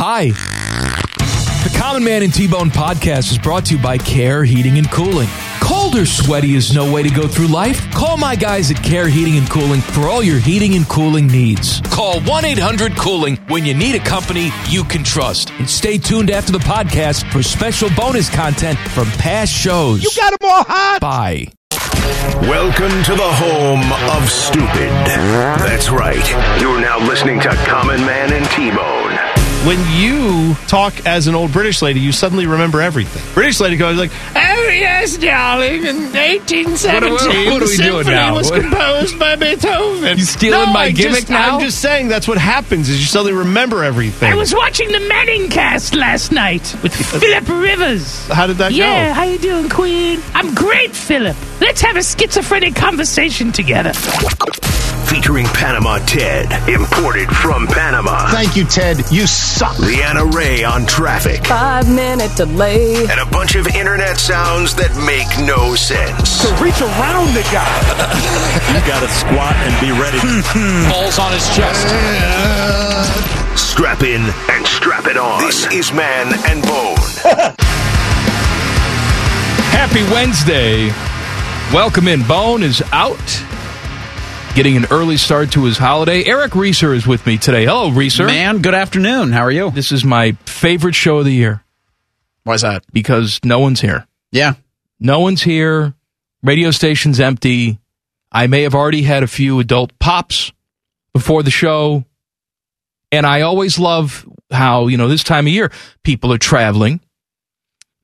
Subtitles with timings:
[0.00, 0.28] Hi.
[1.64, 5.28] The Common Man and T-Bone podcast is brought to you by Care Heating and Cooling.
[5.60, 7.90] Cold or sweaty is no way to go through life.
[7.90, 11.80] Call my guys at Care Heating and Cooling for all your heating and cooling needs.
[11.90, 15.50] Call 1-800-COOLING when you need a company you can trust.
[15.58, 20.04] And stay tuned after the podcast for special bonus content from past shows.
[20.04, 21.00] You got them all hot.
[21.00, 21.48] Bye.
[22.48, 24.92] Welcome to the home of stupid.
[25.66, 26.24] That's right.
[26.60, 28.97] You're now listening to Common Man and T-Bone.
[29.66, 33.22] When you talk as an old British lady, you suddenly remember everything.
[33.34, 37.22] British lady goes like, "Oh yes, darling, in 1817, What are what
[37.62, 40.90] are the we doing symphony was What- composed by Beethoven." You stealing No, my I
[40.92, 41.56] gimmick just, now?
[41.56, 42.88] I'm just saying that's what happens.
[42.88, 44.32] Is you suddenly remember everything.
[44.32, 48.26] I was watching the Manning cast last night with Philip Rivers.
[48.28, 48.76] How did that go?
[48.76, 49.14] Yeah, go?
[49.14, 50.22] how you doing, Queen?
[50.34, 51.36] I'm great, Philip.
[51.60, 53.92] Let's have a schizophrenic conversation together.
[55.08, 58.30] Featuring Panama Ted, imported from Panama.
[58.30, 58.98] Thank you, Ted.
[59.10, 59.78] You suck.
[59.78, 61.46] Leanna Ray on traffic.
[61.46, 63.06] Five minute delay.
[63.06, 66.42] And a bunch of internet sounds that make no sense.
[66.44, 67.64] To reach around the guy.
[68.68, 70.18] You got to squat and be ready.
[70.92, 71.88] Balls on his chest.
[73.58, 75.40] Strap in and strap it on.
[75.40, 76.96] This is Man and Bone.
[79.72, 80.88] Happy Wednesday.
[81.72, 82.22] Welcome in.
[82.26, 83.18] Bone is out.
[84.58, 86.24] Getting an early start to his holiday.
[86.24, 87.64] Eric Reeser is with me today.
[87.64, 88.26] Hello, Reeser.
[88.26, 89.30] Man, good afternoon.
[89.30, 89.70] How are you?
[89.70, 91.62] This is my favorite show of the year
[92.42, 92.82] Why's that?
[92.92, 94.04] because no one's here.
[94.32, 94.54] Yeah.
[94.98, 95.94] No one's here.
[96.42, 97.78] Radio station's empty.
[98.32, 100.50] I may have already had a few adult pops
[101.12, 102.04] before the show.
[103.12, 105.70] And I always love how, you know, this time of year,
[106.02, 106.98] people are traveling.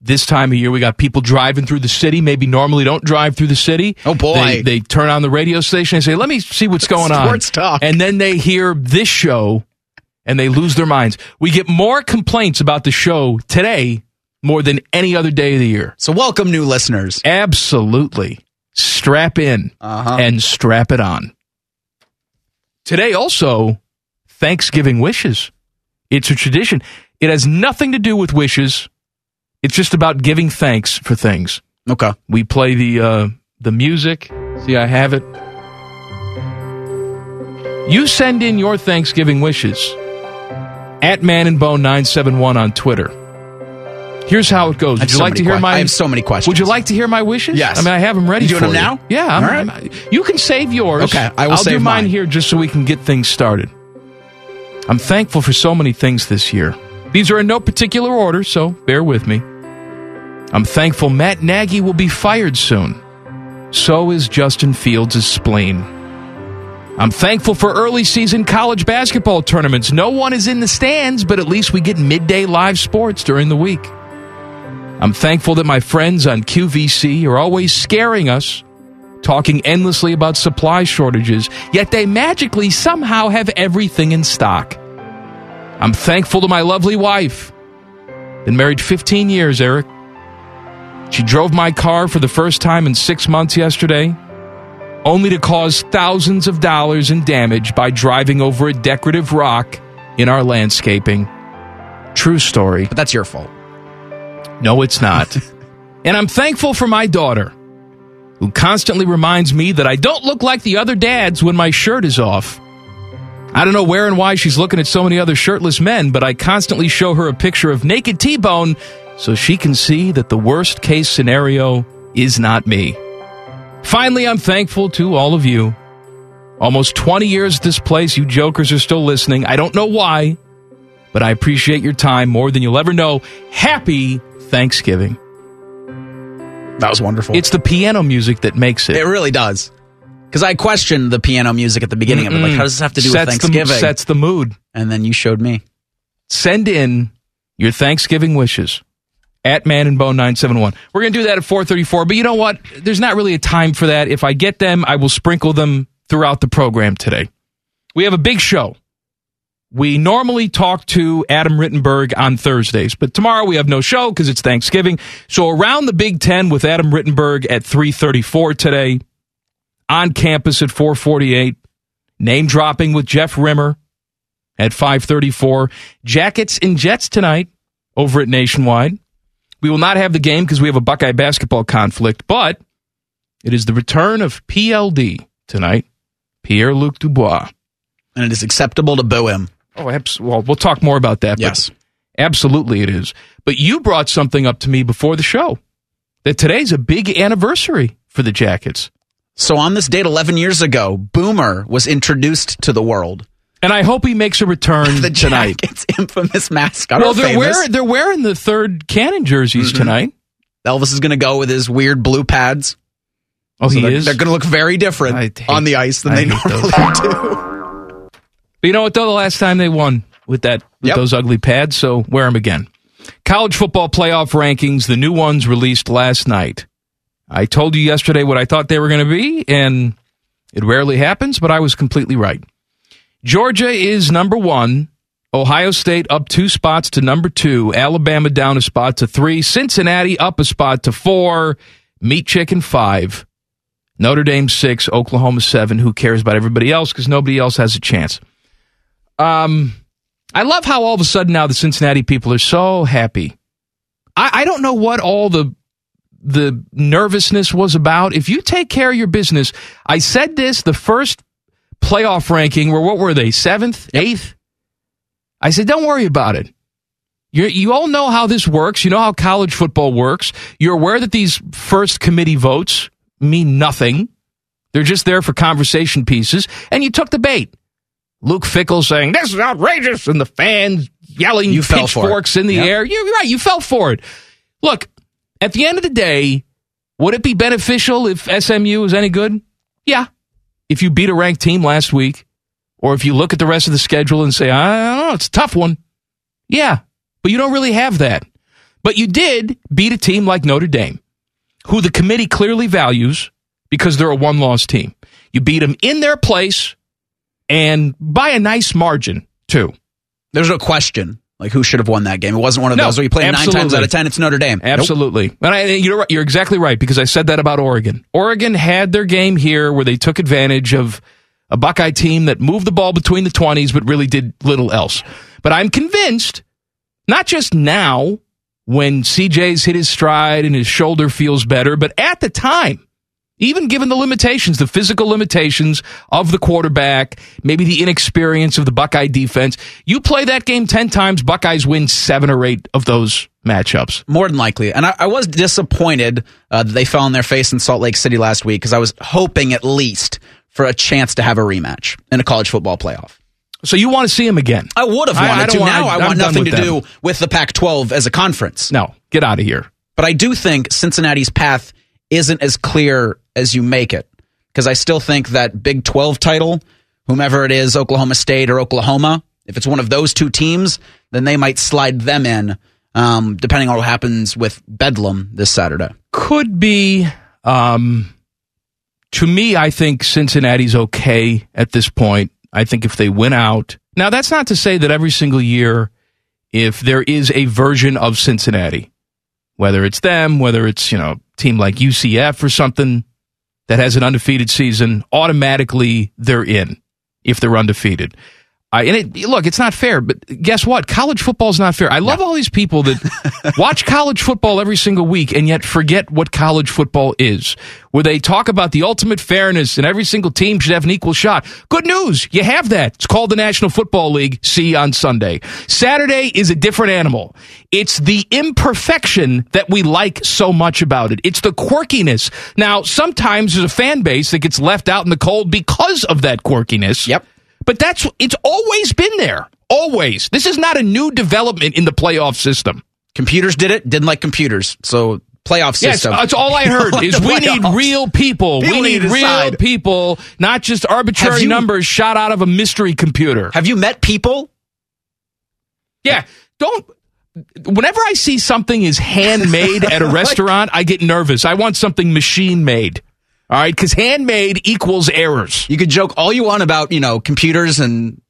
[0.07, 2.21] This time of year, we got people driving through the city.
[2.21, 3.97] Maybe normally don't drive through the city.
[4.05, 4.35] Oh, boy.
[4.35, 7.27] They, they turn on the radio station and say, let me see what's going on.
[7.27, 7.83] Sports talk.
[7.83, 9.65] And then they hear this show
[10.27, 11.17] and they lose their minds.
[11.41, 14.03] We get more complaints about the show today
[14.43, 15.95] more than any other day of the year.
[15.97, 17.23] So, welcome, new listeners.
[17.25, 18.41] Absolutely.
[18.75, 20.19] Strap in Uh-huh.
[20.21, 21.35] and strap it on.
[22.85, 23.81] Today, also,
[24.29, 25.51] Thanksgiving wishes.
[26.11, 26.83] It's a tradition.
[27.21, 28.89] It has nothing to do with wishes.
[29.65, 31.63] It's just about giving thanks for things.
[31.89, 32.13] Okay.
[32.29, 33.29] We play the uh,
[33.61, 34.31] the music.
[34.67, 35.23] See, I have it.
[37.91, 39.79] You send in your Thanksgiving wishes
[41.03, 43.09] at Man and Bone nine seven one on Twitter.
[44.27, 45.01] Here's how it goes.
[45.01, 45.73] Would you so like to hear que- my?
[45.77, 46.49] I have so many questions.
[46.49, 47.59] Would you like to hear my wishes?
[47.59, 47.79] Yes.
[47.79, 48.45] I mean, I have them ready.
[48.45, 49.01] You doing them now?
[49.09, 49.27] Yeah.
[49.27, 49.69] I'm, All right.
[49.71, 51.05] I'm- you can save yours.
[51.05, 52.11] Okay, I will I'll save do mine mine.
[52.11, 53.71] here just so we can get things started.
[54.91, 56.75] I'm thankful for so many things this year.
[57.13, 59.41] These are in no particular order, so bear with me.
[60.55, 63.03] I'm thankful Matt Nagy will be fired soon.
[63.73, 65.83] So is Justin Fields' spleen.
[66.97, 69.91] I'm thankful for early season college basketball tournaments.
[69.91, 73.49] No one is in the stands, but at least we get midday live sports during
[73.49, 73.85] the week.
[75.01, 78.63] I'm thankful that my friends on QVC are always scaring us,
[79.23, 84.77] talking endlessly about supply shortages, yet they magically somehow have everything in stock.
[85.81, 87.51] I'm thankful to my lovely wife.
[88.45, 89.87] Been married 15 years, Eric.
[91.11, 94.15] She drove my car for the first time in six months yesterday,
[95.05, 99.79] only to cause thousands of dollars in damage by driving over a decorative rock
[100.19, 101.29] in our landscaping.
[102.15, 102.87] True story.
[102.87, 103.51] But that's your fault.
[104.61, 105.37] No, it's not.
[106.05, 107.53] and I'm thankful for my daughter,
[108.39, 112.05] who constantly reminds me that I don't look like the other dads when my shirt
[112.05, 112.61] is off.
[113.55, 116.25] I don't know where and why she's looking at so many other shirtless men, but
[116.25, 118.77] I constantly show her a picture of naked T Bone
[119.17, 122.97] so she can see that the worst case scenario is not me.
[123.85, 125.75] Finally, I'm thankful to all of you.
[126.61, 129.45] Almost 20 years at this place, you jokers are still listening.
[129.45, 130.37] I don't know why,
[131.13, 133.23] but I appreciate your time more than you'll ever know.
[133.51, 135.17] Happy Thanksgiving.
[136.79, 137.37] That was wonderful.
[137.37, 138.97] It's the piano music that makes it.
[138.97, 139.71] it really does.
[140.35, 142.39] Because I questioned the piano music at the beginning of it.
[142.39, 143.69] Like, how does this have to do sets with Thanksgiving?
[143.69, 144.57] The, sets the mood.
[144.75, 145.63] and then you showed me.
[146.29, 147.13] Send in
[147.57, 148.83] your Thanksgiving wishes
[149.45, 150.75] at Man and Bone 971.
[150.93, 152.59] We're going to do that at 434, but you know what?
[152.79, 154.09] There's not really a time for that.
[154.09, 157.29] If I get them, I will sprinkle them throughout the program today.
[157.95, 158.75] We have a big show.
[159.71, 164.29] We normally talk to Adam Rittenberg on Thursdays, but tomorrow we have no show because
[164.29, 164.99] it's Thanksgiving.
[165.29, 168.99] So around the Big Ten with Adam Rittenberg at 334 today,
[169.89, 171.57] on campus at 448,
[172.19, 173.77] name dropping with Jeff Rimmer
[174.59, 175.71] at 534,
[176.05, 177.49] Jackets and Jets tonight
[177.97, 178.99] over at Nationwide.
[179.61, 182.61] We will not have the game because we have a Buckeye basketball conflict, but
[183.43, 185.87] it is the return of PLD tonight,
[186.43, 187.49] Pierre Luc Dubois.
[188.15, 189.49] And it is acceptable to boo him.
[189.77, 191.41] Oh, abs- well, we'll talk more about that.
[191.41, 191.71] Yes.
[192.17, 193.13] Absolutely, it is.
[193.45, 195.59] But you brought something up to me before the show
[196.23, 198.91] that today's a big anniversary for the Jackets.
[199.37, 203.27] So on this date 11 years ago, Boomer was introduced to the world.
[203.63, 205.57] And I hope he makes a return The tonight.
[205.61, 207.01] Jackets' infamous mascot.
[207.01, 207.39] Well, they're famous.
[207.57, 209.79] wearing, they're wearing the third cannon jerseys Mm-hmm.
[209.79, 210.13] tonight.
[210.67, 212.77] Elvis is going to go with his weird blue pads.
[213.61, 214.05] Oh, So he they're, is?
[214.05, 216.79] They're going to look very different hate- on the ice than I they hate those.
[216.79, 218.09] normally do.
[218.61, 219.05] But you know what, though?
[219.07, 220.97] The last time they won with that with Yep.
[220.97, 222.69] those ugly pads, so wear them again.
[223.27, 226.67] College football playoff rankings, the new ones released last night.
[227.29, 229.95] I told you yesterday what I thought they were going to be, and
[230.53, 232.43] it rarely happens, but I was completely right.
[233.25, 234.89] Georgia is number one.
[235.33, 237.75] Ohio State up two spots to number two.
[237.75, 239.43] Alabama down a spot to three.
[239.43, 241.59] Cincinnati up a spot to four.
[242.01, 243.27] Meat Chicken five.
[243.99, 244.89] Notre Dame six.
[244.89, 245.79] Oklahoma seven.
[245.81, 246.93] Who cares about everybody else?
[246.93, 248.21] Because nobody else has a chance.
[249.19, 249.73] Um,
[250.35, 253.37] I love how all of a sudden now the Cincinnati people are so happy.
[254.17, 255.53] I, I don't know what all the
[256.25, 258.15] the nervousness was about.
[258.15, 259.53] If you take care of your business,
[259.87, 261.23] I said this the first
[261.81, 264.35] playoff ranking where what were they seventh, eighth?
[265.41, 266.53] I said don't worry about it.
[267.33, 268.85] You you all know how this works.
[268.85, 270.33] You know how college football works.
[270.59, 272.89] You're aware that these first committee votes
[273.21, 274.09] mean nothing.
[274.73, 277.55] They're just there for conversation pieces, and you took the bait.
[278.23, 282.03] Luke Fickell saying this is outrageous, and the fans yelling You fell for it.
[282.05, 282.67] pitchforks in the Yep.
[282.67, 282.85] air.
[282.85, 283.27] You're right.
[283.27, 284.01] You fell for it.
[284.63, 284.89] Look,
[285.45, 286.43] at the end of the day,
[286.99, 289.43] would it be beneficial if SMU is any good?
[289.85, 290.07] Yeah.
[290.71, 292.27] If you beat a ranked team last week,
[292.79, 295.15] or if you look at the rest of the schedule and say, I don't know,
[295.15, 295.77] it's a tough one.
[296.49, 296.81] Yeah.
[297.23, 298.25] But you don't really have that.
[298.83, 300.99] But you did beat a team like Notre Dame,
[301.67, 303.31] who the committee clearly values
[303.69, 304.95] because they're a one loss team.
[305.31, 306.75] You beat them in their place
[307.51, 309.75] and by a nice margin, too.
[310.33, 311.21] There's no question.
[311.41, 312.35] Like who should have won that game?
[312.35, 314.07] It wasn't one of No, those where you play nine times out of ten.
[314.07, 314.61] It's Notre Dame.
[314.63, 314.79] Nope.
[314.79, 315.37] Absolutely.
[315.43, 318.07] And I, you're, right- you're exactly right because I said that about Oregon.
[318.13, 321.01] Oregon had their game here where they took advantage of
[321.51, 325.03] a Buckeye team that moved the ball between the 20s but really did little else.
[325.43, 326.43] But I'm convinced,
[327.09, 328.19] not just now
[328.67, 332.87] when CJ's hit his stride and his shoulder feels better, but at the time,
[333.45, 338.73] even given the limitations, the physical limitations of the quarterback, maybe the inexperience of the
[338.73, 339.57] Buckeye defense,
[339.87, 344.05] you play that game 10 times, Buckeyes win seven or eight of those matchups.
[344.09, 344.73] More than likely.
[344.73, 347.97] And I, I was disappointed uh, that they fell on their face in Salt Lake
[347.97, 350.19] City last week because I was hoping at least
[350.49, 353.19] for a chance to have a rematch in a college football playoff.
[353.65, 354.69] So you want to see him again?
[354.77, 355.59] I would have I- I wanted to.
[355.61, 358.11] want- now I I'm want nothing to with do with the Pac 12 as a
[358.11, 358.71] conference.
[358.71, 359.71] No, get out of here.
[359.97, 361.73] But I do think Cincinnati's path
[362.11, 364.09] isn't as clear as you make it.
[364.53, 366.61] Because I still think that Big 12 title,
[367.07, 370.79] whomever it is, Oklahoma State or Oklahoma, if it's one of those two teams,
[371.11, 372.57] then they might slide them in,
[372.95, 375.89] um, depending on what happens with Bedlam this Saturday.
[376.13, 377.07] Could be.
[377.43, 378.15] Um,
[379.13, 382.33] to me, I think Cincinnati's okay at this point.
[382.53, 383.77] I think if they win out.
[383.97, 385.91] Now, that's not to say that every single year,
[386.53, 388.93] if there is a version of Cincinnati,
[389.57, 393.05] whether it's them, whether it's, you know, team like UCF or something
[393.69, 396.83] that has an undefeated season, automatically they're in
[397.23, 398.17] if they're undefeated.
[398.75, 400.89] I, and it, look, it's not fair, but guess what?
[400.89, 401.93] College football is not fair.
[401.93, 406.11] I love all these people that watch college football every single week and yet forget
[406.11, 407.55] what college football is,
[407.93, 411.13] where they talk about the ultimate fairness and every single team should have an equal
[411.13, 411.47] shot.
[411.69, 412.27] Good news.
[412.33, 412.97] You have that.
[412.97, 414.45] It's called the National Football League.
[414.45, 415.39] See you on Sunday.
[415.69, 417.37] Saturday is a different animal.
[417.71, 421.21] It's the imperfection that we like so much about it.
[421.23, 422.33] It's the quirkiness.
[422.57, 426.23] Now, sometimes there's a fan base that gets left out in the cold because of
[426.23, 427.07] that quirkiness.
[427.07, 427.25] Yep.
[427.65, 429.49] But that's it's always been there.
[429.71, 430.29] Always.
[430.31, 432.83] This is not a new development in the playoff system.
[433.15, 434.77] Computers did it, didn't like computers.
[434.83, 436.13] So playoff system.
[436.13, 438.61] Yes, that's all I heard is we need real people.
[438.63, 439.59] People we need need real decide.
[439.59, 443.51] people, not just arbitrary you- numbers shot out of a mystery computer.
[443.55, 444.51] Have you met people?
[446.03, 446.25] Yeah,
[446.59, 446.85] don't.
[447.65, 451.45] Whenever I see something is handmade at a restaurant, I get nervous.
[451.45, 453.03] I want something machine made.
[453.51, 455.67] All right, because handmade equals errors.
[455.69, 458.21] You could joke all you want about, you know, computers and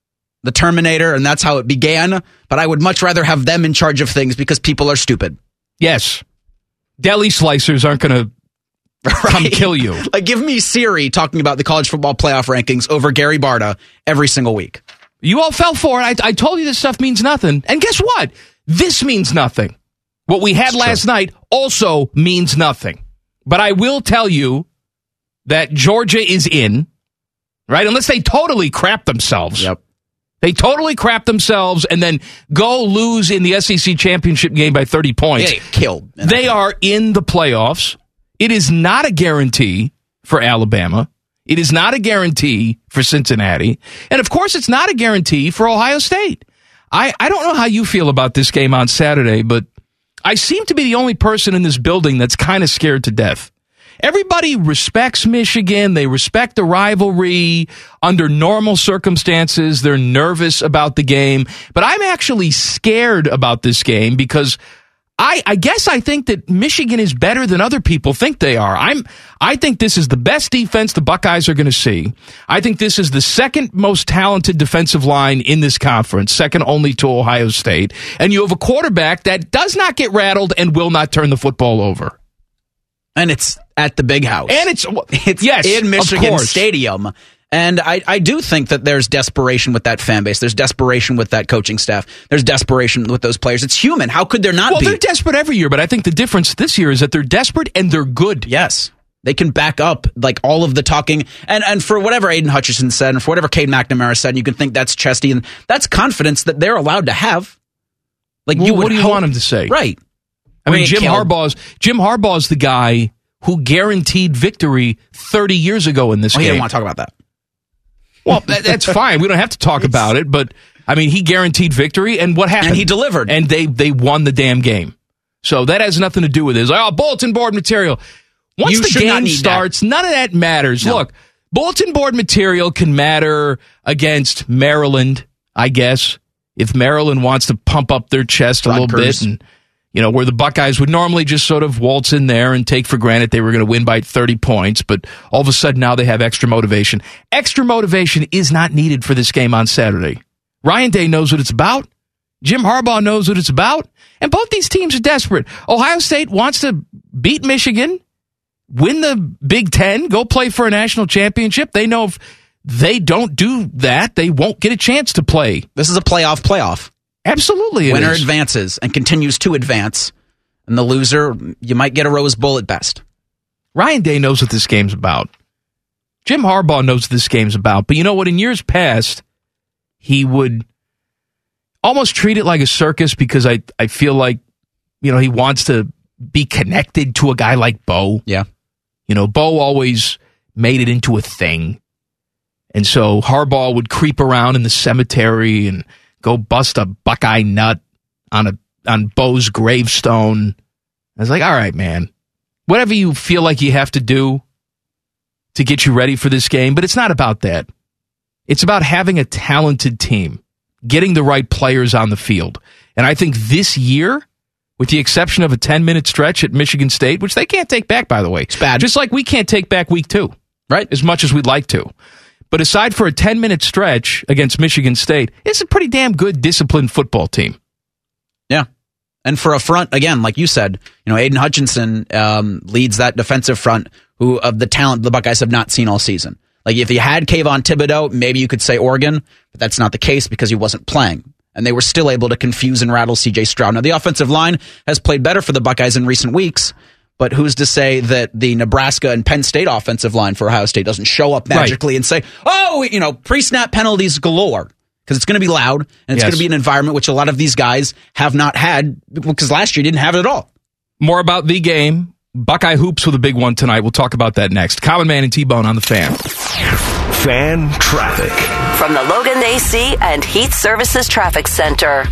[0.43, 2.23] the Terminator, and that's how it began.
[2.49, 5.39] But I would much rather have them in charge of things because people are stupid.
[5.79, 6.25] Yes,
[7.01, 8.31] deli slicers aren't going
[9.05, 9.95] to come kill you.
[10.13, 14.29] Like, give me Siri talking about the college football playoff rankings over Gary Barta every
[14.29, 14.83] single week.
[15.21, 16.21] You all fell for it.
[16.23, 17.65] I, I told you this stuff means nothing.
[17.67, 18.33] And guess what?
[18.67, 19.77] This means nothing.
[20.27, 23.05] What we had last night also means nothing.
[23.47, 24.67] But I will tell you
[25.47, 26.87] that Georgia is in,
[27.69, 27.87] right?
[27.87, 29.63] Unless they totally crap themselves.
[29.63, 29.81] Yep.
[30.41, 32.21] They totally crap themselves and then
[32.53, 35.51] go lose in the SEC championship game by 30 points.
[35.51, 36.13] They killed.
[36.17, 37.97] They are in the playoffs.
[38.39, 41.09] It is not a guarantee for Alabama.
[41.47, 43.79] It is not a guarantee for Cincinnati.
[44.11, 46.45] And of course, it's not a guarantee for Ohio State.
[46.93, 49.65] I, I don't know how you feel about this game on Saturday, but
[50.25, 53.11] I seem to be the only person in this building that's kind of scared to
[53.11, 53.51] death.
[54.01, 55.95] Everybody respects Michigan.
[55.95, 57.69] They respect the rivalry.
[58.03, 61.47] Under normal circumstances, they're nervous about the game.
[61.73, 64.59] But I'm actually scared about this game because
[65.17, 68.77] I, I guess I think that Michigan is better than other people think they are.
[68.77, 69.05] I'm
[69.41, 72.13] I think this is the best defense the Buckeyes are going to see.
[72.49, 76.95] I think this is the second most talented defensive line in this conference, second only
[76.95, 77.93] to Ohio State.
[78.19, 81.37] And you have a quarterback that does not get rattled and will not turn the
[81.37, 82.19] football over.
[83.15, 84.51] And it's at the big house.
[84.51, 84.87] And it's
[85.27, 86.39] it's yes, in Michigan.
[86.39, 87.13] Stadium.
[87.53, 90.41] And I, I do think that there's desperation with that fan base.
[90.41, 92.05] There's desperation with that coaching staff.
[92.29, 93.63] There's desperation with those players.
[93.63, 94.09] It's human.
[94.09, 94.87] How could there not Well, be?
[94.87, 97.71] they're desperate every year, but I think the difference this year is that they're desperate
[97.77, 98.45] and they're good.
[98.47, 98.91] Yes.
[99.23, 102.91] They can back up like all of the talking and, and for whatever Aidan Hutchinson
[102.91, 106.43] said and for whatever Cade McNamara said, you can think that's chesty and that's confidence
[106.45, 107.57] that they're allowed to have.
[108.49, 109.69] Like Well, you would what do you hope- want him to say?
[109.69, 109.97] Right.
[110.67, 113.13] I mean, Ray Jim Harbaugh's Jim Harbaugh's the guy
[113.45, 116.49] who guaranteed victory 30 years ago in this Oh, game.
[116.49, 117.13] didn't want to talk about that.
[118.25, 119.21] Well, that, that's fine.
[119.21, 120.55] We don't have to talk about it, but
[120.87, 122.69] I mean, he guaranteed victory, and what happened?
[122.71, 123.31] And he delivered.
[123.31, 124.95] and they they won the damn game.
[125.43, 126.61] So that has nothing to do with it.
[126.61, 128.01] It's like, oh, bulletin board material.
[128.57, 129.37] Once You the game need that.
[129.37, 130.87] starts, none of that matters.
[130.87, 130.97] No.
[130.97, 131.13] Look,
[131.53, 136.19] bulletin board material can matter against Maryland, I guess,
[136.57, 139.45] if Maryland wants to pump up their chest a little bit and
[139.95, 142.87] you know, where the Buckeyes would normally just sort of waltz in there and take
[142.87, 145.81] for granted they were going to win by 30 points, but all of a sudden
[145.81, 147.01] now they have extra motivation.
[147.31, 150.21] Extra motivation is not needed for this game on Saturday.
[150.65, 151.89] Ryan Day knows what it's about.
[152.43, 153.89] Jim Harbaugh knows what it's about.
[154.21, 155.47] And both these teams are desperate.
[155.69, 156.85] Ohio State wants to
[157.19, 158.01] beat Michigan,
[158.69, 161.71] win the Big Ten, go play for a national championship.
[161.71, 162.19] They know if
[162.65, 165.65] they don't do that, they won't get a chance to play.
[165.77, 166.91] This is a playoff playoff.
[167.25, 167.93] Absolutely.
[167.93, 168.21] Winner is.
[168.21, 170.13] advances and continues to advance.
[170.67, 173.03] And the loser, you might get a Rose Bowl at best.
[173.75, 175.29] Ryan Day knows what this game's about.
[176.25, 177.87] Jim Harbaugh knows what this game's about.
[177.87, 178.29] But you know what?
[178.29, 179.23] In years past,
[179.99, 180.65] he would
[181.83, 184.39] almost treat it like a circus because I, I feel like,
[185.03, 185.93] you know, he wants to
[186.33, 188.23] be connected to a guy like Bo.
[188.25, 188.45] Yeah.
[189.07, 190.19] You know, Bo always
[190.57, 191.81] made it into a thing.
[192.75, 195.85] And so Harbaugh would creep around in the cemetery and
[196.25, 197.81] go bust a Buckeye nut
[198.33, 200.57] on a on Bo's gravestone.
[201.17, 202.11] I was like, all right, man.
[202.67, 204.43] Whatever you feel like you have to do
[205.55, 207.69] to get you ready for this game, but it's not about that.
[208.47, 210.43] It's about having a talented team,
[210.87, 212.59] getting the right players on the field.
[212.97, 214.23] And I think this year,
[214.79, 217.87] with the exception of a 10 minute stretch at Michigan State, which they can't take
[217.87, 218.43] back, by the way.
[218.43, 218.81] It's bad.
[218.81, 220.33] Just like we can't take back week two.
[220.71, 220.89] Right.
[220.91, 221.91] As much as we'd like to.
[222.55, 226.41] But aside for a 10 minute stretch against Michigan State, it's a pretty damn good
[226.41, 227.57] disciplined football team.
[228.49, 228.67] Yeah.
[229.25, 233.17] And for a front, again, like you said, you know, Aidan Hutchinson um, leads that
[233.17, 233.89] defensive front
[234.21, 236.39] who of the talent the Buckeyes have not seen all season.
[236.65, 239.99] Like if you had Kayvon Thibodeaux, maybe you could say Oregon, but that's not the
[239.99, 241.25] case because he wasn't playing.
[241.57, 243.75] And they were still able to confuse and rattle CJ Stroud.
[243.75, 246.73] Now the offensive line has played better for the Buckeyes in recent weeks,
[247.19, 250.85] but who's to say that the Nebraska and Penn State offensive line for Ohio State
[250.87, 251.57] doesn't show up Right.
[251.61, 254.71] magically and say, oh, you know, pre-snap penalties galore.
[255.05, 256.31] Because it's going to be loud and it's Yes.
[256.31, 259.51] going to be an environment which a lot of these guys have not had because
[259.51, 260.51] last year didn't have it at all.
[260.99, 262.15] More about the game.
[262.35, 263.81] Buckeye Hoops with a big one tonight.
[263.81, 264.81] We'll talk about that next.
[264.83, 266.15] Common Man and T Bone on the fan.
[267.23, 268.33] Fan traffic.
[268.79, 272.05] From the Logan AC and Heat Services Traffic Center.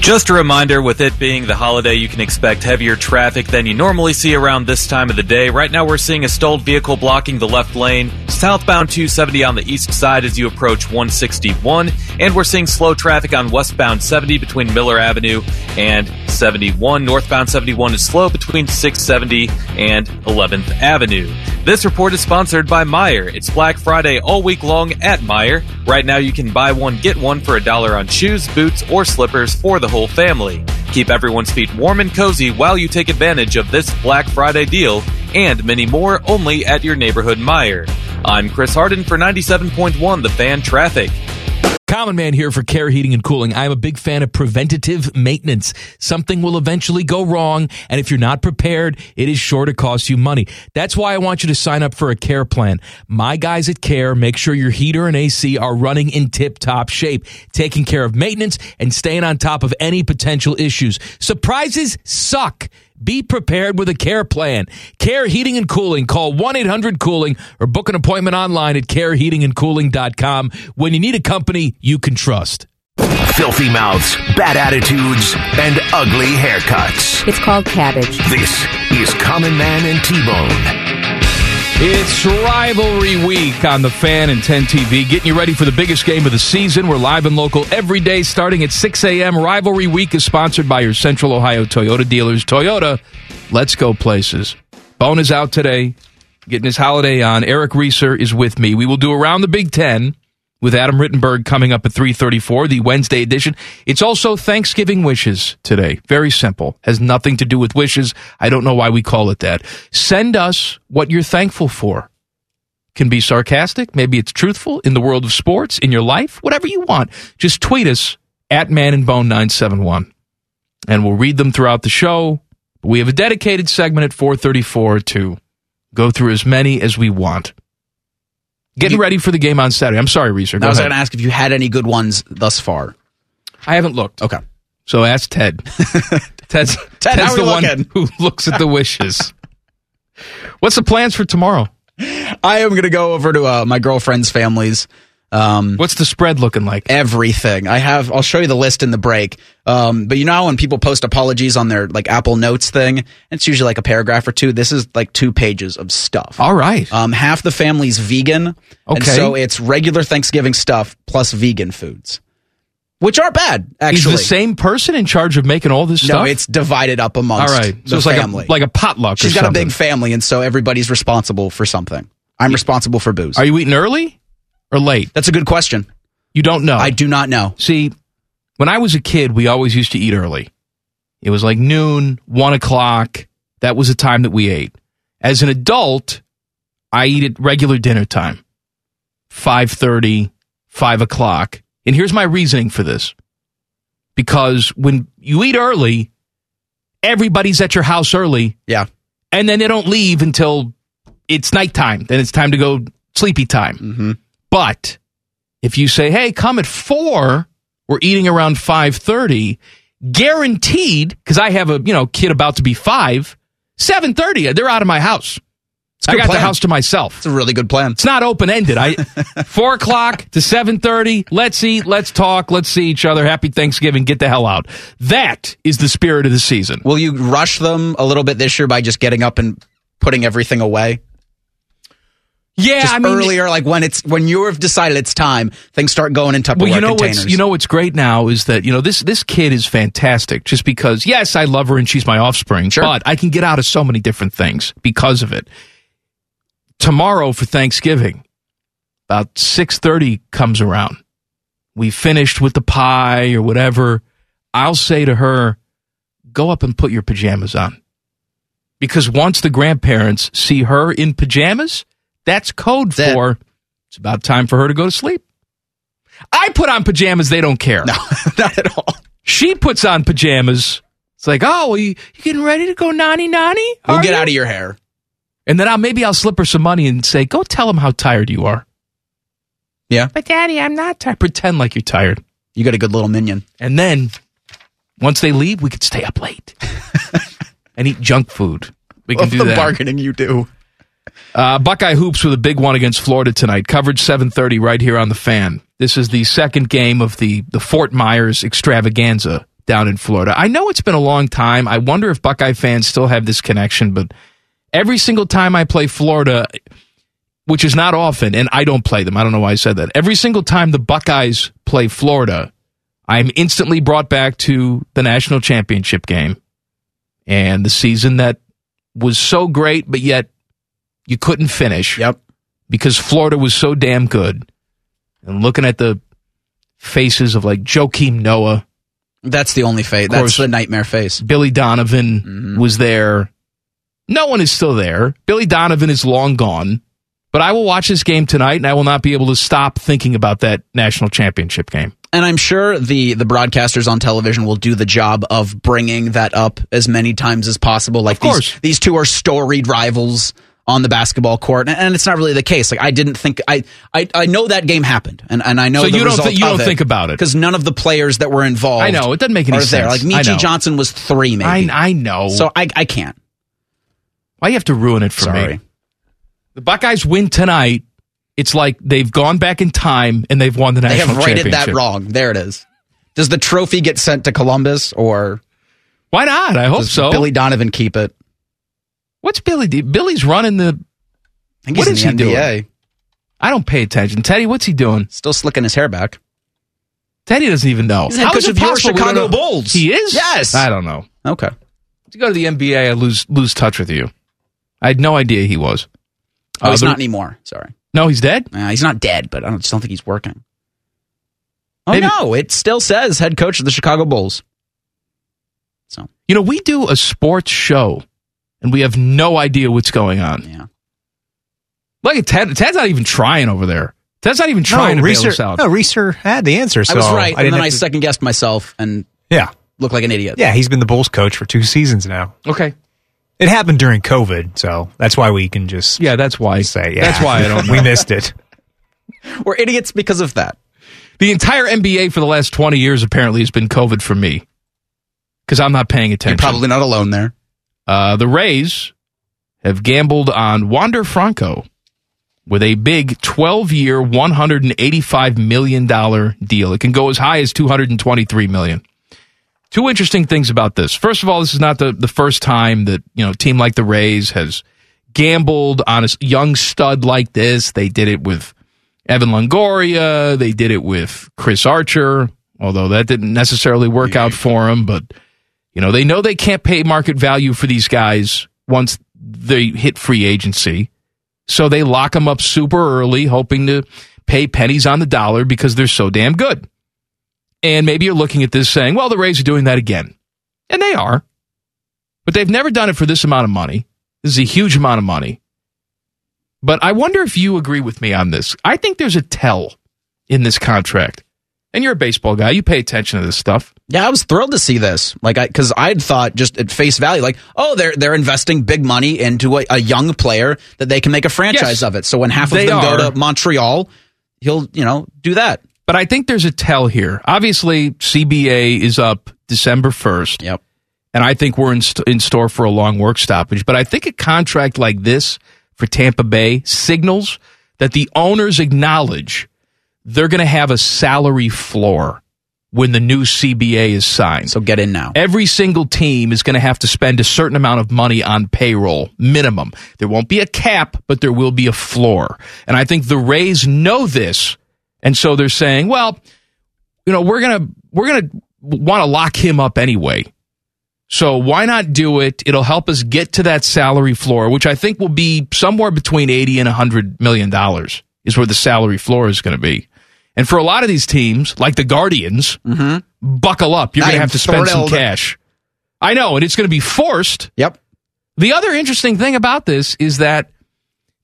[0.00, 3.74] Just a reminder with it being the holiday, you can expect heavier traffic than you
[3.74, 5.50] normally see around this time of the day.
[5.50, 9.70] Right now, we're seeing a stalled vehicle blocking the left lane, southbound 270 on the
[9.70, 11.90] east side as you approach 161,
[12.20, 15.42] and we're seeing slow traffic on westbound 70 between Miller Avenue
[15.76, 17.04] and 71.
[17.04, 21.28] Northbound 71 is slow between 670 and 11th Avenue.
[21.64, 23.34] This report is sponsored by Meijer.
[23.34, 25.62] It's Black Friday all week long at Meijer.
[25.86, 29.04] Right now, you can buy one, get one for a dollar on shoes, boots, or
[29.04, 30.64] slippers for the whole family.
[30.92, 35.02] Keep everyone's feet warm and cozy while you take advantage of this Black Friday deal
[35.34, 37.88] and many more only at your neighborhood Meijer.
[38.24, 41.10] I'm Chris Harden for 97.1 The Fan Traffic.
[41.88, 43.54] Common Man here for Care Heating and Cooling.
[43.54, 45.72] I'm a big fan of preventative maintenance.
[45.98, 50.10] Something will eventually go wrong, and if you're not prepared, it is sure to cost
[50.10, 50.46] you money.
[50.74, 52.82] That's why I want you to sign up for a care plan.
[53.08, 56.90] My guys at Care make sure your heater and AC are running in tip top
[56.90, 60.98] shape, taking care of maintenance and staying on top of any potential issues.
[61.20, 62.68] Surprises suck.
[63.02, 64.66] Be prepared with a care plan.
[64.98, 66.06] Care Heating and Cooling.
[66.06, 71.20] Call 1 800 Cooling or book an appointment online at careheatingandcooling.com when you need a
[71.20, 72.66] company you can trust.
[73.36, 77.26] Filthy mouths, bad attitudes, and ugly haircuts.
[77.28, 78.18] It's called cabbage.
[78.30, 80.97] This is Common Man and T-Bone.
[81.80, 86.04] It's rivalry week on the fan and 10 TV, getting you ready for the biggest
[86.04, 86.88] game of the season.
[86.88, 89.38] We're live and local every day starting at 6 a.m.
[89.38, 92.44] Rivalry week is sponsored by your Central Ohio Toyota dealers.
[92.44, 93.00] Toyota,
[93.52, 94.56] let's go places.
[94.98, 95.94] Bone is out today,
[96.48, 97.44] getting his holiday on.
[97.44, 98.74] Eric Reeser is with me.
[98.74, 100.16] We will do around the Big Ten
[100.60, 103.54] with Adam Rittenberg coming up at 334, the Wednesday edition.
[103.86, 106.00] It's also Thanksgiving wishes today.
[106.08, 106.76] Very simple.
[106.82, 108.14] Has nothing to do with wishes.
[108.40, 109.64] I don't know why we call it that.
[109.92, 112.10] Send us what you're thankful for.
[112.94, 113.94] Can be sarcastic.
[113.94, 117.10] Maybe it's truthful in the world of sports, in your life, whatever you want.
[117.38, 118.16] Just tweet us
[118.50, 120.12] at Man and Bone 971
[120.88, 122.40] and we'll read them throughout the show.
[122.82, 125.36] We have a dedicated segment at 434 to
[125.94, 127.52] go through as many as we want.
[128.78, 129.98] Getting ready for the game on Saturday.
[129.98, 130.58] I'm sorry, Reeser.
[130.62, 132.94] I was going to ask if you had any good ones thus far.
[133.66, 134.22] I haven't looked.
[134.22, 134.38] Okay.
[134.84, 135.64] So ask Ted.
[136.48, 139.34] Ted's, Ted, Ted's the we one who looks at the wishes.
[140.60, 141.68] What's the plans for tomorrow?
[141.98, 144.88] I am going to go over to uh, my girlfriend's family's.
[145.30, 146.84] Um, What's the spread looking like?
[146.88, 147.66] everything.
[147.68, 148.10] I have.
[148.10, 149.38] I'll show you the list in the break.
[149.66, 153.04] Um, but you know how when people post apologies on their like Apple Notes thing,
[153.30, 154.54] it's usually like a paragraph or two.
[154.54, 156.40] This is like two pages of stuff.
[156.40, 156.90] All right.
[156.90, 158.56] Um, half the family's vegan, and
[158.88, 159.04] Okay.
[159.10, 162.22] so it's regular Thanksgiving stuff plus vegan foods,
[163.00, 164.12] which aren't bad actually.
[164.12, 167.60] the same person in charge of making all this no, it's divided up amongst all
[167.60, 167.76] right.
[167.86, 168.46] So it's like family.
[168.46, 172.08] a, like a potluck She's got a big family, and so everybody's responsible for something.
[172.38, 173.36] I'm responsible for booze.
[173.36, 174.18] Are you eating early
[174.70, 175.12] or late?
[175.14, 175.86] That's a good question.
[176.34, 176.76] You don't know.
[176.76, 177.54] I do not know.
[177.58, 177.92] See,
[178.56, 180.50] when I was a kid, we always used to eat early.
[181.22, 183.26] It was like noon, one o'clock.
[183.60, 184.74] That was the time that we ate.
[185.20, 186.22] As an adult,
[186.92, 188.44] I eat at regular dinner time.
[189.30, 190.30] 5.30,
[190.68, 191.62] 5 o'clock.
[191.84, 193.14] And here's my reasoning for this.
[194.14, 196.10] Because when you eat early,
[197.02, 198.56] everybody's at your house early.
[198.66, 198.86] Yeah.
[199.32, 200.72] And then they don't leave until
[201.28, 202.04] it's nighttime.
[202.04, 202.80] Then it's time to go
[203.14, 203.76] sleepy time.
[203.78, 204.12] Mm-hmm.
[204.50, 204.98] But
[205.62, 207.48] if you say, "Hey, come at four,
[207.88, 209.58] we're eating around five thirty,
[210.10, 213.36] guaranteed," because I have a you know kid about to be five,
[213.76, 215.38] seven thirty, they're out of my house.
[216.06, 217.18] I got the house to myself.
[217.18, 217.92] It's a really good plan.
[217.92, 218.78] It's not open ended.
[218.78, 218.94] I
[219.44, 221.26] four o'clock to seven thirty.
[221.30, 221.86] Let's eat.
[221.86, 222.50] Let's talk.
[222.50, 223.26] Let's see each other.
[223.26, 224.04] Happy Thanksgiving.
[224.04, 224.68] Get the hell out.
[225.00, 226.80] That is the spirit of the season.
[226.84, 229.62] Will you rush them a little bit this year by just getting up and
[230.00, 231.00] putting everything away?
[232.60, 236.12] Yeah, just I mean, earlier, like when it's when you've decided it's time, things start
[236.12, 237.18] going in Tupperware Well, you know containers.
[237.18, 240.42] what's you know what's great now is that you know this this kid is fantastic.
[240.42, 243.60] Just because, yes, I love her and she's my offspring, but I can get out
[243.60, 245.48] of so many different things because of it.
[246.80, 248.24] Tomorrow for Thanksgiving,
[249.08, 250.96] about six thirty comes around.
[251.76, 254.02] We finished with the pie or whatever.
[254.52, 255.58] I'll say to her,
[256.32, 257.82] "Go up and put your pajamas on,"
[258.80, 261.84] because once the grandparents see her in pajamas,
[262.28, 263.38] that's code for
[263.88, 265.24] it's about time for her to go to sleep.
[266.32, 267.84] I put on pajamas, they don't care.
[267.84, 267.94] No,
[268.38, 268.94] not at all.
[269.22, 270.82] She puts on pajamas.
[271.16, 273.74] It's like, oh, you, you getting ready to go nanny nanny?
[273.86, 274.76] We'll get you?" out of your hair.
[275.46, 277.90] And then I'll maybe I'll slip her some money and say, go tell them how
[277.90, 278.66] tired you are.
[279.88, 280.08] Yeah.
[280.12, 281.18] But daddy, I'm not tired.
[281.18, 282.22] Pretend like you're tired.
[282.54, 283.44] You got a good little minion.
[283.58, 284.10] And then
[285.00, 286.54] once they leave, we could stay up late
[287.76, 288.74] and eat junk food.
[289.06, 289.56] We can Love do the that.
[289.56, 290.48] bargaining you do.
[291.38, 293.68] Uh, Buckeye hoops with a big one against Florida tonight.
[293.68, 295.60] Coverage 7:30 right here on the Fan.
[295.78, 300.34] This is the second game of the the Fort Myers extravaganza down in Florida.
[300.36, 301.68] I know it's been a long time.
[301.68, 304.12] I wonder if Buckeye fans still have this connection, but
[304.72, 306.44] every single time I play Florida,
[307.44, 309.16] which is not often, and I don't play them.
[309.16, 309.92] I don't know why I said that.
[309.94, 312.52] Every single time the Buckeyes play Florida,
[313.06, 316.42] I'm instantly brought back to the national championship game
[317.28, 318.40] and the season that
[318.96, 320.30] was so great, but yet
[321.08, 321.98] you couldn't finish.
[321.98, 322.20] Yep.
[322.70, 324.50] Because Florida was so damn good.
[325.26, 326.00] And looking at the
[326.78, 328.66] faces of like Joakim Noah,
[329.22, 330.08] That's the only face.
[330.10, 331.20] That's the nightmare face.
[331.20, 332.60] Billy Donovan Mm-hmm.
[332.60, 333.30] was there.
[334.06, 335.14] No one is still there.
[335.26, 336.82] Billy Donovan is long gone.
[337.30, 339.78] But I will watch this game tonight, and I will not be able to stop
[339.78, 341.92] thinking about that national championship game.
[342.10, 346.32] And I'm sure the the broadcasters on television will do the job of bringing that
[346.32, 348.00] up as many times as possible.
[348.02, 348.52] Like Of course.
[348.52, 350.32] these these two are storied rivals
[350.68, 352.70] on the basketball court, and, and it's not really the case.
[352.70, 355.80] Like I didn't think I I, I know that game happened, and, and I know
[355.80, 357.14] So you don't thi- you don't think about it.
[357.14, 358.84] because none of the players that were involved.
[358.84, 359.86] I know, it doesn't make any are There.
[359.88, 360.12] Like sense.
[360.28, 361.70] Meechie Johnson was three, maybe.
[361.70, 362.28] I, I know.
[362.28, 363.16] So I I can't.
[364.40, 365.54] Why you have to ruin it for Sorry.
[365.56, 365.60] me?
[366.54, 367.84] The Buckeyes win tonight.
[368.36, 371.06] It's like they've gone back in time and they've won the national.
[371.16, 371.16] championship.
[371.16, 371.74] They have rated championship.
[371.74, 372.04] that wrong.
[372.04, 372.64] There it is.
[373.14, 375.40] Does the trophy get sent to Columbus or
[376.10, 376.56] Why not?
[376.56, 377.10] I hope does so.
[377.10, 378.14] Billy Donovan keep it?
[379.20, 379.68] What's Billy?
[379.68, 379.82] do?
[379.82, 380.78] Billy's running the.
[381.66, 382.16] What he's is he NBA.
[382.16, 382.66] doing?
[383.40, 384.22] I don't pay attention.
[384.22, 385.06] Teddy, what's he doing?
[385.10, 386.18] Still slicking his hair back.
[387.26, 388.06] Teddy doesn't even know.
[388.06, 389.28] He's the head How coach is it of your possible we Chicago know?
[389.28, 389.72] Bulls.
[389.72, 390.14] He is.
[390.14, 390.54] Yes.
[390.54, 391.04] I don't know.
[391.26, 391.50] Okay.
[392.12, 394.08] To go to the NBA, I lose lose touch with you.
[394.80, 395.88] I had no idea he was.
[396.62, 397.38] Oh, Uh, he's the- not anymore.
[397.44, 397.74] Sorry.
[397.92, 398.48] No, he's dead.
[398.52, 400.42] Uh, he's not dead, but I don't, just don't think he's working.
[401.86, 404.42] Oh Maybe- no, it still says head coach of the Chicago Bulls.
[405.88, 408.02] So You know, we do a sports show,
[408.62, 410.42] and we have no idea what's going on.
[410.48, 410.66] Yeah.
[412.02, 412.56] Look at Ted.
[412.56, 413.94] Ted's not even trying over there.
[414.22, 415.58] Ted's not even trying to bail us out.
[415.58, 416.84] No, Reeser had the answer.
[416.84, 419.50] So I was right, I and didn't then I to- second guessed myself and Yeah,
[419.78, 420.36] looked like an idiot.
[420.38, 420.52] yeah.
[420.52, 422.34] He's been the Bulls coach for two seasons now.
[422.46, 422.74] Okay.
[423.38, 426.62] It happened during COVID, so that's why we can just Yeah, that's why.
[426.62, 427.02] say yeah.
[427.02, 428.32] That's why I don't we missed it.
[429.44, 430.58] We're idiots because of that.
[431.20, 434.44] The entire NBA for the last 20 years apparently has been COVID for me
[435.46, 436.38] because I'm not paying You're attention.
[436.38, 437.34] probably not alone there.
[437.88, 438.92] Uh, the Rays
[439.64, 441.64] have gambled on Wander Franco
[442.46, 446.72] with a big 12 year, $185 million deal.
[446.74, 448.82] It can go as high as 223 million.
[449.70, 450.94] Two interesting things about this.
[450.94, 453.58] First of all, this is not the, the first time that, you know, a team
[453.58, 454.62] like the Rays has
[455.14, 457.72] gambled on a young stud like this.
[457.72, 458.52] They did it with
[459.06, 460.38] Evan Longoria.
[460.38, 462.28] They did it with Chris Archer,
[462.60, 464.86] although that didn't necessarily work out for him.
[464.86, 465.04] But,
[465.78, 469.96] you know, they know they can't pay market value for these guys once they hit
[469.96, 470.90] free agency.
[471.46, 473.84] So they lock them up super early, hoping to
[474.26, 476.68] pay pennies on the dollar because they're so damn good.
[477.62, 480.16] And maybe you're looking at this saying, well, the Rays are doing that again.
[480.68, 481.22] And they are.
[482.24, 483.86] But they've never done it for this amount of money.
[484.24, 485.40] This is a huge amount of money.
[486.60, 488.56] But I wonder if you agree with me on this.
[488.64, 489.74] I think there's a tell
[490.26, 491.22] in this contract.
[491.72, 492.50] And you're a baseball guy.
[492.50, 493.76] You pay attention to this stuff.
[493.90, 495.16] Yeah, I was thrilled to see this.
[495.22, 498.84] Like, I because I'd thought just at face value, like, oh, they're they're investing big
[498.84, 502.04] money into a, a young player that they can make a franchise Yes, of it.
[502.04, 502.98] So when half of them are.
[502.98, 503.88] go to Montreal,
[504.40, 505.62] he'll you know do that.
[505.86, 507.22] But I think there's a tell here.
[507.24, 510.42] Obviously, CBA is up December 1st.
[510.42, 510.62] Yep.
[511.14, 513.64] And I think we're in, st- in store for a long work stoppage.
[513.64, 515.38] But I think a contract like this
[515.76, 517.38] for Tampa Bay signals
[517.78, 519.48] that the owners acknowledge
[520.04, 522.22] they're going to have a salary floor
[522.70, 524.50] when the new CBA is signed.
[524.50, 525.12] So get in now.
[525.14, 528.48] Every single team is going to have to spend a certain amount of money on
[528.48, 529.72] payroll, minimum.
[529.98, 532.38] There won't be a cap, but there will be a floor.
[532.66, 534.56] And I think the Rays know this.
[535.02, 536.18] And so they're saying, well,
[537.06, 540.24] you know, we're going to, we're going to want to lock him up anyway.
[541.08, 542.42] So why not do it?
[542.44, 546.28] It'll help us get to that salary floor, which I think will be somewhere between
[546.28, 549.88] 80 and 100 million dollars is where the salary floor is going to be.
[550.38, 552.58] And for a lot of these teams, like the Guardians,
[553.20, 553.96] buckle up.
[553.96, 555.36] You're going to have to spend some cash.
[556.00, 557.50] I know, and it's going to be forced.
[557.56, 557.76] Yep.
[558.36, 560.50] The other interesting thing about this is that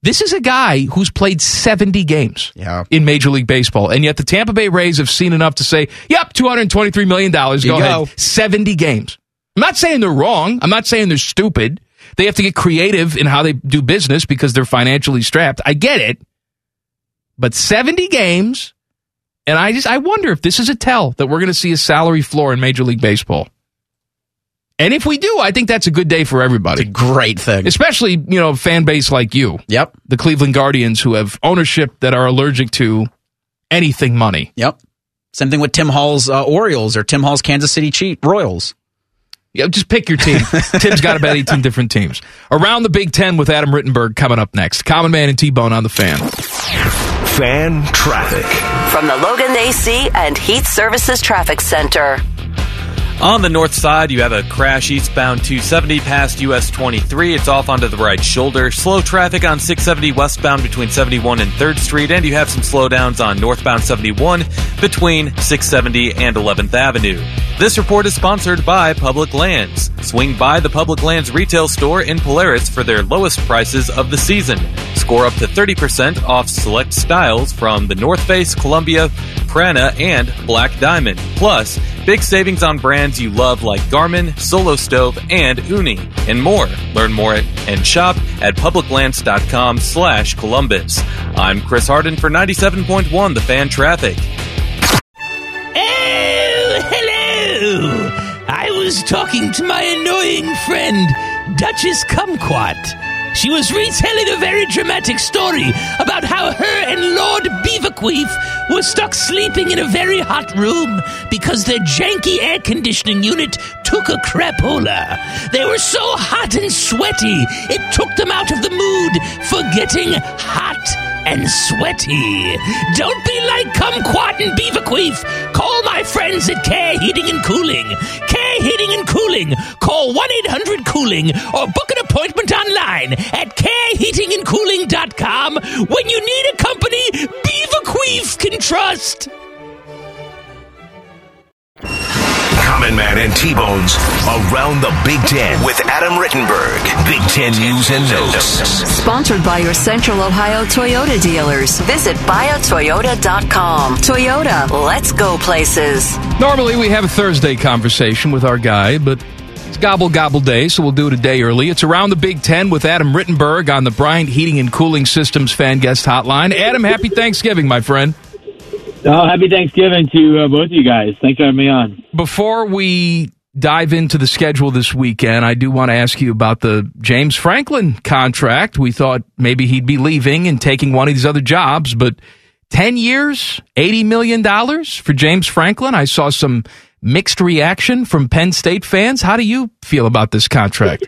[0.02, 2.82] this is a guy who's played 70 games Yeah.
[2.90, 5.86] in Major League Baseball, and yet the Tampa Bay Rays have seen enough to say,
[6.08, 7.64] "Yep, 223 million dollars.
[7.64, 8.08] Go You ahead, go.
[8.16, 9.16] 70 games."
[9.56, 10.58] I'm not saying they're wrong.
[10.60, 11.80] I'm not saying they're stupid.
[12.16, 15.60] They have to get creative in how they do business because they're financially strapped.
[15.64, 16.20] I get it,
[17.38, 18.73] but 70 games,
[19.46, 21.72] and I just I wonder if this is a tell that we're going to see
[21.72, 23.48] a salary floor in Major League Baseball.
[24.78, 26.82] And if we do, I think that's a good day for everybody.
[26.82, 27.66] A great thing.
[27.66, 29.60] Especially, you know, fan base like you.
[29.68, 29.96] Yep.
[30.08, 33.06] The Cleveland Guardians who have ownership that are allergic to
[33.70, 34.52] anything money.
[34.56, 34.80] Yep.
[35.32, 38.74] Same thing with Tim Hall's uh, Orioles or Tim Hall's Kansas City Chief Royals.
[39.52, 40.40] Yeah, just pick your team.
[40.80, 42.20] Tim's got about 18 different teams.
[42.50, 44.82] Around the Big Ten with Adam Rittenberg coming up next.
[44.82, 47.13] Common Man and T-Bone on the fan.
[47.36, 48.46] Fan traffic.
[48.92, 52.18] From the Logan AC and Heat Services Traffic Center.
[53.20, 57.34] On the north side, you have a crash eastbound 270 past US 23.
[57.34, 58.70] It's off onto the right shoulder.
[58.70, 63.24] Slow traffic on 670 westbound between 71 and 3rd Street, and you have some slowdowns
[63.24, 64.44] on northbound 71
[64.80, 67.22] between 670 and 11th Avenue.
[67.58, 69.90] This report is sponsored by Public Lands.
[70.02, 74.18] Swing by the Public Lands retail store in Polaris for their lowest prices of the
[74.18, 74.58] season.
[74.96, 79.08] Score up to 30% off select styles from the North Face, Columbia,
[79.46, 81.18] Prana, and Black Diamond.
[81.36, 86.68] Plus, big savings on brands you love like Garmin, Solo Stove, and Ooni, and more.
[86.94, 91.00] Learn more at, and shop at publiclands.com slash Columbus.
[91.36, 94.16] I'm Chris Harden for 97.1 The Fan Traffic.
[95.76, 98.10] Oh, hello!
[98.48, 103.03] I was talking to my annoying friend, Duchess Kumquat.
[103.34, 105.68] She was retelling a very dramatic story
[105.98, 111.64] about how her and Lord Beaverqueef were stuck sleeping in a very hot room because
[111.64, 115.18] their janky air conditioning unit took a crapola.
[115.50, 119.12] They were so hot and sweaty, it took them out of the mood
[119.48, 122.56] for getting hot and sweaty.
[122.94, 125.24] Don't be like Kumquat and Beaverqueef.
[125.52, 127.86] Call my friends at Care Heating and Cooling.
[128.28, 129.54] Care Heating and Cooling.
[129.80, 135.54] Call 1 800 Cooling or book an appointment online at careheatingandcooling.com
[135.88, 139.28] when you need a company Beaverqueef can trust.
[142.64, 143.96] Common Man and T-Bones
[144.50, 146.80] around the Big Ten with Adam Rittenberg.
[147.06, 148.44] Big Ten News and Notes.
[148.98, 151.78] Sponsored by your Central Ohio Toyota dealers.
[151.82, 153.96] Visit biotoyota.com.
[153.96, 156.16] Toyota, let's go places.
[156.40, 159.22] Normally, we have a Thursday conversation with our guy, but
[159.68, 161.68] it's gobble gobble day, so we'll do it a day early.
[161.68, 165.52] It's around the Big Ten with Adam Rittenberg on the Bryant Heating and Cooling Systems
[165.52, 166.54] fan guest hotline.
[166.54, 168.14] Adam, happy Thanksgiving, my friend.
[169.06, 171.14] Oh, happy Thanksgiving to uh, both of you guys.
[171.20, 172.02] Thanks for having me on.
[172.14, 176.60] Before we dive into the schedule this weekend, I do want to ask you about
[176.60, 178.78] the James Franklin contract.
[178.78, 182.16] We thought maybe he'd be leaving and taking one of these other jobs, but
[182.70, 184.42] 10 years, $80 million
[184.84, 185.94] for James Franklin.
[185.94, 186.64] I saw some
[187.02, 189.22] mixed reaction from Penn State fans.
[189.22, 191.06] How do you feel about this contract?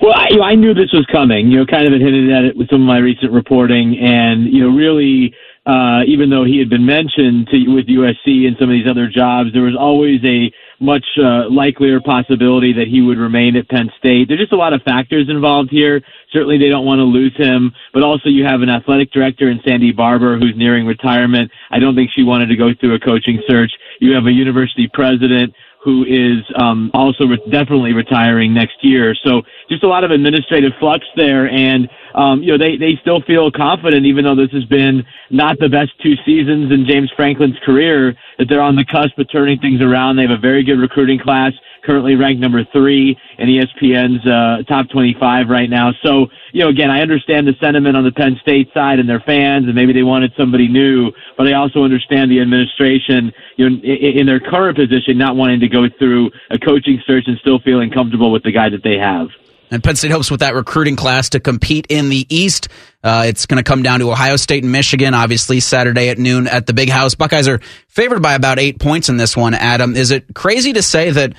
[0.00, 1.50] Well, I, you know, I knew this was coming.
[1.50, 4.44] You know, kind of had hinted at it with some of my recent reporting, and
[4.44, 5.34] you know, really,
[5.68, 9.06] uh, even though he had been mentioned to, with USC and some of these other
[9.06, 10.50] jobs, there was always a
[10.80, 14.28] much uh, likelier possibility that he would remain at Penn State.
[14.28, 16.00] There's just a lot of factors involved here.
[16.32, 19.60] Certainly, they don't want to lose him, but also you have an athletic director in
[19.62, 21.50] Sandy Barbour who's nearing retirement.
[21.70, 23.72] I don't think she wanted to go through a coaching search.
[24.00, 25.52] You have a university president
[25.84, 29.14] who is um, also re- definitely retiring next year.
[29.24, 33.22] So just a lot of administrative flux there, and um, you know they they still
[33.22, 37.58] feel confident, even though this has been not the best two seasons in James Franklin's
[37.64, 40.16] career, that they're on the cusp of turning things around.
[40.16, 41.52] They have a very good recruiting class
[41.84, 45.92] currently ranked number three in ESPN's uh, top 25 right now.
[46.02, 49.20] So, you know, again, I understand the sentiment on the Penn State side and their
[49.20, 53.76] fans, and maybe they wanted somebody new, but I also understand the administration, you know,
[53.76, 57.58] in, in their current position, not wanting to go through a coaching search and still
[57.60, 59.28] feeling comfortable with the guy that they have.
[59.70, 62.68] And Penn State hopes with that recruiting class to compete in the East.
[63.02, 66.46] Uh, it's going to come down to Ohio State and Michigan, obviously, Saturday at noon
[66.46, 67.14] at the Big House.
[67.14, 69.94] Buckeyes are favored by about eight points in this one, Adam.
[69.96, 71.34] Is it crazy to say that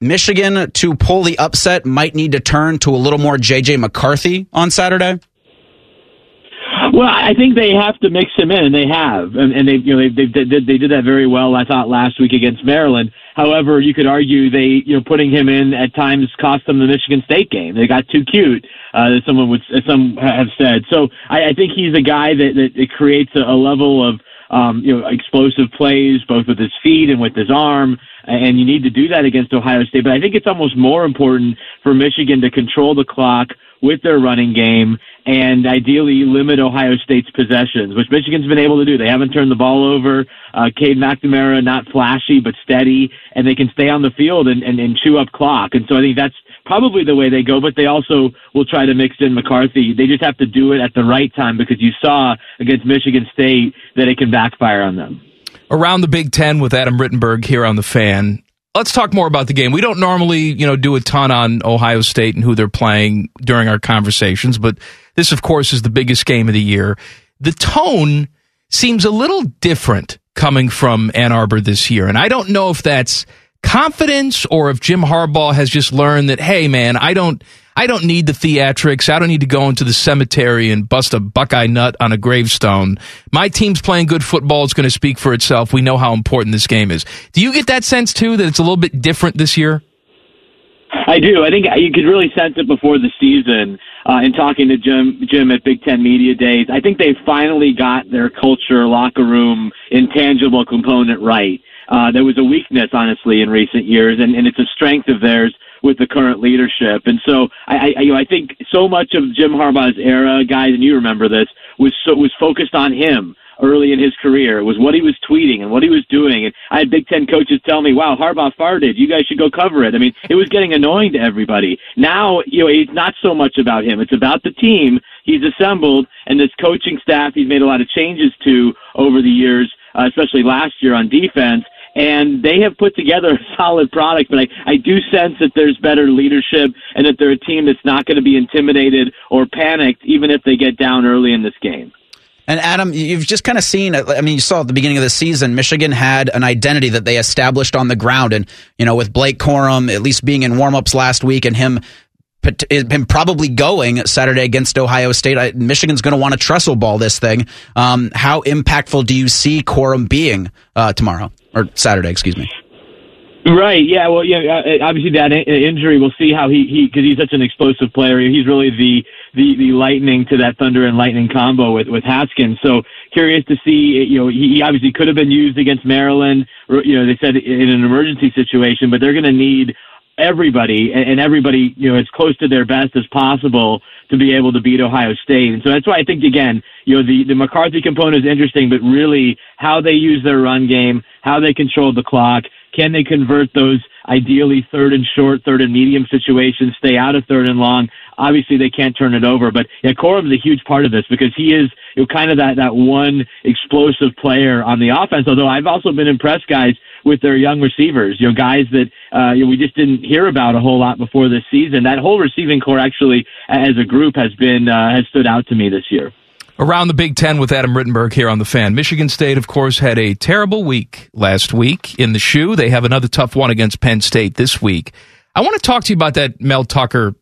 [0.00, 3.76] Michigan, to pull the upset, might need to turn to a little more J.J.
[3.76, 5.20] McCarthy on Saturday?
[6.92, 9.76] Well, I think they have to mix him in, and they have, and, and they,
[9.76, 11.54] you know, they, they did they did that very well.
[11.54, 13.12] I thought last week against Maryland.
[13.36, 16.86] However, you could argue they, you know, putting him in at times cost them the
[16.86, 17.74] Michigan State game.
[17.74, 20.82] They got too cute, uh, as someone would, as some have said.
[20.90, 24.20] So I, I think he's a guy that that it creates a, a level of
[24.50, 27.96] um, you know, explosive plays, both with his feet and with his arm.
[28.24, 30.04] And you need to do that against Ohio State.
[30.04, 33.48] But I think it's almost more important for Michigan to control the clock
[33.82, 38.84] with their running game and ideally limit Ohio State's possessions, which Michigan's been able to
[38.84, 38.98] do.
[38.98, 40.24] They haven't turned the ball over.
[40.52, 44.62] Uh, Cade McNamara, not flashy, but steady, and they can stay on the field and,
[44.62, 45.70] and, and chew up clock.
[45.74, 48.86] And so I think that's probably the way they go, but they also will try
[48.86, 49.94] to mix in McCarthy.
[49.94, 53.26] They just have to do it at the right time because you saw against Michigan
[53.32, 55.20] State that it can backfire on them.
[55.70, 58.42] Around the Big Ten with Adam Rittenberg here on the fan.
[58.74, 59.72] Let's talk more about the game.
[59.72, 63.30] We don't normally, you know, do a ton on Ohio State and who they're playing
[63.40, 64.78] during our conversations, but
[65.16, 66.96] this, of course, is the biggest game of the year.
[67.40, 68.28] The tone
[68.68, 72.82] seems a little different coming from Ann Arbor this year, and I don't know if
[72.82, 73.26] that's
[73.62, 77.42] confidence or if Jim Harbaugh has just learned that, hey, man, I don't.
[77.80, 79.08] I don't need the theatrics.
[79.08, 82.18] I don't need to go into the cemetery and bust a Buckeye nut on a
[82.18, 82.98] gravestone.
[83.32, 84.64] My team's playing good football.
[84.64, 85.72] It's going to speak for itself.
[85.72, 87.06] We know how important this game is.
[87.32, 89.82] Do you get that sense too that it's a little bit different this year?
[90.92, 91.42] I do.
[91.42, 93.78] I think you could really sense it before the season.
[94.04, 97.72] Uh, in talking to Jim, Jim at Big Ten Media Days, I think they finally
[97.72, 101.62] got their culture, locker room, intangible component right.
[101.90, 105.20] Uh, there was a weakness, honestly, in recent years, and, and it's a strength of
[105.20, 107.02] theirs with the current leadership.
[107.06, 110.70] And so I, I, you know, I think so much of Jim Harbaugh's era, guys,
[110.74, 111.48] and you remember this,
[111.78, 114.58] was so, was focused on him early in his career.
[114.58, 116.46] It was what he was tweeting and what he was doing.
[116.46, 118.96] And I had Big Ten coaches tell me, wow, Harbaugh farted.
[118.96, 119.94] You guys should go cover it.
[119.94, 121.78] I mean, it was getting annoying to everybody.
[121.96, 124.00] Now, you know, it's not so much about him.
[124.00, 127.88] It's about the team he's assembled and this coaching staff he's made a lot of
[127.88, 132.94] changes to over the years, uh, especially last year on defense and they have put
[132.94, 134.30] together a solid product.
[134.30, 137.84] But I, I do sense that there's better leadership and that they're a team that's
[137.84, 141.54] not going to be intimidated or panicked, even if they get down early in this
[141.60, 141.92] game.
[142.46, 143.94] And Adam, you've just kind of seen.
[143.94, 147.04] I mean, you saw at the beginning of the season, Michigan had an identity that
[147.04, 150.54] they established on the ground, and you know, with Blake Corum at least being in
[150.54, 151.78] warmups last week, and him
[152.70, 155.54] him probably going Saturday against Ohio State.
[155.54, 157.46] Michigan's going to want to trestle ball this thing.
[157.76, 162.10] Um, how impactful do you see Corum being uh, tomorrow or Saturday?
[162.10, 162.50] Excuse me.
[163.46, 163.82] Right.
[163.86, 164.08] Yeah.
[164.08, 164.22] Well.
[164.22, 164.60] Yeah.
[164.60, 165.98] Uh, obviously, that injury.
[165.98, 168.20] We'll see how he he because he's such an explosive player.
[168.20, 169.02] He's really the
[169.34, 172.58] the the lightning to that thunder and lightning combo with with Haskins.
[172.62, 172.82] So
[173.12, 174.04] curious to see.
[174.04, 176.46] You know, he obviously could have been used against Maryland.
[176.68, 179.74] You know, they said in an emergency situation, but they're going to need
[180.20, 183.80] everybody and everybody, you know, as close to their best as possible
[184.10, 185.52] to be able to beat Ohio State.
[185.52, 188.68] And so that's why I think again, you know, the, the McCarthy component is interesting,
[188.68, 193.02] but really how they use their run game, how they control the clock, can they
[193.02, 197.58] convert those ideally third and short, third and medium situations, stay out of third and
[197.58, 197.88] long?
[198.18, 201.32] Obviously, they can't turn it over, but yeah, Corum's a huge part of this because
[201.36, 205.26] he is you know, kind of that, that one explosive player on the offense.
[205.26, 208.16] Although I've also been impressed, guys, with their young receivers.
[208.20, 210.98] You know, guys that uh, you know, we just didn't hear about a whole lot
[210.98, 211.84] before this season.
[211.84, 215.54] That whole receiving core actually, as a group, has been uh, has stood out to
[215.54, 216.12] me this year.
[216.58, 218.74] Around the Big Ten with Adam Rittenberg here on the fan.
[218.74, 222.54] Michigan State, of course, had a terrible week last week in the shoe.
[222.54, 224.92] They have another tough one against Penn State this week.
[225.34, 227.14] I want to talk to you about that Mel Tucker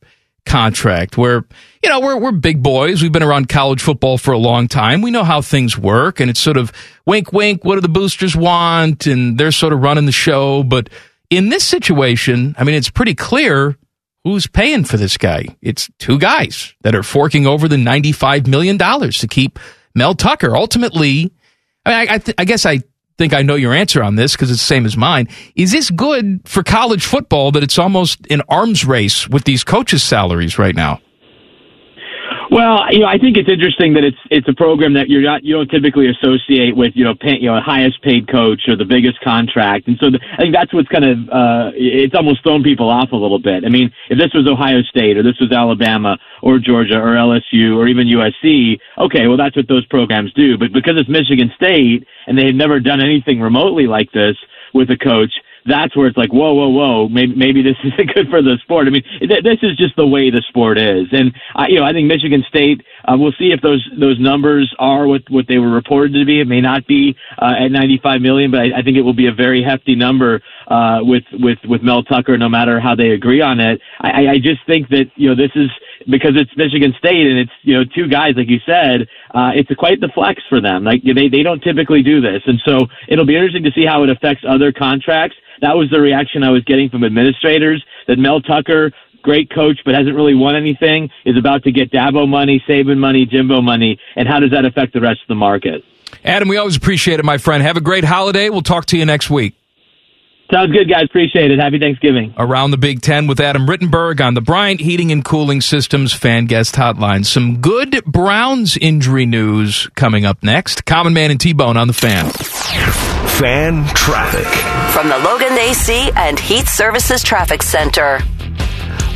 [0.48, 1.44] contract where,
[1.82, 3.02] you know, we're, we're big boys.
[3.02, 5.02] We've been around college football for a long time.
[5.02, 6.72] We know how things work and it's sort of
[7.06, 7.64] wink, wink.
[7.64, 9.06] What do the boosters want?
[9.06, 10.64] And they're sort of running the show.
[10.64, 10.88] But
[11.30, 13.76] in this situation, I mean, it's pretty clear
[14.24, 15.56] who's paying for this guy.
[15.62, 19.58] It's two guys that are forking over the $95 million to keep
[19.94, 20.56] Mel Tucker.
[20.56, 21.32] Ultimately,
[21.84, 22.80] I mean, I, I, th- I guess I
[23.18, 25.28] think I know your answer on this because it's the same as mine.
[25.56, 30.02] Is this good for college football that it's almost an arms race with these coaches'
[30.02, 31.00] salaries right now?
[32.50, 35.44] Well, you know, I think it's interesting that it's it's a program that you're not
[35.44, 38.86] you don't typically associate with you know pay, you know highest paid coach or the
[38.86, 42.62] biggest contract, and so the, I think that's what's kind of uh, it's almost thrown
[42.62, 43.64] people off a little bit.
[43.66, 47.76] I mean, if this was Ohio State or this was Alabama or Georgia or LSU
[47.76, 50.56] or even USC, okay, well that's what those programs do.
[50.56, 54.36] But because it's Michigan State and they had never done anything remotely like this
[54.72, 55.32] with a coach,
[55.66, 58.86] that's where it's like, whoa, whoa, whoa, maybe, maybe this isn't good for the sport.
[58.86, 61.06] I mean, th- this is just the way the sport is.
[61.12, 64.72] And, I, you know, I think Michigan State, uh, we'll see if those, those numbers
[64.78, 66.40] are what, what they were reported to be.
[66.40, 69.26] It may not be, uh, at 95 million, but I, I think it will be
[69.26, 73.40] a very hefty number, uh, with, with, with Mel Tucker, no matter how they agree
[73.40, 73.80] on it.
[74.00, 75.70] I, I just think that, you know, this is,
[76.08, 79.70] because it's Michigan State and it's you know two guys like you said, uh, it's
[79.78, 80.84] quite the flex for them.
[80.84, 84.02] Like they they don't typically do this, and so it'll be interesting to see how
[84.04, 85.36] it affects other contracts.
[85.60, 89.94] That was the reaction I was getting from administrators that Mel Tucker, great coach, but
[89.94, 94.28] hasn't really won anything, is about to get Dabo money, Saban money, Jimbo money, and
[94.28, 95.84] how does that affect the rest of the market?
[96.24, 97.62] Adam, we always appreciate it, my friend.
[97.62, 98.50] Have a great holiday.
[98.50, 99.57] We'll talk to you next week.
[100.50, 101.04] Sounds good, guys.
[101.04, 101.58] Appreciate it.
[101.58, 102.32] Happy Thanksgiving.
[102.38, 106.46] Around the Big Ten with Adam Rittenberg on the Bryant Heating and Cooling Systems fan
[106.46, 107.26] guest hotline.
[107.26, 110.86] Some good Browns injury news coming up next.
[110.86, 112.30] Common Man and T Bone on the fan.
[112.30, 114.46] Fan traffic.
[114.94, 118.20] From the Logan AC and Heat Services Traffic Center.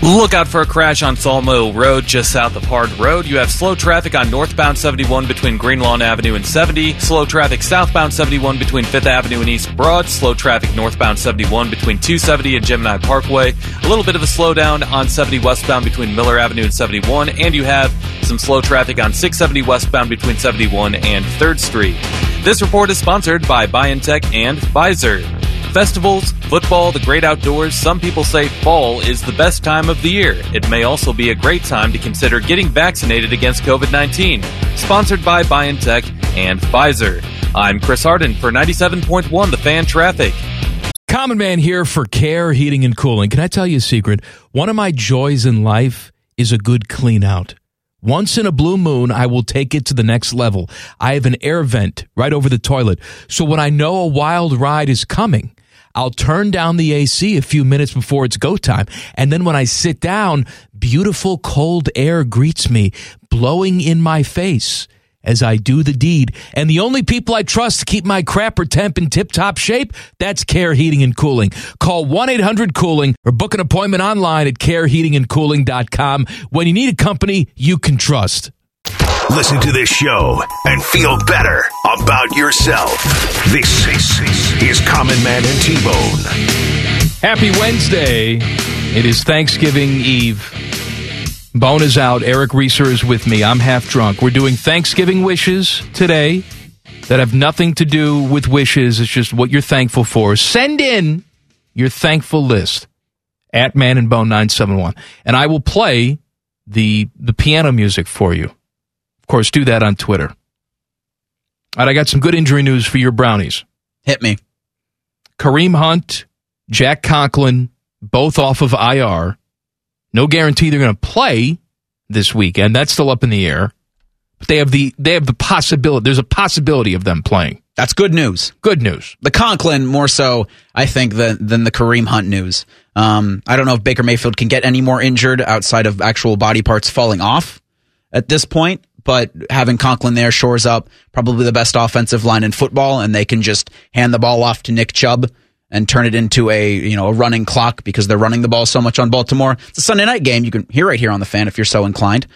[0.03, 3.25] Look out for a crash on Sawmill Road just south of Hard Road.
[3.25, 6.99] You have slow traffic on northbound 71 between Greenlawn Avenue and 70.
[6.99, 10.09] Slow traffic southbound 71 between 5th Avenue and East Broad.
[10.09, 13.55] Slow traffic northbound 71 between 270 and Gemini Parkway.
[13.85, 17.29] A little bit of a slowdown on 70 westbound between Miller Avenue and 71.
[17.29, 17.93] And you have
[18.25, 21.97] some slow traffic on 670 westbound between 71 and 3rd Street.
[22.43, 25.52] This report is sponsored by BioNTech and Pfizer.
[25.73, 30.11] Festivals, football, the great outdoors, some people say fall is the best time of the
[30.11, 30.35] year.
[30.53, 34.43] It may also be a great time to consider getting vaccinated against COVID 19.
[34.77, 36.05] Sponsored by BioNTech
[36.37, 37.25] and Pfizer.
[37.55, 40.35] I'm Chris Harden for 97.1 The Fan Traffic.
[41.09, 43.29] Common Man here for Care Heating and Cooling.
[43.29, 44.25] Can I tell you a secret?
[44.53, 47.55] One of my joys in life is a good clean out.
[48.01, 50.69] Once in a blue moon, I will take it to the next level.
[50.99, 52.99] I have an air vent right over the toilet.
[53.29, 55.55] So when I know a wild ride is coming,
[55.95, 58.87] I'll turn down the AC a few minutes before it's go time.
[59.15, 60.47] And then when I sit down,
[60.79, 62.93] beautiful cold air greets me,
[63.31, 64.89] blowing in my face
[65.25, 66.35] as I do the deed.
[66.55, 69.93] And the only people I trust to keep my crapper temp in tip top shape,
[70.19, 71.51] that's Care Heating and Cooling.
[71.81, 76.97] Call 1 800 Cooling or book an appointment online at careheatingandcooling.com when you need a
[76.97, 78.51] company you can trust.
[79.31, 81.65] Listen to this show and feel better
[81.97, 83.03] about yourself.
[83.51, 83.89] This
[84.63, 86.19] is Common Man and T Bone.
[87.23, 88.39] Happy Wednesday.
[88.97, 90.53] It is Thanksgiving Eve.
[91.55, 92.23] Bone is out.
[92.23, 93.43] Eric Reeser is with me.
[93.43, 94.21] I'm half drunk.
[94.21, 96.45] We're doing Thanksgiving wishes today
[97.09, 99.01] that have nothing to do with wishes.
[99.01, 100.37] It's just what you're thankful for.
[100.37, 101.25] Send in
[101.73, 102.87] your thankful list
[103.53, 104.95] at Man and Bone 971
[105.25, 106.19] and I will play
[106.67, 108.51] the the piano music for you.
[109.23, 110.29] Of course, do that on Twitter.
[110.29, 113.65] All right, I got some good injury news for your brownies.
[114.03, 114.37] Hit me.
[115.39, 116.27] Kareem Hunt,
[116.71, 117.71] Jack Conklin,
[118.03, 119.39] both off of IR.
[120.13, 121.59] No guarantee they're going to play
[122.09, 122.77] this weekend.
[122.77, 123.73] That's still up in the air.
[124.39, 126.05] But they have the they have the possibility.
[126.05, 127.63] There's a possibility of them playing.
[127.77, 128.53] That's good news.
[128.61, 129.17] Good news.
[129.23, 132.67] The Conklin more so, I think, than than the Kareem Hunt news.
[132.95, 136.37] Um, I don't know if Baker Mayfield can get any more injured outside of actual
[136.37, 137.63] body parts falling off
[138.13, 138.85] at this point.
[139.05, 143.25] But having Conklin there shores up probably the best offensive line in football, and they
[143.25, 145.31] can just hand the ball off to Nick Chubb
[145.71, 148.67] and turn it into a you know a running clock because they're running the ball
[148.67, 149.57] so much on Baltimore.
[149.69, 150.45] It's a Sunday night game.
[150.45, 152.27] You can hear right here on the fan if you're so inclined.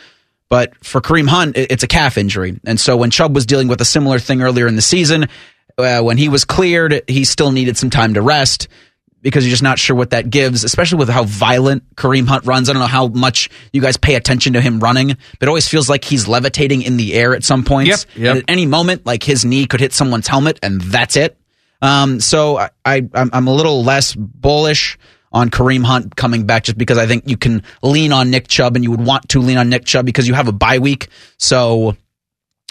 [0.49, 3.81] But for Kareem Hunt, it's a calf injury, and so when Chubb was dealing with
[3.81, 5.27] a similar thing earlier in the season,
[5.77, 8.69] uh, when he was cleared, he still needed some time to rest
[9.27, 12.71] because you're just not sure what that gives, especially with how violent Kareem Hunt runs.
[12.71, 15.67] I don't know how much you guys pay attention to him running, but it always
[15.67, 18.07] feels like he's levitating in the air at some points.
[18.15, 18.37] Yep, yep.
[18.37, 21.37] At any moment, like his knee could hit someone's helmet, and that's it.
[21.83, 24.97] Um, so I, I I'm a little less bullish
[25.33, 28.77] on Kareem Hunt coming back just because I think you can lean on Nick Chubb
[28.77, 31.09] and you would want to lean on Nick Chubb because you have a bye week.
[31.37, 31.97] So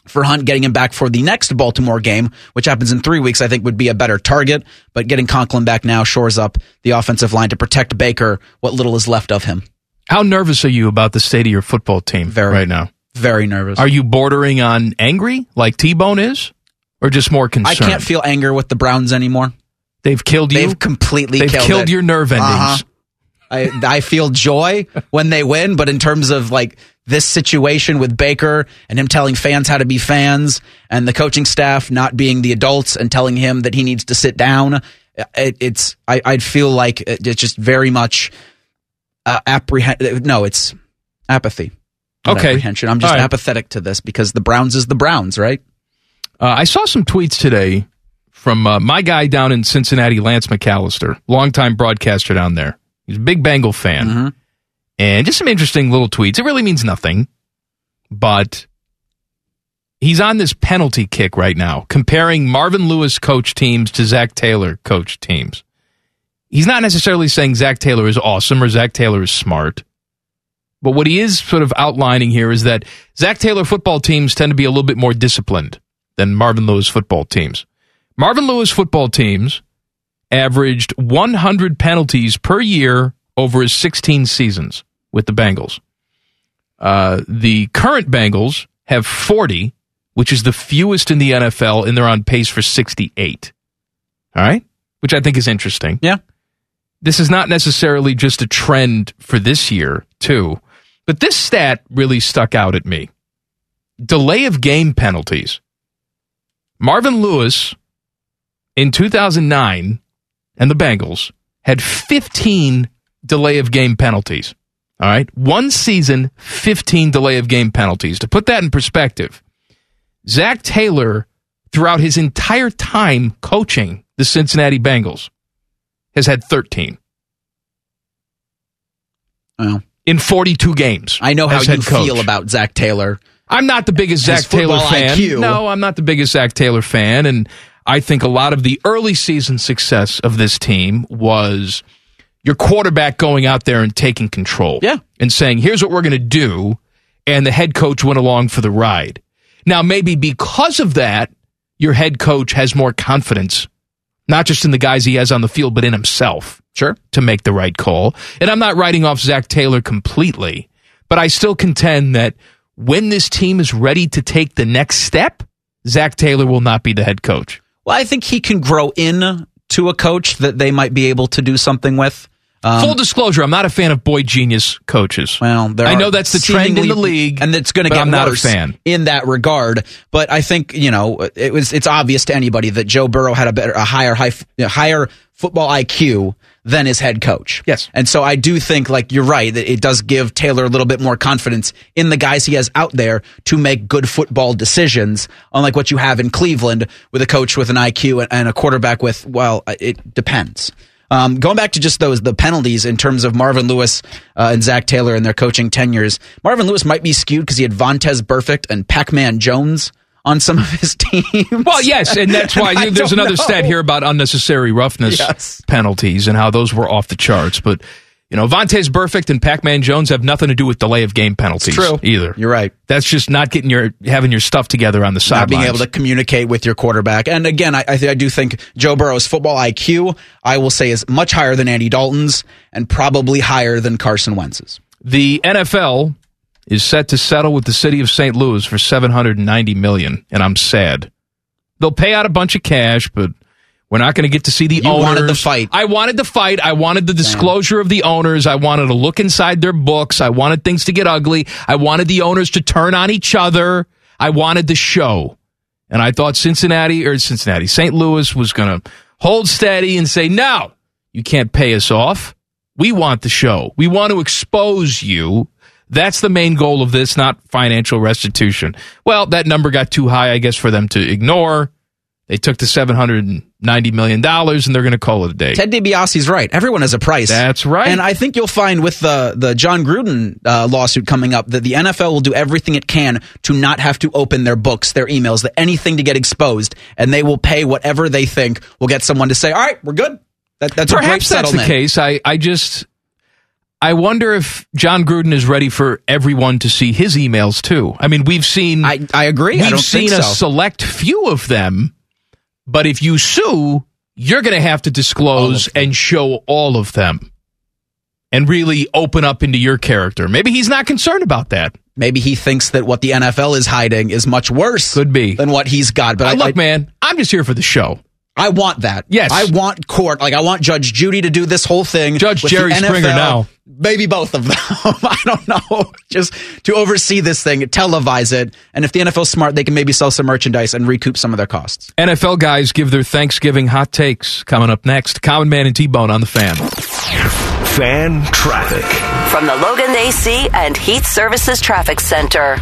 [0.07, 3.41] for Hunt getting him back for the next Baltimore game, which happens in three weeks,
[3.41, 4.63] I think would be a better target.
[4.93, 8.95] But getting Conklin back now shores up the offensive line to protect Baker, what little
[8.95, 9.63] is left of him.
[10.09, 12.53] How nervous are you about the state of your football team Very.
[12.53, 12.89] right now?
[13.15, 13.79] Very nervous.
[13.79, 16.51] Are you bordering on angry like T Bone is,
[17.01, 17.81] or just more concerned?
[17.81, 19.53] I can't feel anger with the Browns anymore.
[20.03, 20.59] They've killed you.
[20.59, 22.43] They've completely They've killed, killed your nerve endings.
[22.43, 22.77] Uh-huh.
[23.49, 28.17] I I feel joy when they win, but in terms of like this situation with
[28.17, 32.41] Baker and him telling fans how to be fans and the coaching staff not being
[32.41, 34.81] the adults and telling him that he needs to sit down,
[35.35, 38.31] it, it's I, I'd feel like it's just very much
[39.25, 40.25] uh, apprehend.
[40.25, 40.73] No, it's
[41.29, 41.71] apathy.
[42.27, 42.49] Okay.
[42.49, 42.89] apprehension.
[42.89, 43.21] I'm just right.
[43.21, 45.61] apathetic to this because the Browns is the Browns, right?
[46.39, 47.87] Uh, I saw some tweets today
[48.31, 52.77] from uh, my guy down in Cincinnati, Lance McAllister, longtime broadcaster down there.
[53.07, 54.07] He's a big Bengal fan.
[54.07, 54.27] Mm-hmm.
[54.97, 56.39] And just some interesting little tweets.
[56.39, 57.27] It really means nothing,
[58.09, 58.65] but
[59.99, 64.77] he's on this penalty kick right now, comparing Marvin Lewis coach teams to Zac Taylor
[64.83, 65.63] coach teams.
[66.49, 69.83] He's not necessarily saying Zac Taylor is awesome or Zac Taylor is smart.
[70.81, 72.85] But what he is sort of outlining here is that
[73.17, 75.79] Zac Taylor football teams tend to be a little bit more disciplined
[76.15, 77.65] than Marvin Lewis football teams.
[78.17, 79.61] Marvin Lewis football teams
[80.31, 85.79] averaged 100 penalties per year over his 16 seasons with the Bengals.
[86.79, 89.73] Uh, the current Bengals have 40,
[90.13, 93.53] which is the fewest in the NFL, and they're on pace for 68.
[94.35, 94.63] All right?
[94.99, 95.99] Which I think is interesting.
[96.01, 96.17] Yeah.
[97.01, 100.59] This is not necessarily just a trend for this year, too.
[101.05, 103.09] But this stat really stuck out at me.
[104.03, 105.61] Delay of game penalties.
[106.79, 107.75] Marvin Lewis
[108.75, 110.01] in 2009
[110.57, 111.31] and the Bengals
[111.63, 112.89] had 15
[113.25, 114.53] delay of game penalties.
[114.99, 115.27] All right.
[115.37, 118.19] One season, 15 delay of game penalties.
[118.19, 119.43] To put that in perspective,
[120.27, 121.27] Zac Taylor,
[121.71, 125.29] throughout his entire time coaching the Cincinnati Bengals,
[126.15, 126.97] has had 13
[129.59, 131.17] Well, in 42 games.
[131.21, 132.05] I know how you coach.
[132.05, 133.19] feel about Zac Taylor.
[133.47, 135.17] I'm not the biggest His Zac Taylor fan.
[135.17, 135.39] IQ.
[135.39, 137.25] No, I'm not the biggest Zac Taylor fan.
[137.25, 137.47] And
[137.85, 141.83] I think a lot of the early season success of this team was
[142.43, 144.79] your quarterback going out there and taking control.
[144.81, 144.97] Yeah.
[145.19, 146.77] And saying, here's what we're going to do.
[147.27, 149.21] And the head coach went along for the ride.
[149.65, 151.31] Now, maybe because of that,
[151.77, 153.67] your head coach has more confidence,
[154.27, 156.61] not just in the guys he has on the field, but in himself.
[156.75, 156.97] Sure.
[157.13, 158.15] To make the right call.
[158.39, 160.69] And I'm not writing off Zac Taylor completely,
[161.07, 162.35] but I still contend that
[162.75, 165.43] when this team is ready to take the next step,
[165.87, 167.61] Zac Taylor will not be the head coach.
[167.85, 171.27] Well, I think he can grow in to a coach that they might be able
[171.27, 172.27] to do something with.
[172.63, 175.39] Um, Full disclosure, I'm not a fan of boy genius coaches.
[175.39, 177.99] Well, there I know that's the trend in the league, and it's going to get
[177.99, 178.75] I'm not a fan.
[178.85, 179.85] in that regard.
[180.09, 183.47] But I think you know it was it's obvious to anybody that Joe Burrow had
[183.47, 186.33] a better, a higher, high, a higher football IQ
[186.65, 187.63] than his head coach.
[187.65, 190.67] Yes, and so I do think like you're right that it does give Taylor a
[190.67, 194.53] little bit more confidence in the guys he has out there to make good football
[194.53, 198.53] decisions, unlike what you have in Cleveland with a coach with an IQ and- a
[198.53, 200.71] quarterback with well, it depends.
[201.11, 204.01] Um, going back to just those the penalties in terms of Marvin Lewis
[204.35, 207.63] uh, and Zac Taylor and their coaching tenures, Marvin Lewis might be skewed because he
[207.63, 209.91] had Vontaze Burfict and Pac-Man Jones
[210.25, 211.45] on some of his teams.
[211.65, 213.35] Well, yes, and that's why I there's another know.
[213.35, 215.61] stat here about unnecessary roughness Yes.
[215.67, 217.59] penalties and how those were off the charts.
[217.61, 217.81] But
[218.31, 221.35] you know, Vontaze Burfict and Pac-Man Jones have nothing to do with delay of game
[221.35, 221.75] penalties.
[221.75, 221.99] true.
[222.01, 222.33] either.
[222.35, 222.73] You're right.
[222.87, 225.49] That's just not getting your having your stuff together on the Not sidelines.
[225.51, 228.59] being able to communicate with your quarterback, and again, I I, th- I do think
[228.75, 233.41] Joe Burrow's football IQ, I will say, is much higher than Andy Dalton's, and probably
[233.41, 234.79] higher than Carson Wentz's.
[235.03, 236.15] The NFL
[236.67, 238.35] is set to settle with the city of St.
[238.35, 241.11] Louis for 790 million, and I'm sad.
[241.79, 243.31] They'll pay out a bunch of cash, but
[243.89, 245.03] we're not going to get to see the You owners.
[245.03, 245.69] wanted the fight.
[245.71, 246.59] I wanted the fight.
[246.59, 248.47] I wanted the disclosure of the owners.
[248.47, 250.21] I wanted to look inside their books.
[250.21, 251.47] I wanted things to get ugly.
[251.67, 253.87] I wanted the owners to turn on each other.
[254.19, 255.37] I wanted the show.
[255.89, 257.93] And I thought Cincinnati or Cincinnati, St.
[257.93, 260.71] Louis was going to hold steady and say, no,
[261.13, 262.35] you can't pay us off.
[262.77, 263.71] We want the show.
[263.77, 265.47] We want to expose you.
[265.89, 268.75] That's the main goal of this, not financial restitution.
[269.05, 271.71] Well, that number got too high, I guess, for them to ignore.
[272.27, 275.53] They took the $790 million and they're going to call it a day.
[275.53, 276.49] Ted DiBiase's right.
[276.51, 277.29] Everyone has a price.
[277.29, 277.87] That's right.
[277.87, 281.61] And I think you'll find with the the Jon Gruden uh, lawsuit coming up that
[281.61, 285.05] the NFL will do everything it can to not have to open their books, their
[285.05, 289.03] emails, that anything to get exposed, and they will pay whatever they think will get
[289.03, 290.19] someone to say, "All right, we're good."
[290.61, 291.97] That, that's a great Perhaps that's the case.
[291.99, 292.87] I, I just
[293.81, 297.93] I wonder if Jon Gruden is ready for everyone to see his emails too.
[297.99, 299.57] I mean, we've seen I, I agree.
[299.57, 301.95] We've I don't seen think a select few of them,
[302.65, 307.31] but if you sue, you're going to have to disclose and show all of them
[308.31, 310.27] and really open up into your character.
[310.27, 311.77] Maybe he's not concerned about that.
[311.95, 315.35] Maybe he thinks that what the NFL is hiding is much worse Could be.
[315.35, 316.17] than what he's got.
[316.17, 317.99] But I, look, man, I'm just here for the show.
[318.37, 319.05] I want that.
[319.07, 319.31] Yes.
[319.31, 320.19] I want court.
[320.19, 322.17] Like I want Judge Judy to do this whole thing.
[322.17, 323.47] Judge with the Jerry Springer now.
[323.65, 324.55] Maybe both of them.
[324.59, 325.91] I don't know.
[326.09, 326.33] Just
[326.65, 330.11] to oversee this thing, televise it, and if the NFL's smart, they can maybe sell
[330.11, 331.91] some merchandise and recoup some of their costs.
[331.97, 335.21] NFL guys give their Thanksgiving hot takes coming up next.
[335.21, 336.55] Common Man and T Bone on the fan.
[337.75, 338.85] Fan traffic.
[339.31, 342.57] From the Logan AC and Heat Services Traffic Center.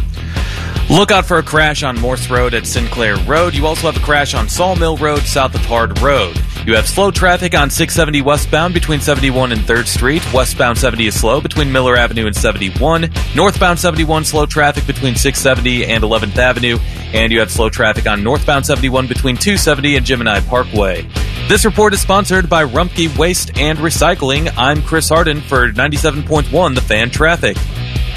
[0.90, 3.54] Look out for a crash on Morse Road at Sinclair Road.
[3.54, 6.38] You also have a crash on Sawmill Road south of Hard Road.
[6.66, 10.32] You have slow traffic on 670 westbound between 71 and 3rd Street.
[10.32, 13.10] Westbound 70 is slow between Miller Avenue and 71.
[13.34, 16.78] Northbound 71 slow traffic between 670 and 11th Avenue.
[17.12, 21.08] And you have slow traffic on northbound 71 between 270 and Gemini Parkway.
[21.48, 24.52] This report is sponsored by Rumpke Waste and Recycling.
[24.56, 27.56] I'm Chris Harden for 97.1 The Fan Traffic.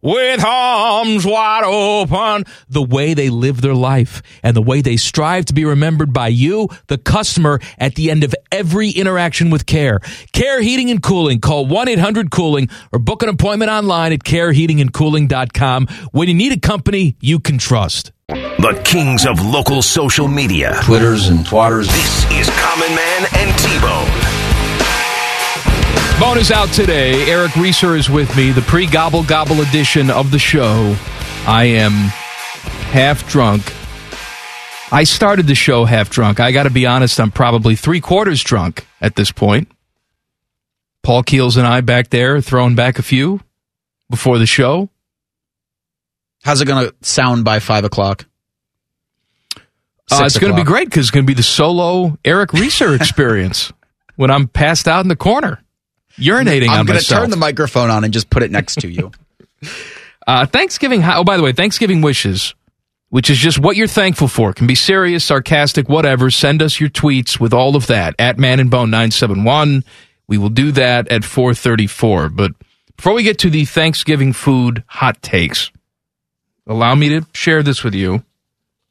[0.00, 5.46] With arms wide open, the way they live their life and the way they strive
[5.46, 9.98] to be remembered by you, the customer, at the end of every interaction with Care.
[10.32, 11.40] Care Heating and Cooling.
[11.40, 16.60] Call 1 800 Cooling or book an appointment online at careheatingandcooling.com when you need a
[16.60, 18.12] company you can trust.
[18.28, 20.78] The kings of local social media.
[20.84, 21.86] Twitters and twatters.
[21.86, 24.37] This is Common Man and T-Bone.
[26.20, 27.30] Bone is out today.
[27.30, 30.96] Eric Reeser is with me, the pre gobble gobble edition of the show.
[31.46, 31.92] I am
[32.90, 33.72] half drunk.
[34.90, 36.40] I started the show half drunk.
[36.40, 39.70] I got to be honest, I'm probably three quarters drunk at this point.
[41.02, 43.40] Paul Keels and I back there throwing back a few
[44.10, 44.90] before the show.
[46.42, 48.26] How's it going to sound by five o'clock?
[50.10, 52.94] Uh, it's going to be great because it's going to be the solo Eric Reeser
[52.96, 53.72] experience
[54.16, 55.62] when I'm passed out in the corner,
[56.18, 59.12] urinating I'm going to turn the microphone on and just put it next to you.
[60.28, 61.02] Uh, Thanksgiving.
[61.02, 62.54] Oh, by the way, Thanksgiving wishes,
[63.08, 66.30] which is just what you're thankful for, can be serious, sarcastic, whatever.
[66.30, 69.84] Send us your tweets with all of that at Man and Bone nine seven one.
[70.26, 72.28] We will do that at four thirty four.
[72.28, 72.52] But
[72.94, 75.70] before we get to the Thanksgiving food hot takes,
[76.66, 78.22] allow me to share this with you.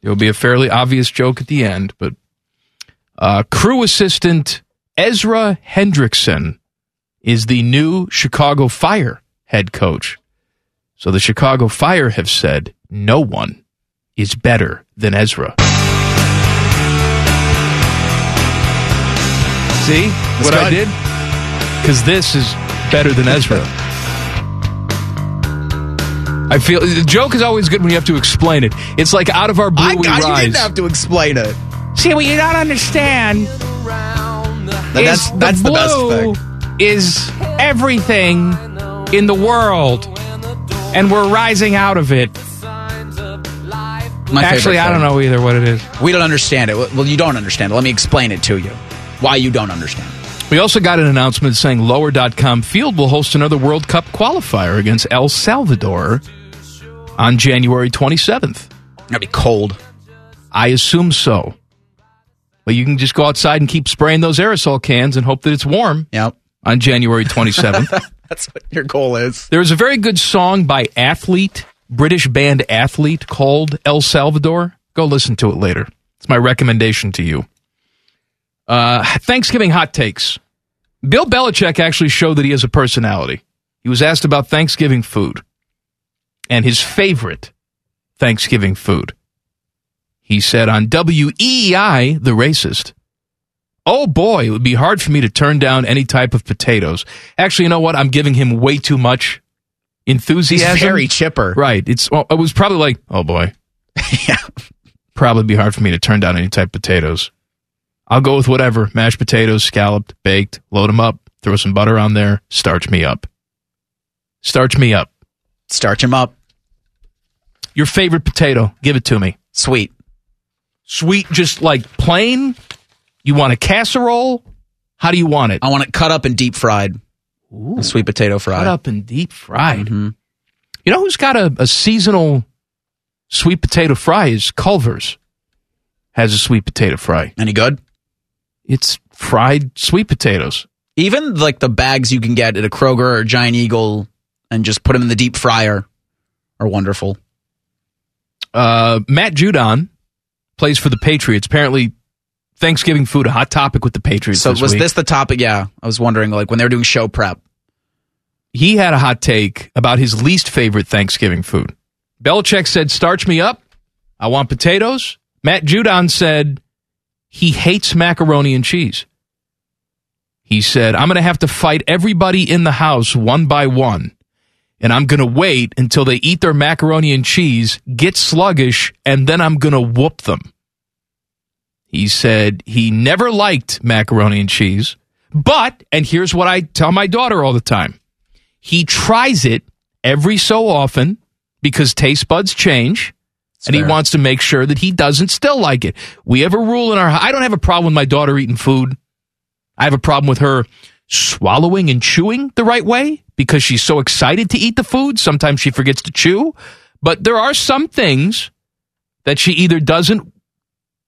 [0.01, 2.15] It will be a fairly obvious joke at the end, but
[3.19, 4.63] uh, crew assistant
[4.97, 6.57] Ezra Hendrickson
[7.27, 10.17] is the new Chicago Fire head coach.
[10.95, 13.65] So the Chicago Fire have said no one
[14.15, 15.53] is better than Ezra.
[19.83, 20.07] See
[20.39, 20.87] what I did?
[21.81, 22.49] Because this is
[22.91, 23.59] better than Ezra.
[26.49, 28.71] I feel the joke is always good when you have to explain it.
[28.97, 30.45] It's like out of our blue I we got you rise.
[30.45, 31.53] didn't have to explain it.
[31.95, 33.47] See, what you don't understand
[34.93, 36.46] That's is that's the the best thing.
[36.79, 38.53] Is everything
[39.13, 40.07] in the world,
[40.95, 42.29] and we're rising out of it.
[44.31, 45.81] My Actually, I don't know either what it is.
[46.01, 46.75] We don't understand it.
[46.75, 47.75] Well, you don't understand it.
[47.75, 48.71] Let me explain it to you.
[49.21, 50.11] Why you don't understand.
[50.51, 55.07] We also got an announcement saying Lower.com Field will host another World Cup qualifier against
[55.11, 56.21] El Salvador
[57.17, 58.69] on January 27th.
[59.07, 59.77] That'd be cold.
[60.51, 61.55] I assume so.
[62.65, 65.53] But you can just go outside and keep spraying those aerosol cans and hope that
[65.53, 66.35] it's warm Yep.
[66.67, 67.89] On January 27th.
[68.29, 69.47] That's what your goal is.
[69.47, 74.75] There's a very good song by Athlete, British band Athlete, called El Salvador.
[74.93, 75.87] Go listen to it later.
[76.17, 77.45] It's my recommendation to you.
[78.67, 80.39] Uh, Thanksgiving hot takes.
[81.07, 83.43] Bill Belichick actually showed that he has a personality.
[83.81, 85.41] He was asked about Thanksgiving food
[86.49, 87.53] and his favorite
[88.17, 89.13] Thanksgiving food.
[90.19, 92.91] He said on WEEI, the racist,
[93.89, 97.05] Oh boy, it would be hard for me to turn down any type of potatoes.
[97.37, 97.95] Actually, you know what?
[97.95, 99.41] I'm giving him way too much
[100.05, 100.71] enthusiasm.
[100.71, 101.53] He's very chipper.
[101.55, 101.87] Right.
[101.87, 103.53] It's well, it was probably like, oh boy.
[104.27, 104.35] yeah.
[105.13, 107.31] Probably be hard for me to turn down any type of potatoes.
[108.09, 108.91] I'll go with whatever.
[108.93, 113.25] Mashed potatoes, scalloped, baked, load them up, throw some butter on there, starch me up.
[114.41, 115.13] Starch me up.
[115.69, 116.35] Starch him up.
[117.73, 119.37] Your favorite potato, give it to me.
[119.53, 119.93] Sweet.
[120.83, 122.55] Sweet, just like plain?
[123.27, 124.41] You want a casserole?
[124.95, 125.59] How do you want it?
[125.61, 126.95] I want it cut up and deep fried.
[127.77, 128.59] A sweet potato fry.
[128.59, 129.87] Cut up and deep fried.
[129.87, 130.09] Mm-hmm.
[130.85, 132.45] You know who's got a, a seasonal
[133.27, 135.17] sweet potato fry is Culver's.
[136.11, 137.33] Has a sweet potato fry.
[137.37, 137.81] Any good?
[138.63, 140.65] It's fried sweet potatoes.
[140.95, 144.07] Even like the bags you can get at a Kroger or Giant Eagle
[144.49, 145.85] and just put them in the deep fryer
[146.61, 147.17] are wonderful.
[148.53, 149.89] Uh, Matt Judon
[150.57, 151.45] plays for the Patriots.
[151.45, 151.91] Apparently,
[152.59, 154.41] Thanksgiving food a hot topic with the Patriots.
[154.41, 154.81] So this was week.
[154.81, 155.39] this the topic?
[155.39, 157.39] Yeah, I was wondering like when they were doing show prep.
[158.53, 161.75] He had a hot take about his least favorite Thanksgiving food.
[162.23, 163.61] Belichick said, "Starch me up.
[164.19, 166.59] I want potatoes." Matt Judon said
[167.29, 169.05] he hates macaroni and cheese.
[170.41, 174.13] He said, "I'm going to have to fight everybody in the house one by one."
[174.79, 179.27] And I'm going to wait until they eat their macaroni and cheese, get sluggish, and
[179.27, 180.53] then I'm going to whoop them.
[181.97, 184.97] He said he never liked macaroni and cheese,
[185.33, 187.99] but, and here's what I tell my daughter all the time
[188.59, 189.63] he tries it
[190.03, 191.17] every so often
[191.63, 193.15] because taste buds change.
[193.65, 195.95] and he wants to make sure that he doesn't still like it.
[196.23, 198.57] We have a rule in our I don't have a problem with my daughter eating
[198.57, 198.95] food.
[199.75, 200.65] I have a problem with her
[201.07, 205.17] swallowing and chewing the right way because she's so excited to eat the food.
[205.17, 206.53] Sometimes she forgets to chew.
[207.01, 208.51] But there are some things
[209.23, 210.31] that she either doesn't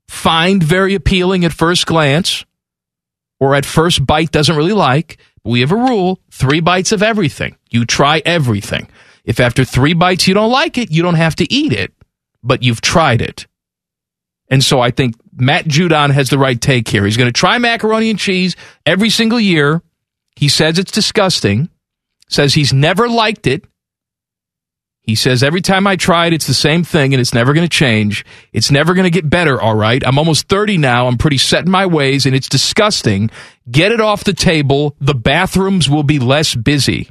[0.10, 2.44] find very appealing at first glance
[3.40, 5.18] or at first bite doesn't really like.
[5.44, 7.56] We have a rule three bites of everything.
[7.70, 8.90] You try everything.
[9.24, 11.94] If after three bites you don't like it, you don't have to eat it,
[12.44, 13.46] but you've tried it.
[14.50, 17.06] And so I think Matt Judon has the right take here.
[17.06, 18.56] He's going to try macaroni and cheese
[18.88, 19.84] every single year.
[20.36, 21.70] He says it's disgusting,
[22.30, 23.64] says he's never liked it.
[25.10, 27.68] He says every time I try it, it's the same thing and it's never going
[27.68, 28.24] to change.
[28.54, 30.06] It's never going to get better, all right?
[30.06, 31.08] I'm almost 30 now.
[31.08, 33.32] I'm pretty set in my ways and it's disgusting.
[33.72, 34.96] Get it off the table.
[35.02, 37.10] The bathrooms will be less busy.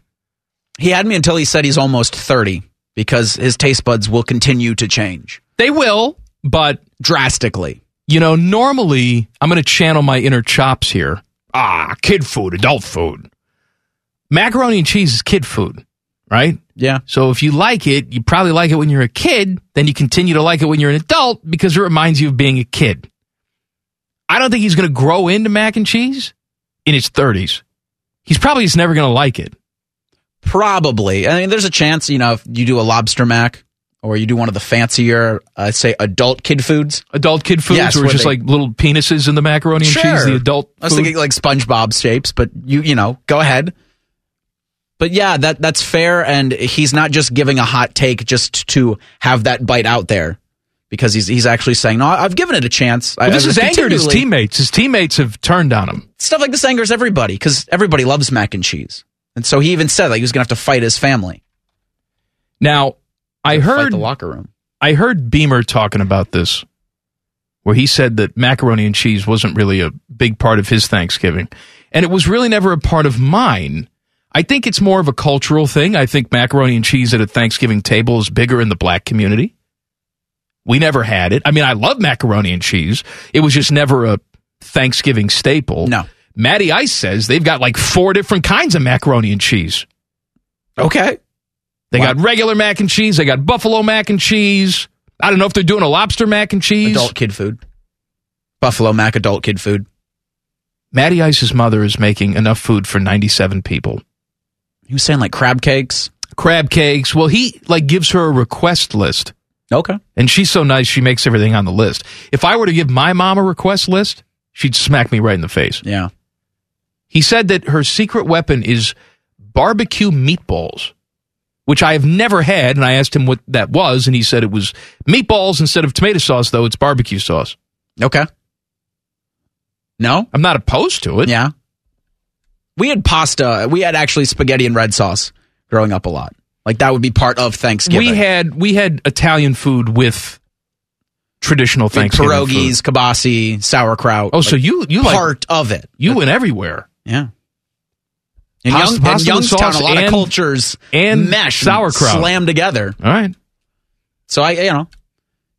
[0.78, 2.62] He had me until he said he's almost 30
[2.94, 5.42] because his taste buds will continue to change.
[5.56, 7.82] They will, but drastically.
[8.06, 11.20] You know, normally I'm going to channel my inner chops here.
[11.52, 13.28] Ah, kid food, adult food.
[14.30, 15.84] Macaroni and cheese is kid food,
[16.30, 16.58] right?
[16.74, 16.98] Yeah.
[17.06, 19.94] So if you like it, you probably like it when you're a kid, then you
[19.94, 22.64] continue to like it when you're an adult because it reminds you of being a
[22.64, 23.10] kid.
[24.28, 26.34] I don't think he's going to grow into mac and cheese
[26.86, 27.62] in his 30s.
[28.24, 29.54] He's probably just never going to like it.
[30.42, 31.28] Probably.
[31.28, 33.64] I mean, there's a chance, you know, if you do a lobster mac
[34.02, 37.04] or you do one of the fancier, uh, say, adult kid foods.
[37.12, 40.24] Adult kid foods Yes, where just they- like little penises in the macaroni and cheese,
[40.24, 40.96] the adult I was food.
[41.04, 43.74] thinking like SpongeBob shapes, but you, you know, go ahead.
[44.98, 48.98] But yeah, that that's fair, and he's not just giving a hot take just to
[49.20, 50.38] have that bite out there,
[50.88, 53.92] because he's he's actually saying, "No, I've given it a chance." I, this has angered
[53.92, 54.56] his teammates.
[54.56, 56.10] His teammates have turned on him.
[56.18, 59.04] Stuff like this angers everybody because everybody loves mac and cheese,
[59.36, 61.44] and so he even said like he was going to have to fight his family.
[62.60, 62.96] Now,
[63.44, 64.48] I heard the locker room.
[64.80, 66.64] I heard Beamer talking about this,
[67.62, 71.48] where he said that macaroni and cheese wasn't really a big part of his Thanksgiving,
[71.92, 73.88] and it was really never a part of mine.
[74.38, 75.96] I think it's more of a cultural thing.
[75.96, 79.56] I think macaroni and cheese at a Thanksgiving table is bigger in the black community.
[80.64, 81.42] We never had it.
[81.44, 83.02] I mean, I love macaroni and cheese.
[83.34, 84.20] It was just never a
[84.60, 85.88] Thanksgiving staple.
[85.88, 86.04] No.
[86.36, 89.88] Matty Ice says they've got like four different kinds of macaroni and cheese.
[90.78, 91.18] Okay.
[91.90, 93.16] They got regular mac and cheese.
[93.16, 94.86] They got buffalo mac and cheese.
[95.20, 96.94] I don't know if they're doing a lobster mac and cheese.
[96.94, 97.66] Adult kid food.
[98.60, 99.86] Buffalo mac adult kid food.
[100.92, 104.00] Matty Ice's mother is making enough food for 97 people.
[104.88, 106.10] He was saying like crab cakes.
[106.36, 107.14] Crab cakes.
[107.14, 109.34] Well, he like gives her a request list.
[109.70, 109.98] Okay.
[110.16, 112.04] And she's so nice, she makes everything on the list.
[112.32, 115.42] If I were to give my mom a request list, she'd smack me right in
[115.42, 115.82] the face.
[115.84, 116.08] Yeah.
[117.06, 118.94] He said that her secret weapon is
[119.38, 120.92] barbecue meatballs,
[121.66, 122.76] which I have never had.
[122.76, 124.72] And I asked him what that was, and he said it was
[125.06, 127.58] meatballs instead of tomato sauce, though it's barbecue sauce.
[128.00, 128.24] Okay.
[129.98, 130.26] No?
[130.32, 131.28] I'm not opposed to it.
[131.28, 131.50] Yeah.
[132.78, 133.66] We had pasta.
[133.70, 135.32] We had actually spaghetti and red sauce
[135.68, 136.34] growing up a lot.
[136.64, 138.08] Like that would be part of Thanksgiving.
[138.10, 140.38] We had we had Italian food with
[141.40, 142.94] traditional Thanksgiving pierogies, food.
[142.94, 144.30] kibasi, sauerkraut.
[144.32, 145.88] Oh, so like, you you like part of it.
[145.96, 146.88] You went everywhere.
[147.04, 147.28] Yeah.
[148.64, 152.14] In, Pasta- Young, in pasta with Youngstown, a lot and- of cultures and mesh, sauerkraut.
[152.14, 152.94] and slam together.
[153.02, 153.34] All right.
[154.26, 154.88] So I, you know,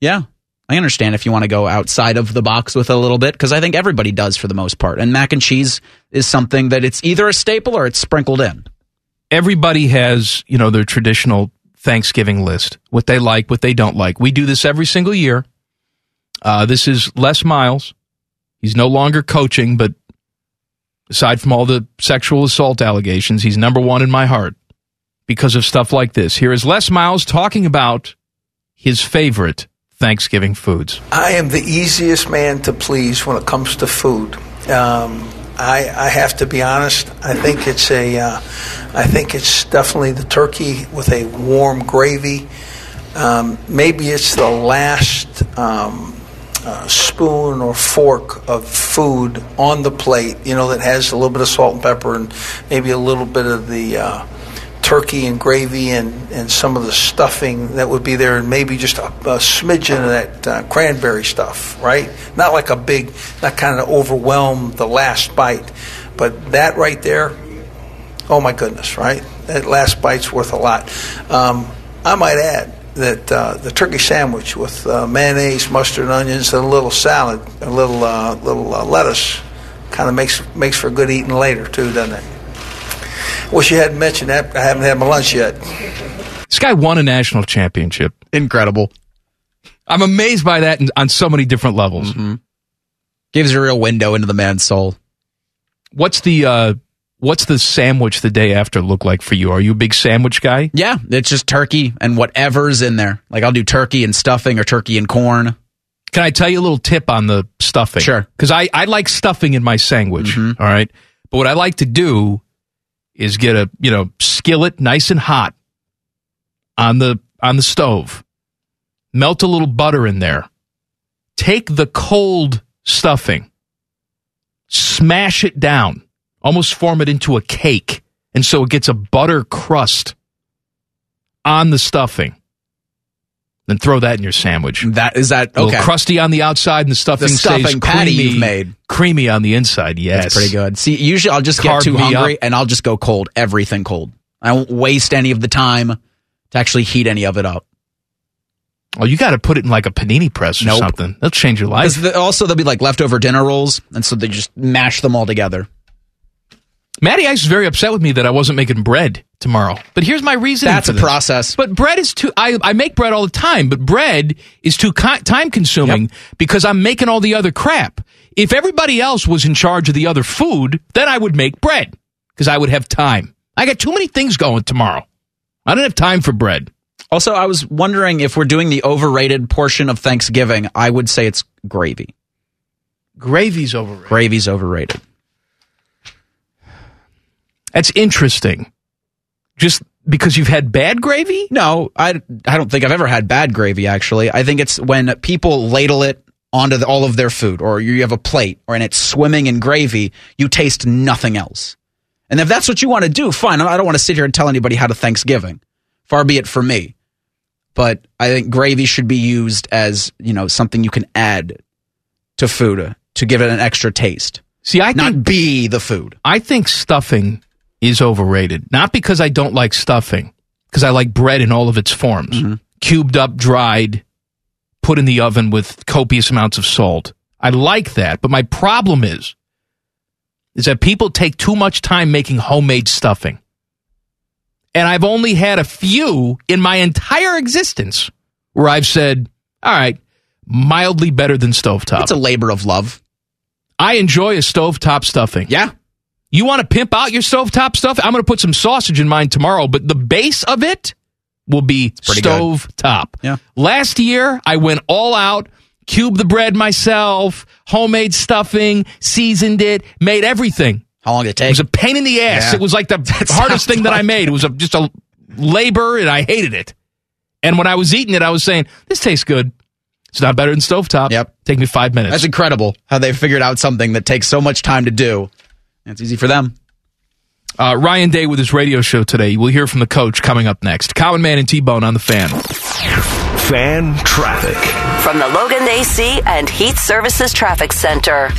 [0.02, 0.24] yeah,
[0.70, 3.34] I understand if you want to go outside of the box with a little bit
[3.34, 5.00] because I think everybody does for the most part.
[5.00, 8.66] And mac and cheese is something that it's either a staple or it's sprinkled in.
[9.32, 14.20] Everybody has, you know, their traditional Thanksgiving list, what they like, what they don't like.
[14.20, 15.44] We do this every single year.
[16.44, 17.96] Uh, this is Les Miles.
[18.60, 19.94] He's no longer coaching, but
[21.10, 24.56] aside from all the sexual assault allegations, he's number one in my heart
[25.26, 26.38] because of stuff like this.
[26.38, 28.16] Here is Les Miles talking about
[28.76, 29.68] his favorite
[30.00, 31.02] Thanksgiving foods.
[31.12, 34.36] I am the easiest man to please when it comes to food.
[34.70, 37.10] Um, I, I have to be honest.
[37.22, 38.18] I think it's a.
[38.18, 38.36] Uh,
[38.94, 42.48] I think it's definitely the turkey with a warm gravy.
[43.14, 46.16] Um, maybe it's the last um,
[46.64, 50.38] uh, spoon or fork of food on the plate.
[50.46, 52.34] You know that has a little bit of salt and pepper and
[52.70, 53.98] maybe a little bit of the.
[53.98, 54.28] Uh,
[54.90, 58.76] turkey and gravy and, and some of the stuffing that would be there, and maybe
[58.76, 62.10] just a, a smidgen of that uh, cranberry stuff, right?
[62.36, 63.14] Not like a big,
[63.44, 65.72] not kind of overwhelm the last bite,
[66.18, 67.38] but that right there,
[68.32, 69.24] oh my goodness, right?
[69.46, 70.90] That last bite's worth a lot.
[71.30, 71.68] Um,
[72.04, 76.66] I might add that uh, the turkey sandwich with uh, mayonnaise, mustard, and onions, and
[76.66, 79.40] a little salad, a little uh, little uh, lettuce,
[79.92, 82.39] kind of makes makes for good eating later too, doesn't it?
[83.52, 84.56] Wish you hadn't mentioned that.
[84.56, 85.60] I haven't had my lunch yet.
[86.50, 88.14] This guy won a national championship.
[88.34, 88.92] Incredible.
[89.88, 92.14] I'm amazed by that on so many different levels.
[93.34, 94.96] Gives a real window into the man's soul.
[95.92, 96.74] What's the uh,
[97.20, 99.52] what's the sandwich the day after look like for you?
[99.52, 100.72] Are you a big sandwich guy?
[100.74, 103.22] Yeah, it's just turkey and whatever's in there.
[103.30, 105.56] Like I'll do turkey and stuffing or turkey and corn.
[106.12, 108.02] Can I tell you a little tip on the stuffing?
[108.02, 108.22] Sure.
[108.22, 108.32] Mm-hmm.
[108.36, 110.38] Because I, I like stuffing in my sandwich.
[110.38, 110.90] all right.
[111.30, 112.42] But what I like to do
[113.20, 115.54] is get a you know skillet nice and hot
[116.78, 118.24] on the on the stove.
[119.14, 120.50] Melt a little butter in there.
[121.36, 123.52] Take the cold stuffing,
[124.68, 126.04] smash it down,
[126.42, 128.04] almost form it into a cake,
[128.34, 130.16] and so it gets a butter crust
[131.44, 132.39] on the stuffing.
[133.70, 134.84] Then throw that in your sandwich.
[134.88, 135.84] That is that A little okay.
[135.84, 138.74] crusty on the outside, and the stuffing, The stuffing stays patty creamy, you've made.
[138.88, 140.00] creamy on the inside.
[140.00, 140.78] Yes, That's pretty good.
[140.78, 142.40] See, usually I'll just Carb get too hungry up.
[142.42, 143.30] and I'll just go cold.
[143.36, 144.12] Everything cold.
[144.42, 145.90] I won't waste any of the time
[146.50, 147.66] to actually heat any of it up.
[149.00, 150.80] Oh, you got to put it in like a panini press or Nope.
[150.80, 151.14] something.
[151.14, 151.94] That'll change your life.
[152.02, 155.28] the- also there'll be like leftover dinner rolls, and so they just mash them all
[155.28, 155.68] together.
[157.02, 159.76] Matty Ice is very upset with me that I wasn't making bread tomorrow.
[159.94, 160.68] But here's my reason.
[160.68, 161.02] That's for a this.
[161.02, 161.56] process.
[161.56, 162.32] But bread is too.
[162.36, 166.66] I, I make bread all the time, but bread is too ki- time consuming because
[166.66, 168.02] I'm making all the other crap.
[168.36, 171.98] If everybody else was in charge of the other food, then I would make bread
[172.30, 173.36] because I would have time.
[173.56, 175.06] I got too many things going tomorrow.
[175.66, 176.72] I don't have time for bread.
[177.12, 180.68] Also, I was wondering if we're doing the overrated portion of Thanksgiving.
[180.76, 182.16] I would say it's gravy.
[183.18, 184.08] Gravy's overrated.
[184.08, 185.02] Gravy's overrated.
[187.72, 188.72] That's interesting.
[189.58, 191.48] Just because you've had bad gravy?
[191.52, 194.32] No, I, I don't think I've ever had bad gravy, actually.
[194.32, 198.02] I think it's when people ladle it onto the, all of their food, or you
[198.02, 201.78] have a plate, or and it's swimming in gravy, you taste nothing else.
[202.30, 203.60] And if that's what you want to do, fine.
[203.62, 205.62] I don't want to sit here and tell anybody how to Thanksgiving.
[206.06, 206.96] Far be it from me.
[207.74, 211.62] But I think gravy should be used as, you know, something you can add
[212.38, 214.42] to food to give it an extra taste.
[214.64, 216.18] See, I Not think, be the food.
[216.26, 217.44] I think stuffing
[217.82, 218.72] is overrated.
[218.72, 220.34] Not because I don't like stuffing,
[220.70, 222.42] because I like bread in all of its forms.
[222.42, 222.54] Mm-hmm.
[222.82, 224.04] Cubed up, dried,
[224.82, 227.14] put in the oven with copious amounts of salt.
[227.40, 229.36] I like that, but my problem is
[230.56, 233.40] is that people take too much time making homemade stuffing.
[234.76, 238.12] And I've only had a few in my entire existence
[238.54, 239.30] where I've said,
[239.64, 239.98] all right,
[240.46, 242.02] mildly better than stovetop.
[242.02, 243.02] It's a labor of love.
[243.78, 245.48] I enjoy a stovetop stuffing.
[245.50, 245.72] Yeah.
[246.32, 248.00] You want to pimp out your stovetop stuff?
[248.04, 250.94] I'm going to put some sausage in mine tomorrow, but the base of it
[251.48, 253.16] will be stovetop.
[253.24, 253.38] Yeah.
[253.56, 255.50] Last year, I went all out,
[255.88, 260.86] cubed the bread myself, homemade stuffing, seasoned it, made everything.
[261.02, 261.50] How long did it It take?
[261.52, 262.52] was a pain in the ass.
[262.52, 262.56] Yeah.
[262.56, 262.98] It was like the
[263.30, 264.28] hardest thing that I made.
[264.28, 264.92] It was a, just a
[265.38, 266.74] labor, and I hated it.
[267.42, 269.52] And when I was eating it, I was saying, "This tastes good.
[270.10, 271.34] It's not better than stovetop." Yep.
[271.46, 272.12] Take me five minutes.
[272.12, 275.30] That's incredible how they figured out something that takes so much time to do.
[275.90, 276.56] It's easy for them.
[277.58, 279.36] Uh, Ryan Day with his radio show today.
[279.36, 280.96] We'll hear from the coach coming up next.
[280.96, 283.29] Common Man and T Bone on the fan.
[283.50, 284.56] Fan traffic.
[285.02, 288.30] From the Logan AC and Heat Services Traffic Center.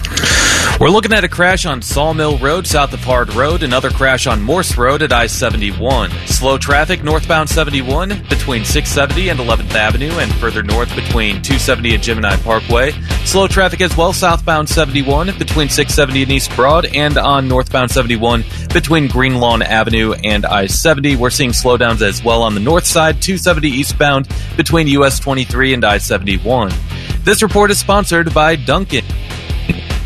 [0.81, 4.41] We're looking at a crash on Sawmill Road south of Hard Road, another crash on
[4.41, 6.11] Morse Road at I 71.
[6.27, 12.03] Slow traffic northbound 71 between 670 and 11th Avenue, and further north between 270 and
[12.03, 12.93] Gemini Parkway.
[13.25, 18.43] Slow traffic as well southbound 71 between 670 and East Broad, and on northbound 71
[18.73, 21.17] between Green Lawn Avenue and I 70.
[21.17, 25.85] We're seeing slowdowns as well on the north side, 270 eastbound between US 23 and
[25.85, 26.73] I 71.
[27.25, 29.05] This report is sponsored by Dunkin'.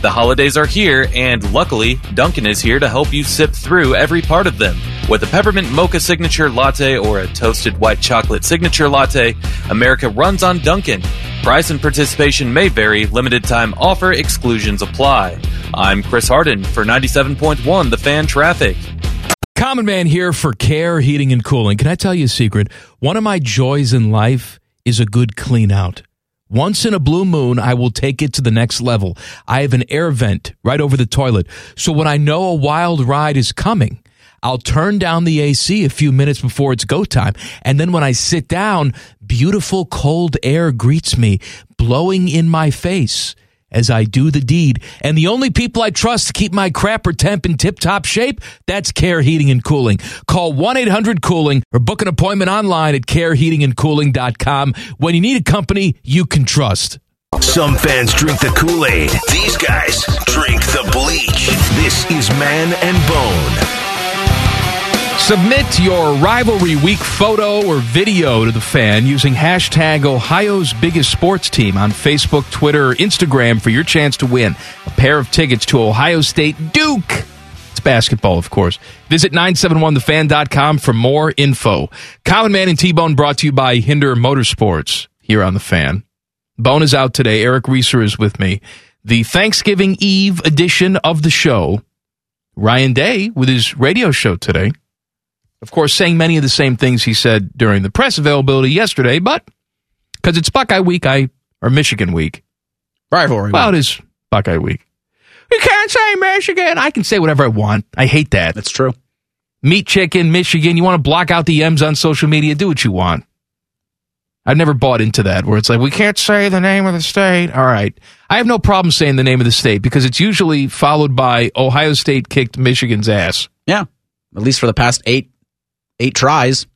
[0.03, 4.21] The holidays are here, and luckily, Dunkin' is here to help you sip through every
[4.21, 4.77] part of them.
[5.09, 9.35] With a peppermint mocha signature latte or a toasted white chocolate signature latte,
[9.71, 11.03] America runs on Dunkin'.
[11.43, 15.41] Price and participation may vary, limited time offer, exclusions apply.
[15.73, 18.77] I'm Chris Harden for 97.1 The Fan Traffic.
[19.57, 21.79] Common Man here for Care Heating and Cooling.
[21.79, 22.71] Can I tell you a secret?
[22.99, 26.03] One of my joys in life is a good clean out.
[26.51, 29.17] Once in a blue moon, I will take it to the next level.
[29.49, 31.47] I have an air vent right over the toilet.
[31.77, 34.03] So when I know a wild ride is coming,
[34.43, 37.33] I'll turn down the AC a few minutes before it's go time.
[37.63, 38.93] And then when I sit down,
[39.27, 41.41] beautiful cold air greets me,
[41.79, 43.35] blowing in my face
[43.75, 44.83] as I do the deed.
[45.03, 48.41] And the only people I trust to keep my crapper temp in tip top shape,
[48.67, 49.99] that's Care Heating and Cooling.
[50.27, 55.45] Call 1 800 Cooling or book an appointment online at careheatingandcooling.com when you need a
[55.45, 56.99] company you can trust.
[57.41, 59.11] Some fans drink the Kool Aid.
[59.31, 61.49] These guys drink the bleach.
[61.77, 63.84] This is Man and Bone.
[65.25, 71.49] Submit your rivalry week photo or video to the fan using hashtag Ohio's biggest sports
[71.49, 74.55] team on Facebook, Twitter, or Instagram for your chance to win
[74.85, 77.25] a pair of tickets to Ohio State Duke.
[77.71, 78.79] It's basketball, of course.
[79.09, 81.89] Visit 971thefan.com for more info.
[82.27, 86.05] Common Man and T-Bone brought to you by Hinder Motorsports here on the fan.
[86.59, 87.43] Bone is out today.
[87.43, 88.61] Eric Reeser is with me.
[89.07, 91.81] The Thanksgiving Eve edition of the show.
[92.57, 94.73] Ryan Day with his radio show today
[95.65, 99.19] of course, saying many of the same things he said during the press availability yesterday,
[99.19, 99.49] but
[100.13, 101.31] because it's Buckeye Week, I
[101.63, 102.45] or Michigan Week.
[103.11, 103.51] Rivalry.
[103.51, 103.99] Well, it is
[104.31, 104.87] Buckeye Week.
[105.51, 106.77] You can't say Michigan.
[106.77, 107.87] I can say whatever I want.
[107.97, 108.55] I hate that.
[108.55, 108.93] That's true.
[109.63, 110.77] Meat chicken, Michigan.
[110.77, 112.55] You want to block out the M's on social media?
[112.55, 113.25] Do what you want.
[114.45, 117.01] I've never bought into that where it's like, we can't say the name of the
[117.01, 117.51] state.
[117.51, 117.99] All right.
[118.29, 121.51] I have no problem saying the name of the state because it's usually followed by
[121.57, 123.49] Ohio State kicked Michigan's ass.
[123.67, 123.87] Yeah.
[124.37, 125.31] At least for the past eight
[126.01, 126.67] eight tries.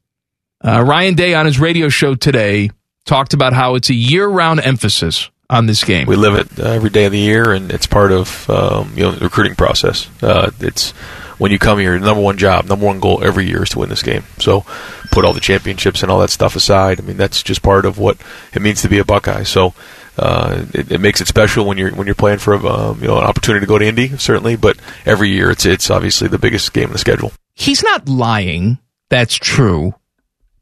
[0.61, 2.71] Uh, Ryan Day on his radio show today
[3.05, 6.07] talked about how it's a year-round emphasis on this game.
[6.07, 9.05] We live it uh, every day of the year, and it's part of um, you
[9.05, 10.09] know the recruiting process.
[10.23, 10.91] Uh, it's
[11.39, 13.79] when you come here, the number one job, number one goal every year is to
[13.79, 14.25] win this game.
[14.39, 14.65] So
[15.11, 17.01] put all the championships and all that stuff aside.
[17.01, 18.19] I mean, that's just part of what
[18.53, 19.45] it means to be a Buckeye.
[19.45, 19.75] So.
[20.21, 23.19] Uh, it, it, makes it special when you're when you're playing for um, you know
[23.19, 26.73] an opportunity to go to Indy certainly, but every year it's it's obviously the biggest
[26.73, 27.31] game in the schedule.
[27.55, 28.79] He's not lying.
[29.11, 29.95] That's true.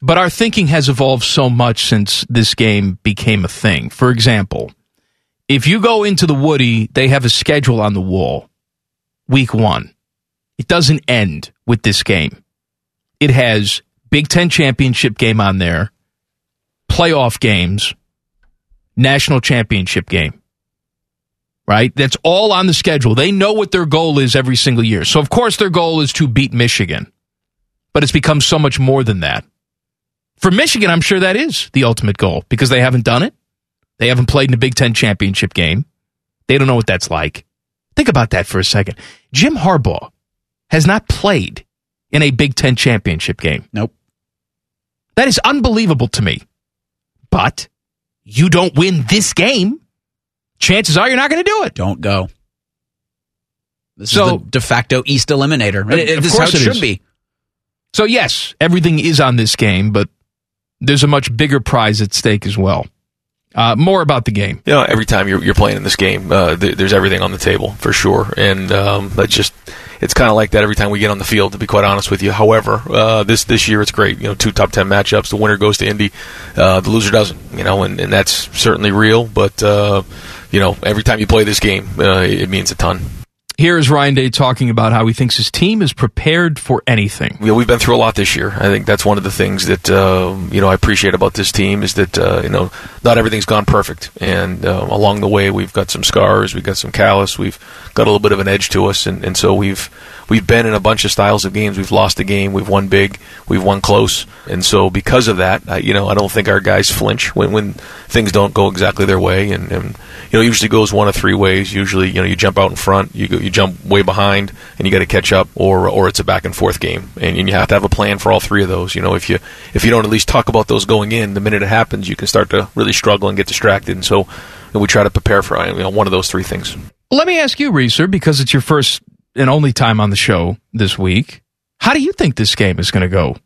[0.03, 3.91] But our thinking has evolved so much since this game became a thing.
[3.91, 4.73] For example,
[5.49, 8.49] if you go into the Woody, they have a schedule on the wall.
[9.29, 9.95] Week one.
[10.59, 12.45] It doesn't end with this game.
[13.21, 15.93] It has Big Ten championship game on there,
[16.91, 17.95] playoff games,
[18.97, 20.43] national championship game.
[21.69, 21.95] Right?
[21.97, 23.15] That's all on the schedule.
[23.17, 25.05] They know what their goal is every single year.
[25.05, 27.13] So, of course, their goal is to beat Michigan.
[27.97, 29.43] But it's become so much more than that.
[30.37, 33.33] For Michigan, I'm sure that is the ultimate goal because they haven't done it.
[33.99, 35.87] They haven't played in a Big Ten championship game.
[36.47, 37.47] They don't know what that's like.
[37.97, 38.99] Think about that for a second.
[39.33, 40.11] Jim Harbaugh
[40.69, 41.65] has not played
[42.11, 43.65] in a Big Ten championship game.
[43.73, 43.95] Nope.
[45.15, 46.43] That is unbelievable to me.
[47.31, 47.67] But
[48.25, 49.81] you don't win this game,
[50.59, 51.73] chances are you're not going to do it.
[51.73, 52.29] Don't go.
[53.97, 55.81] This So- is the de facto East eliminator.
[55.81, 56.81] Of It- it- this is how it it should is.
[56.83, 57.01] be.
[57.97, 60.11] So, yes, everything is on this game, but
[60.83, 62.85] there's a much bigger prize at stake as well.
[63.55, 64.61] Uh, more about the game.
[64.67, 67.33] You know, every time you're, you're playing in this game, uh, th- there's everything on
[67.33, 69.55] the table for sure, and um, that's just
[70.03, 71.53] it's kind of like that every time we get on the field.
[71.53, 74.19] To be quite honest with you, however, uh, this this year it's great.
[74.19, 75.31] You know, two top ten matchups.
[75.31, 76.13] The winner goes to Indy,
[76.55, 77.41] uh, the loser doesn't.
[77.55, 79.25] You know, and, and that's certainly real.
[79.25, 80.03] But uh,
[80.51, 83.01] you know, every time you play this game, uh, it means a ton.
[83.59, 87.39] Here is Ryan Day talking about how he thinks his team is prepared for anything.
[87.47, 88.51] know, we've been through a lot this year.
[88.51, 91.53] I think that's one of the things that uh, you know I appreciate about this
[91.53, 92.71] team is that uh, you know
[93.03, 96.77] not everything's gone perfect, and uh, along the way we've got some scars, we've got
[96.77, 97.59] some callus, we've
[97.95, 99.89] got a little bit of an edge to us, and, and so we've
[100.29, 101.79] we've been in a bunch of styles of games.
[101.79, 105.83] We've lost a game, we've won big, we've won close, and so because of that,
[105.83, 109.21] you know I don't think our guys flinch when when things don't go exactly their
[109.21, 109.85] way, and, and
[110.31, 111.73] you know it usually goes one of three ways.
[111.73, 114.87] Usually you know you jump out in front, you go, you jump way behind, and
[114.87, 117.49] you got to catch up, or or it's a back and forth game, and, and
[117.49, 118.95] you have to have a plan for all three of those.
[118.95, 119.39] You know, if you
[119.73, 122.17] if you don't at least talk about those going in, the minute it happens, you
[122.17, 123.97] can start to really struggle and get distracted.
[123.97, 124.29] And so
[124.75, 126.77] we try to prepare for you know, one of those three things.
[127.11, 129.01] Let me ask you, Reeser, because it's your first
[129.35, 131.43] and only time on the show this week.
[131.79, 133.37] How do you think this game is going to go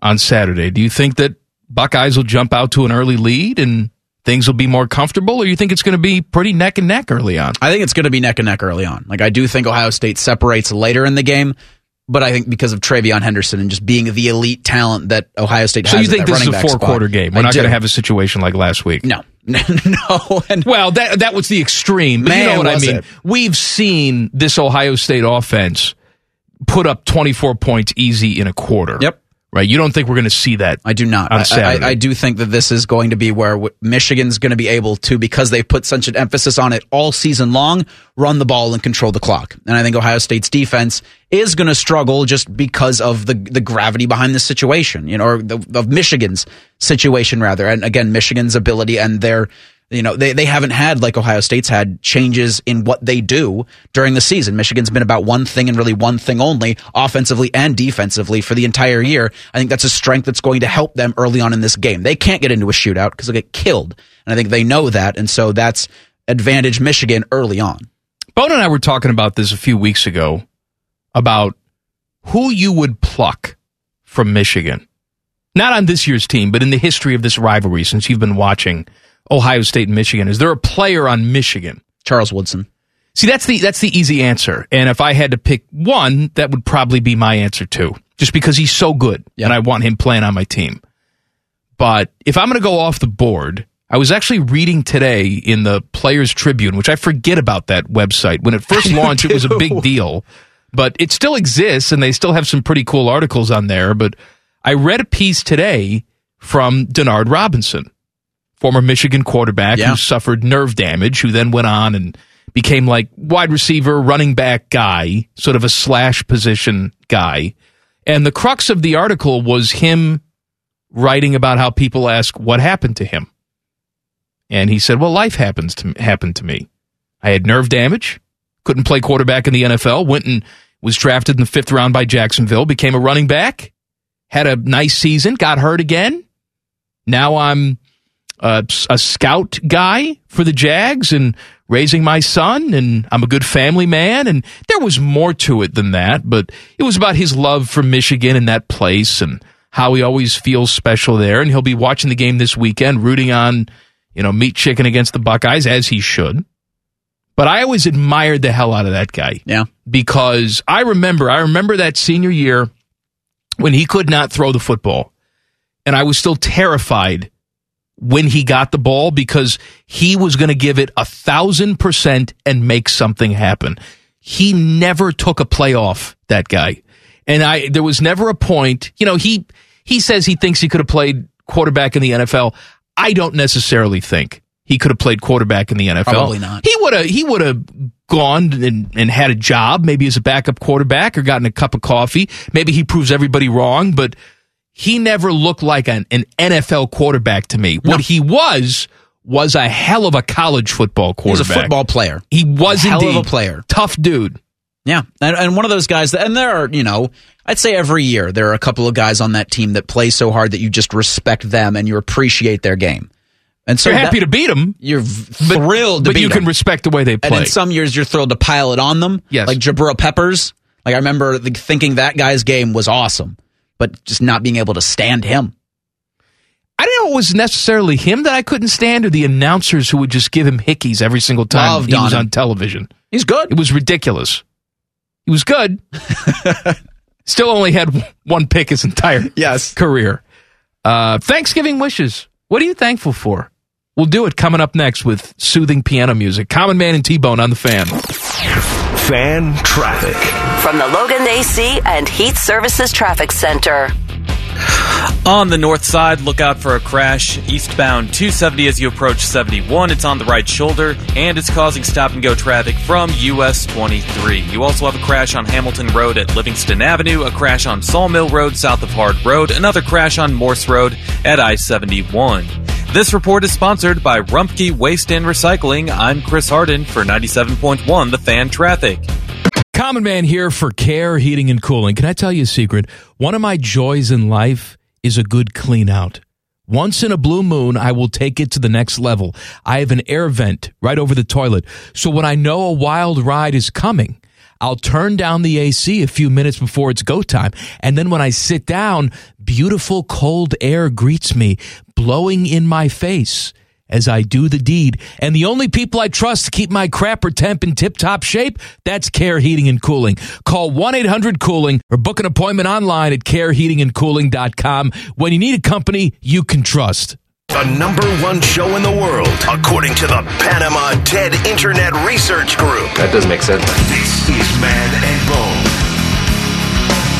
[0.00, 0.70] on Saturday?
[0.70, 1.34] Do you think that
[1.68, 3.90] Buckeyes will jump out to an early lead and
[4.24, 6.88] things will be more comfortable, or you think it's going to be pretty neck and
[6.88, 7.52] neck early on?
[7.62, 9.04] I think it's going to be neck and neck early on.
[9.08, 11.54] Like I do think Ohio State separates later in the game,
[12.08, 15.66] but I think because of TreVeyon Henderson and just being the elite talent that Ohio
[15.66, 16.06] State So has.
[16.06, 17.32] you think this is a four spot, quarter game?
[17.34, 19.04] We're I not going to have a situation like last week.
[19.04, 20.42] No, no.
[20.48, 22.22] And well, that that was the extreme.
[22.24, 22.96] But you Man, know what I mean.
[22.96, 23.04] it.
[23.24, 25.94] We've seen this Ohio State offense
[26.66, 28.98] put up 24 points easy in a quarter.
[29.00, 29.22] Yep.
[29.52, 29.68] Right.
[29.68, 30.78] You don't think we're going to see that?
[30.84, 31.32] I do not.
[31.32, 31.42] I.
[31.82, 34.56] I, I do think that this is going to be where w- Michigan's going to
[34.56, 37.84] be able to, because they've put such an emphasis on it all season long,
[38.16, 39.56] run the ball and control the clock.
[39.66, 43.60] And I think Ohio State's defense is going to struggle just because of the the
[43.60, 46.46] gravity behind this situation, you know, or the, of Michigan's
[46.78, 47.66] situation rather.
[47.66, 49.48] And again, Michigan's ability and their
[49.90, 53.66] you know, they, they haven't had, like Ohio State's had, changes in what they do
[53.92, 54.54] during the season.
[54.54, 58.64] Michigan's been about one thing and really one thing only, offensively and defensively, for the
[58.64, 59.32] entire year.
[59.52, 62.04] I think that's a strength that's going to help them early on in this game.
[62.04, 63.96] They can't get into a shootout because they'll get killed.
[64.26, 65.16] And I think they know that.
[65.16, 65.88] And so that's
[66.28, 67.80] advantage Michigan early on.
[68.36, 70.44] Bone and I were talking about this a few weeks ago
[71.16, 71.56] about
[72.26, 73.56] who you would pluck
[74.04, 74.86] from Michigan.
[75.56, 78.36] Not on this year's team, but in the history of this rivalry since you've been
[78.36, 78.86] watching
[79.30, 80.28] Ohio State and Michigan.
[80.28, 81.82] Is there a player on Michigan?
[82.04, 82.66] Charles Woodson.
[83.14, 84.66] See, that's the that's the easy answer.
[84.70, 87.94] And if I had to pick one, that would probably be my answer too.
[88.16, 90.82] Just because he's so good and I want him playing on my team.
[91.78, 95.62] But if I'm going to go off the board, I was actually reading today in
[95.62, 98.42] the Players Tribune, which I forget about that website.
[98.42, 100.24] When it first launched, it was a big deal,
[100.72, 103.94] but it still exists and they still have some pretty cool articles on there.
[103.94, 104.14] But
[104.62, 106.04] I read a piece today
[106.38, 107.90] from Denard Robinson,
[108.60, 109.90] former Michigan quarterback Yeah.
[109.90, 112.16] who suffered nerve damage, who then went on and
[112.52, 117.54] became like wide receiver, running back guy, sort of a slash position guy.
[118.06, 120.20] And the crux of the article was him
[120.92, 123.28] writing about how people ask what happened to him.
[124.48, 126.68] And he said, "Well, life happens to happened to me.
[127.22, 128.20] I had nerve damage,
[128.64, 130.44] couldn't play quarterback in the NFL, went and
[130.82, 133.72] was drafted in the 5th round by Jacksonville, became a running back,
[134.28, 136.24] had a nice season, got hurt again.
[137.06, 137.78] Now I'm
[138.40, 141.36] a, a scout guy for the Jags and
[141.68, 144.26] raising my son, and I'm a good family man.
[144.26, 147.82] And there was more to it than that, but it was about his love for
[147.82, 151.40] Michigan and that place and how he always feels special there.
[151.40, 153.68] And he'll be watching the game this weekend, rooting on,
[154.14, 156.44] you know, meat chicken against the Buckeyes, as he should.
[157.36, 159.40] But I always admired the hell out of that guy.
[159.46, 159.64] Yeah.
[159.88, 162.68] Because I remember, I remember that senior year
[163.56, 165.12] when he could not throw the football.
[165.86, 167.30] And I was still terrified
[168.00, 172.34] when he got the ball because he was going to give it a thousand percent
[172.44, 173.76] and make something happen.
[174.18, 176.82] He never took a play off that guy.
[177.26, 179.46] And I, there was never a point, you know, he,
[179.84, 182.54] He says he thinks he could have played quarterback in the NFL.
[182.96, 186.04] I don't necessarily think he could have played quarterback in the NFL.
[186.04, 186.64] Probably not.
[186.64, 187.64] He would have he would have
[188.08, 191.74] gone and, and had a job, maybe as a backup quarterback or gotten a cup
[191.74, 192.28] of coffee.
[192.52, 194.14] Maybe he proves everybody wrong, but
[194.80, 197.76] he never looked like an, an NFL quarterback to me.
[197.76, 198.88] What he was
[199.24, 201.46] was a hell of a college football quarterback.
[201.46, 202.22] He was a football player.
[202.30, 203.62] He was A hell of a player.
[203.68, 204.40] Tough dude.
[204.86, 207.10] Yeah, and, and one of those guys that, and there are, you know,
[207.44, 210.08] I'd say every year there are a couple of guys on that team that play
[210.08, 213.10] so hard that you just respect them and you appreciate their game.
[213.66, 214.74] And so You're happy that- to beat them.
[214.78, 216.38] You're thrilled to but you them.
[216.38, 217.36] can respect the way they play.
[217.36, 219.20] And in some years you're thrilled to pile it on them.
[219.28, 219.46] Yes.
[219.46, 220.54] Like Jabril Peppers.
[220.86, 223.36] Like I remember the, thinking that guy's game was awesome,
[223.80, 225.54] but just not being able to stand him.
[226.78, 229.96] I didn't know it was necessarily him that I couldn't stand, or the announcers who
[229.96, 232.18] would just give him hickeys every single time Loved he was him.
[232.18, 232.88] on television.
[233.10, 233.50] He's good.
[233.50, 234.44] It was ridiculous.
[235.24, 235.80] He was good.
[237.26, 239.72] Still only had one pick his entire yes.
[239.72, 240.22] career.
[240.84, 242.28] Uh, Thanksgiving wishes.
[242.48, 243.50] What are you thankful for?
[243.96, 246.50] We'll do it coming up next with soothing piano music.
[246.50, 247.86] Common Man and T Bone on the fan.
[249.10, 250.14] Fan traffic.
[250.62, 253.88] From the Logan AC and Heat Services Traffic Center.
[255.26, 257.36] On the north side, look out for a crash.
[257.48, 259.90] Eastbound 270 as you approach 71.
[259.90, 264.42] It's on the right shoulder, and it's causing stop and go traffic from US 23.
[264.42, 268.28] You also have a crash on Hamilton Road at Livingston Avenue, a crash on Sawmill
[268.28, 272.44] Road south of Hard Road, another crash on Morse Road at I 71.
[272.92, 275.90] This report is sponsored by Rumpke Waste and Recycling.
[275.90, 278.98] I'm Chris Harden for 97.1 The Fan Traffic.
[279.72, 281.94] Common Man here for Care Heating and Cooling.
[281.94, 282.90] Can I tell you a secret?
[283.16, 286.18] One of my joys in life is a good clean out.
[286.66, 289.36] Once in a blue moon, I will take it to the next level.
[289.64, 291.66] I have an air vent right over the toilet.
[291.94, 294.19] So when I know a wild ride is coming,
[294.60, 297.52] I'll turn down the AC a few minutes before it's go time.
[297.80, 301.56] And then when I sit down, beautiful cold air greets me,
[301.94, 303.52] blowing in my face
[303.90, 305.00] as I do the deed.
[305.18, 308.58] And the only people I trust to keep my crapper temp in tip top shape,
[308.84, 310.16] that's Care Heating and Cooling.
[310.44, 315.68] Call 1 800 Cooling or book an appointment online at careheatingandcooling.com when you need a
[315.68, 317.16] company you can trust.
[317.50, 322.88] The number one show in the world, according to the Panama TED Internet Research Group.
[322.94, 323.64] That doesn't make sense.
[323.90, 325.66] This is Man and Bone.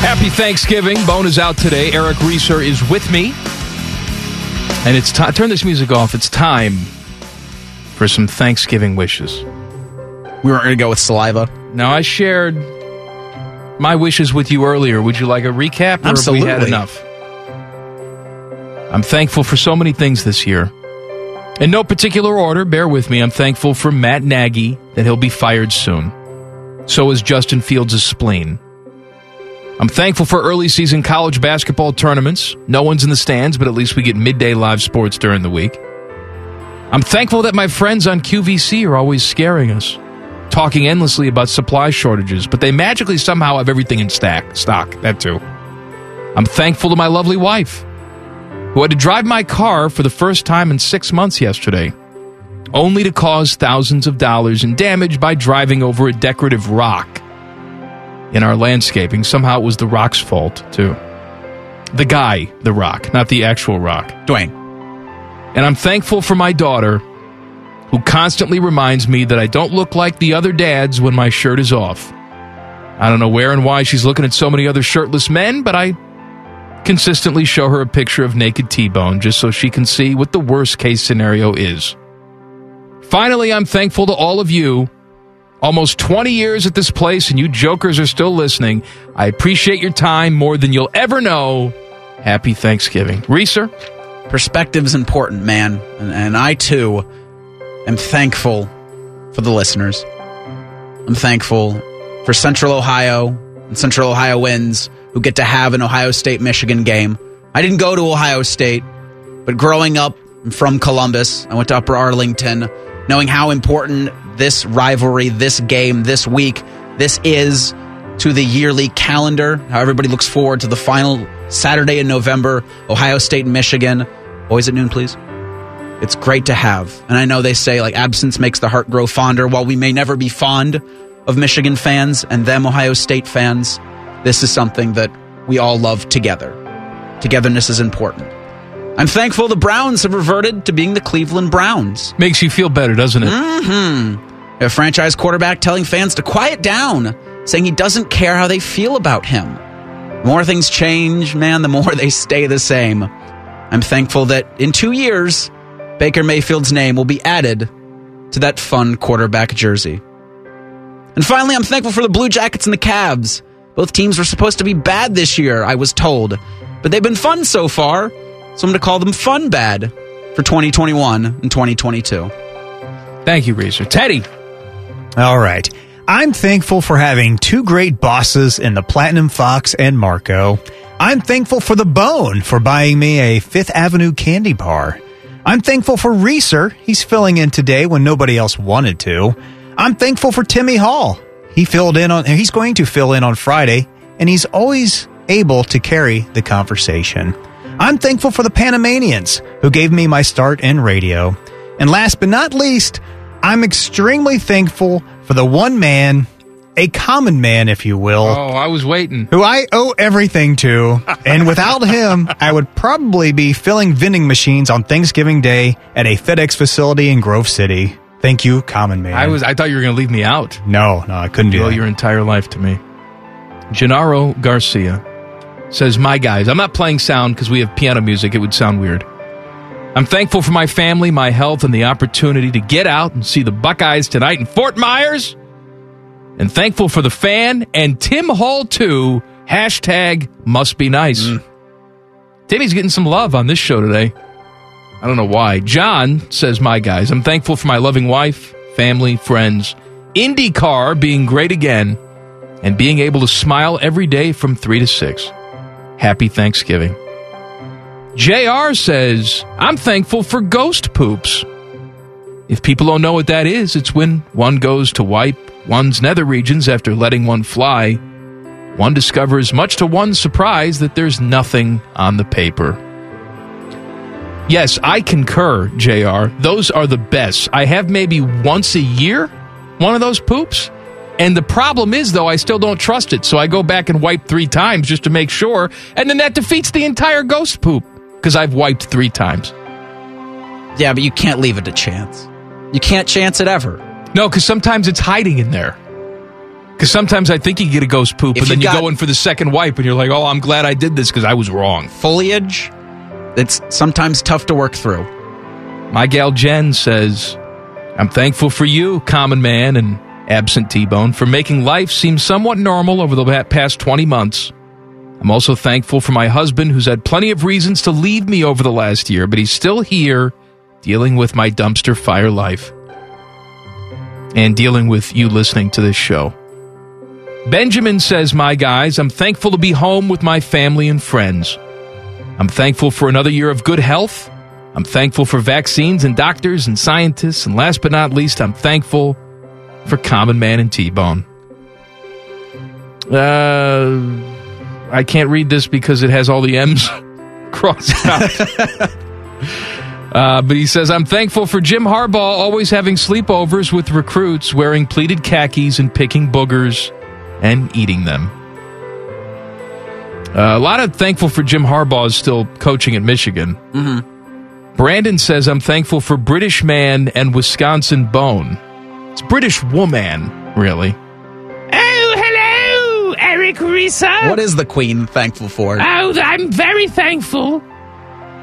[0.01, 0.97] Happy Thanksgiving.
[1.05, 1.91] Bone is out today.
[1.91, 3.33] Eric Reeser is with me.
[4.87, 5.33] And it's time.
[5.33, 6.15] Turn this music off.
[6.15, 6.77] It's time
[7.95, 9.43] for some Thanksgiving wishes.
[9.43, 11.49] We weren't going to go with saliva.
[11.73, 12.55] Now, I shared
[13.79, 15.01] my wishes with you earlier.
[15.01, 16.47] Would you like a recap, or Absolutely.
[16.47, 17.03] have we had enough?
[18.91, 20.69] I'm thankful for so many things this year.
[21.61, 23.21] In no particular order, bear with me.
[23.21, 26.11] I'm thankful for Matt Nagy that he'll be fired soon.
[26.87, 28.59] So is Justin Fields' spleen.
[29.79, 32.55] I'm thankful for early season college basketball tournaments.
[32.67, 35.49] No one's in the stands, but at least we get midday live sports during the
[35.49, 35.79] week.
[36.91, 39.97] I'm thankful that my friends on QVC are always scaring us,
[40.49, 44.99] talking endlessly about supply shortages, but they magically somehow have everything in stack, stock.
[45.01, 45.39] That too.
[46.35, 47.85] I'm thankful to my lovely wife,
[48.73, 51.91] who had to drive my car for the first time in six months yesterday,
[52.73, 57.21] only to cause thousands of dollars in damage by driving over a decorative rock
[58.33, 59.23] in our landscaping.
[59.23, 60.95] Somehow it was the rock's fault, too.
[61.93, 64.07] The guy, the rock, not the actual rock.
[64.25, 64.57] Dwayne.
[65.53, 66.99] And I'm thankful for my daughter,
[67.89, 71.59] who constantly reminds me that I don't look like the other dads when my shirt
[71.59, 72.09] is off.
[72.13, 75.75] I don't know where and why she's looking at so many other shirtless men, but
[75.75, 75.97] I
[76.85, 80.31] consistently show her a picture of naked T Bone just so she can see what
[80.31, 81.95] the worst case scenario is.
[83.03, 84.89] Finally, I'm thankful to all of you.
[85.61, 88.81] Almost 20 years at this place, and you jokers are still listening.
[89.15, 91.71] I appreciate your time more than you'll ever know.
[92.17, 93.23] Happy Thanksgiving.
[93.27, 93.67] Reeser?
[94.29, 95.79] Perspective's important, man.
[95.99, 96.99] And, and I, too,
[97.85, 98.65] am thankful
[99.33, 100.03] for the listeners.
[101.07, 101.73] I'm thankful
[102.25, 103.27] for Central Ohio
[103.67, 107.17] and Central Ohio wins who get to have an Ohio State Michigan game.
[107.53, 108.83] I didn't go to Ohio State,
[109.45, 112.67] but growing up I'm from Columbus, I went to Upper Arlington,
[113.07, 116.63] knowing how important this rivalry, this game, this week,
[116.97, 117.73] this is
[118.19, 123.19] to the yearly calendar, how everybody looks forward to the final Saturday in November, Ohio
[123.19, 124.07] State and Michigan.
[124.49, 125.15] Always at noon, please.
[126.01, 126.99] It's great to have.
[127.07, 129.47] And I know they say like absence makes the heart grow fonder.
[129.47, 130.81] While we may never be fond
[131.27, 133.79] of Michigan fans and them Ohio State fans,
[134.23, 135.11] this is something that
[135.47, 136.51] we all love together.
[137.21, 138.31] Togetherness is important.
[138.97, 142.13] I'm thankful the Browns have reverted to being the Cleveland Browns.
[142.17, 143.29] Makes you feel better, doesn't it?
[143.29, 144.63] Mm-hmm.
[144.63, 147.15] A franchise quarterback telling fans to quiet down,
[147.45, 149.55] saying he doesn't care how they feel about him.
[149.55, 153.03] The more things change, man, the more they stay the same.
[153.03, 155.49] I'm thankful that in two years,
[155.97, 157.69] Baker Mayfield's name will be added
[158.31, 160.01] to that fun quarterback jersey.
[161.15, 163.41] And finally, I'm thankful for the Blue Jackets and the Cavs.
[163.81, 166.37] Both teams were supposed to be bad this year, I was told.
[166.83, 169.91] But they've been fun so far, so I'm going to call them fun bad
[170.35, 172.29] for 2021 and 2022.
[173.25, 173.85] Thank you, Reeser.
[173.85, 174.21] Teddy.
[175.17, 175.67] All right.
[176.07, 180.59] I'm thankful for having two great bosses in the Platinum Fox and Marco.
[180.99, 185.01] I'm thankful for the Bone for buying me a Fifth Avenue candy bar.
[185.43, 186.69] I'm thankful for Reeser.
[186.69, 189.35] He's filling in today when nobody else wanted to.
[189.75, 191.19] I'm thankful for Timmy Hall.
[191.55, 193.87] He filled in on he's going to fill in on Friday
[194.19, 197.35] and he's always able to carry the conversation.
[197.79, 201.35] I'm thankful for the Panamanians who gave me my start in radio.
[201.79, 202.99] And last but not least,
[203.41, 206.27] I'm extremely thankful for the one man,
[206.77, 208.27] a common man, if you will.
[208.27, 209.27] Oh, I was waiting.
[209.31, 211.01] Who I owe everything to.
[211.25, 216.15] and without him, I would probably be filling vending machines on Thanksgiving Day at a
[216.15, 217.97] FedEx facility in Grove City.
[218.21, 219.13] Thank you, common man.
[219.13, 219.41] I was.
[219.43, 220.59] I thought you were going to leave me out.
[220.67, 221.75] No, no, I couldn't do You owe that.
[221.75, 222.77] your entire life to me.
[223.71, 225.03] Gennaro Garcia
[225.71, 228.35] says, My guys, I'm not playing sound because we have piano music.
[228.35, 229.03] It would sound weird.
[229.95, 233.43] I'm thankful for my family, my health, and the opportunity to get out and see
[233.43, 235.35] the Buckeyes tonight in Fort Myers.
[236.37, 239.21] And thankful for the fan and Tim Hall, too.
[239.47, 241.21] Hashtag must be nice.
[241.23, 241.43] Mm.
[242.47, 244.13] Timmy's getting some love on this show today.
[245.01, 245.59] I don't know why.
[245.59, 249.75] John says, My guys, I'm thankful for my loving wife, family, friends,
[250.13, 251.97] IndyCar being great again,
[252.61, 255.25] and being able to smile every day from 3 to 6.
[255.97, 256.95] Happy Thanksgiving.
[258.15, 261.43] JR says, I'm thankful for ghost poops.
[262.47, 265.37] If people don't know what that is, it's when one goes to wipe
[265.67, 267.93] one's nether regions after letting one fly.
[268.75, 272.90] One discovers, much to one's surprise, that there's nothing on the paper.
[274.49, 276.27] Yes, I concur, JR.
[276.41, 277.49] Those are the best.
[277.53, 279.27] I have maybe once a year
[279.77, 280.69] one of those poops.
[281.19, 283.25] And the problem is, though, I still don't trust it.
[283.25, 285.69] So I go back and wipe three times just to make sure.
[285.95, 287.83] And then that defeats the entire ghost poop
[288.15, 289.53] because I've wiped three times.
[290.79, 292.27] Yeah, but you can't leave it to chance.
[292.73, 293.77] You can't chance it ever.
[294.15, 295.77] No, because sometimes it's hiding in there.
[296.73, 298.87] Because sometimes I think you get a ghost poop, If and then you you go
[298.87, 301.23] in for the second wipe, and you're like, "Oh, I'm glad I did this because
[301.23, 302.71] I was wrong." Foliage,
[303.37, 305.03] it's sometimes tough to work through.
[305.91, 307.37] My gal Jen says,
[307.97, 309.99] I'm thankful for you, common man and
[310.29, 314.51] absent T Bone, for making life seem somewhat normal over the past 20 months.
[315.19, 318.63] I'm also thankful for my husband, who's had plenty of reasons to leave me over
[318.63, 320.33] the last year, but he's still here
[320.81, 322.71] dealing with my dumpster fire life
[324.35, 326.33] and dealing with you listening to this show.
[327.47, 331.57] Benjamin says, My guys, I'm thankful to be home with my family and friends.
[332.41, 334.27] I'm thankful for another year of good health.
[334.73, 337.45] I'm thankful for vaccines and doctors and scientists.
[337.45, 339.15] And last but not least, I'm thankful
[339.85, 341.23] for Common Man and T Bone.
[343.11, 344.01] Uh,
[344.89, 346.89] I can't read this because it has all the M's
[347.51, 348.91] crossed out.
[350.11, 354.85] Uh, but he says, I'm thankful for Jim Harbaugh always having sleepovers with recruits, wearing
[354.85, 356.91] pleated khakis and picking boogers
[357.41, 358.40] and eating them.
[360.35, 363.55] Uh, a lot of thankful for Jim Harbaugh is still coaching at Michigan.
[363.73, 364.75] Mm-hmm.
[364.75, 368.57] Brandon says, I'm thankful for British man and Wisconsin bone.
[369.11, 370.95] It's British woman, really.
[371.73, 374.29] Oh, hello, Eric Risa.
[374.29, 375.77] What is the Queen thankful for?
[375.81, 377.59] Oh, I'm very thankful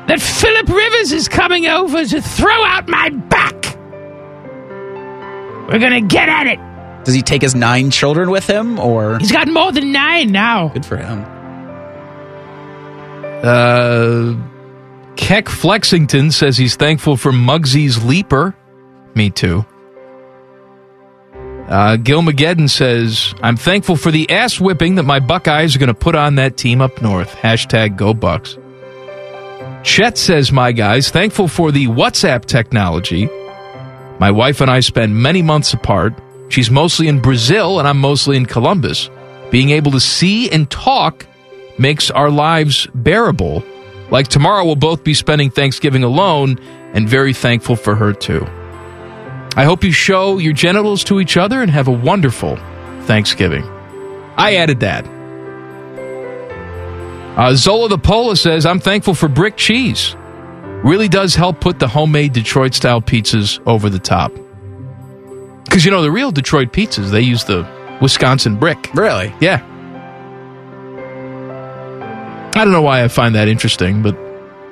[0.07, 3.55] that Philip Rivers is coming over to throw out my back.
[5.69, 6.59] We're gonna get at it.
[7.05, 10.69] Does he take his nine children with him, or He's got more than nine now.
[10.69, 11.25] good for him?
[13.43, 14.37] Uh,
[15.17, 18.57] Keck Flexington says he's thankful for Muggsy's Leaper.
[19.15, 19.65] Me too.
[21.69, 25.89] Uh, Gil Mageddon says, I'm thankful for the ass whipping that my Buckeyes are going
[25.89, 27.35] to put on that team up north.
[27.35, 28.57] Hashtag go Bucks.
[29.83, 33.29] Chet says, my guys, thankful for the WhatsApp technology.
[34.19, 36.15] My wife and I spend many months apart.
[36.49, 39.11] She's mostly in Brazil and I'm mostly in Columbus.
[39.51, 41.27] Being able to see and talk
[41.79, 43.65] makes our lives bearable.
[44.11, 46.59] Like tomorrow, we'll both be spending Thanksgiving alone
[46.95, 48.47] and very thankful for her too.
[49.57, 52.57] I hope you show your genitals to each other and have a wonderful
[53.03, 53.65] Thanksgiving.
[54.37, 55.07] I added that.
[57.37, 60.17] Uh, Zola the Pola says, I'm thankful for brick cheese.
[60.85, 64.33] Really does help put the homemade Detroit style pizzas over the top.
[65.65, 67.69] Because, you know, the real Detroit pizzas, they use the
[68.01, 68.91] Wisconsin brick.
[68.95, 69.35] Really?
[69.41, 69.65] Yeah.
[72.59, 74.17] I don't know why I find that interesting, but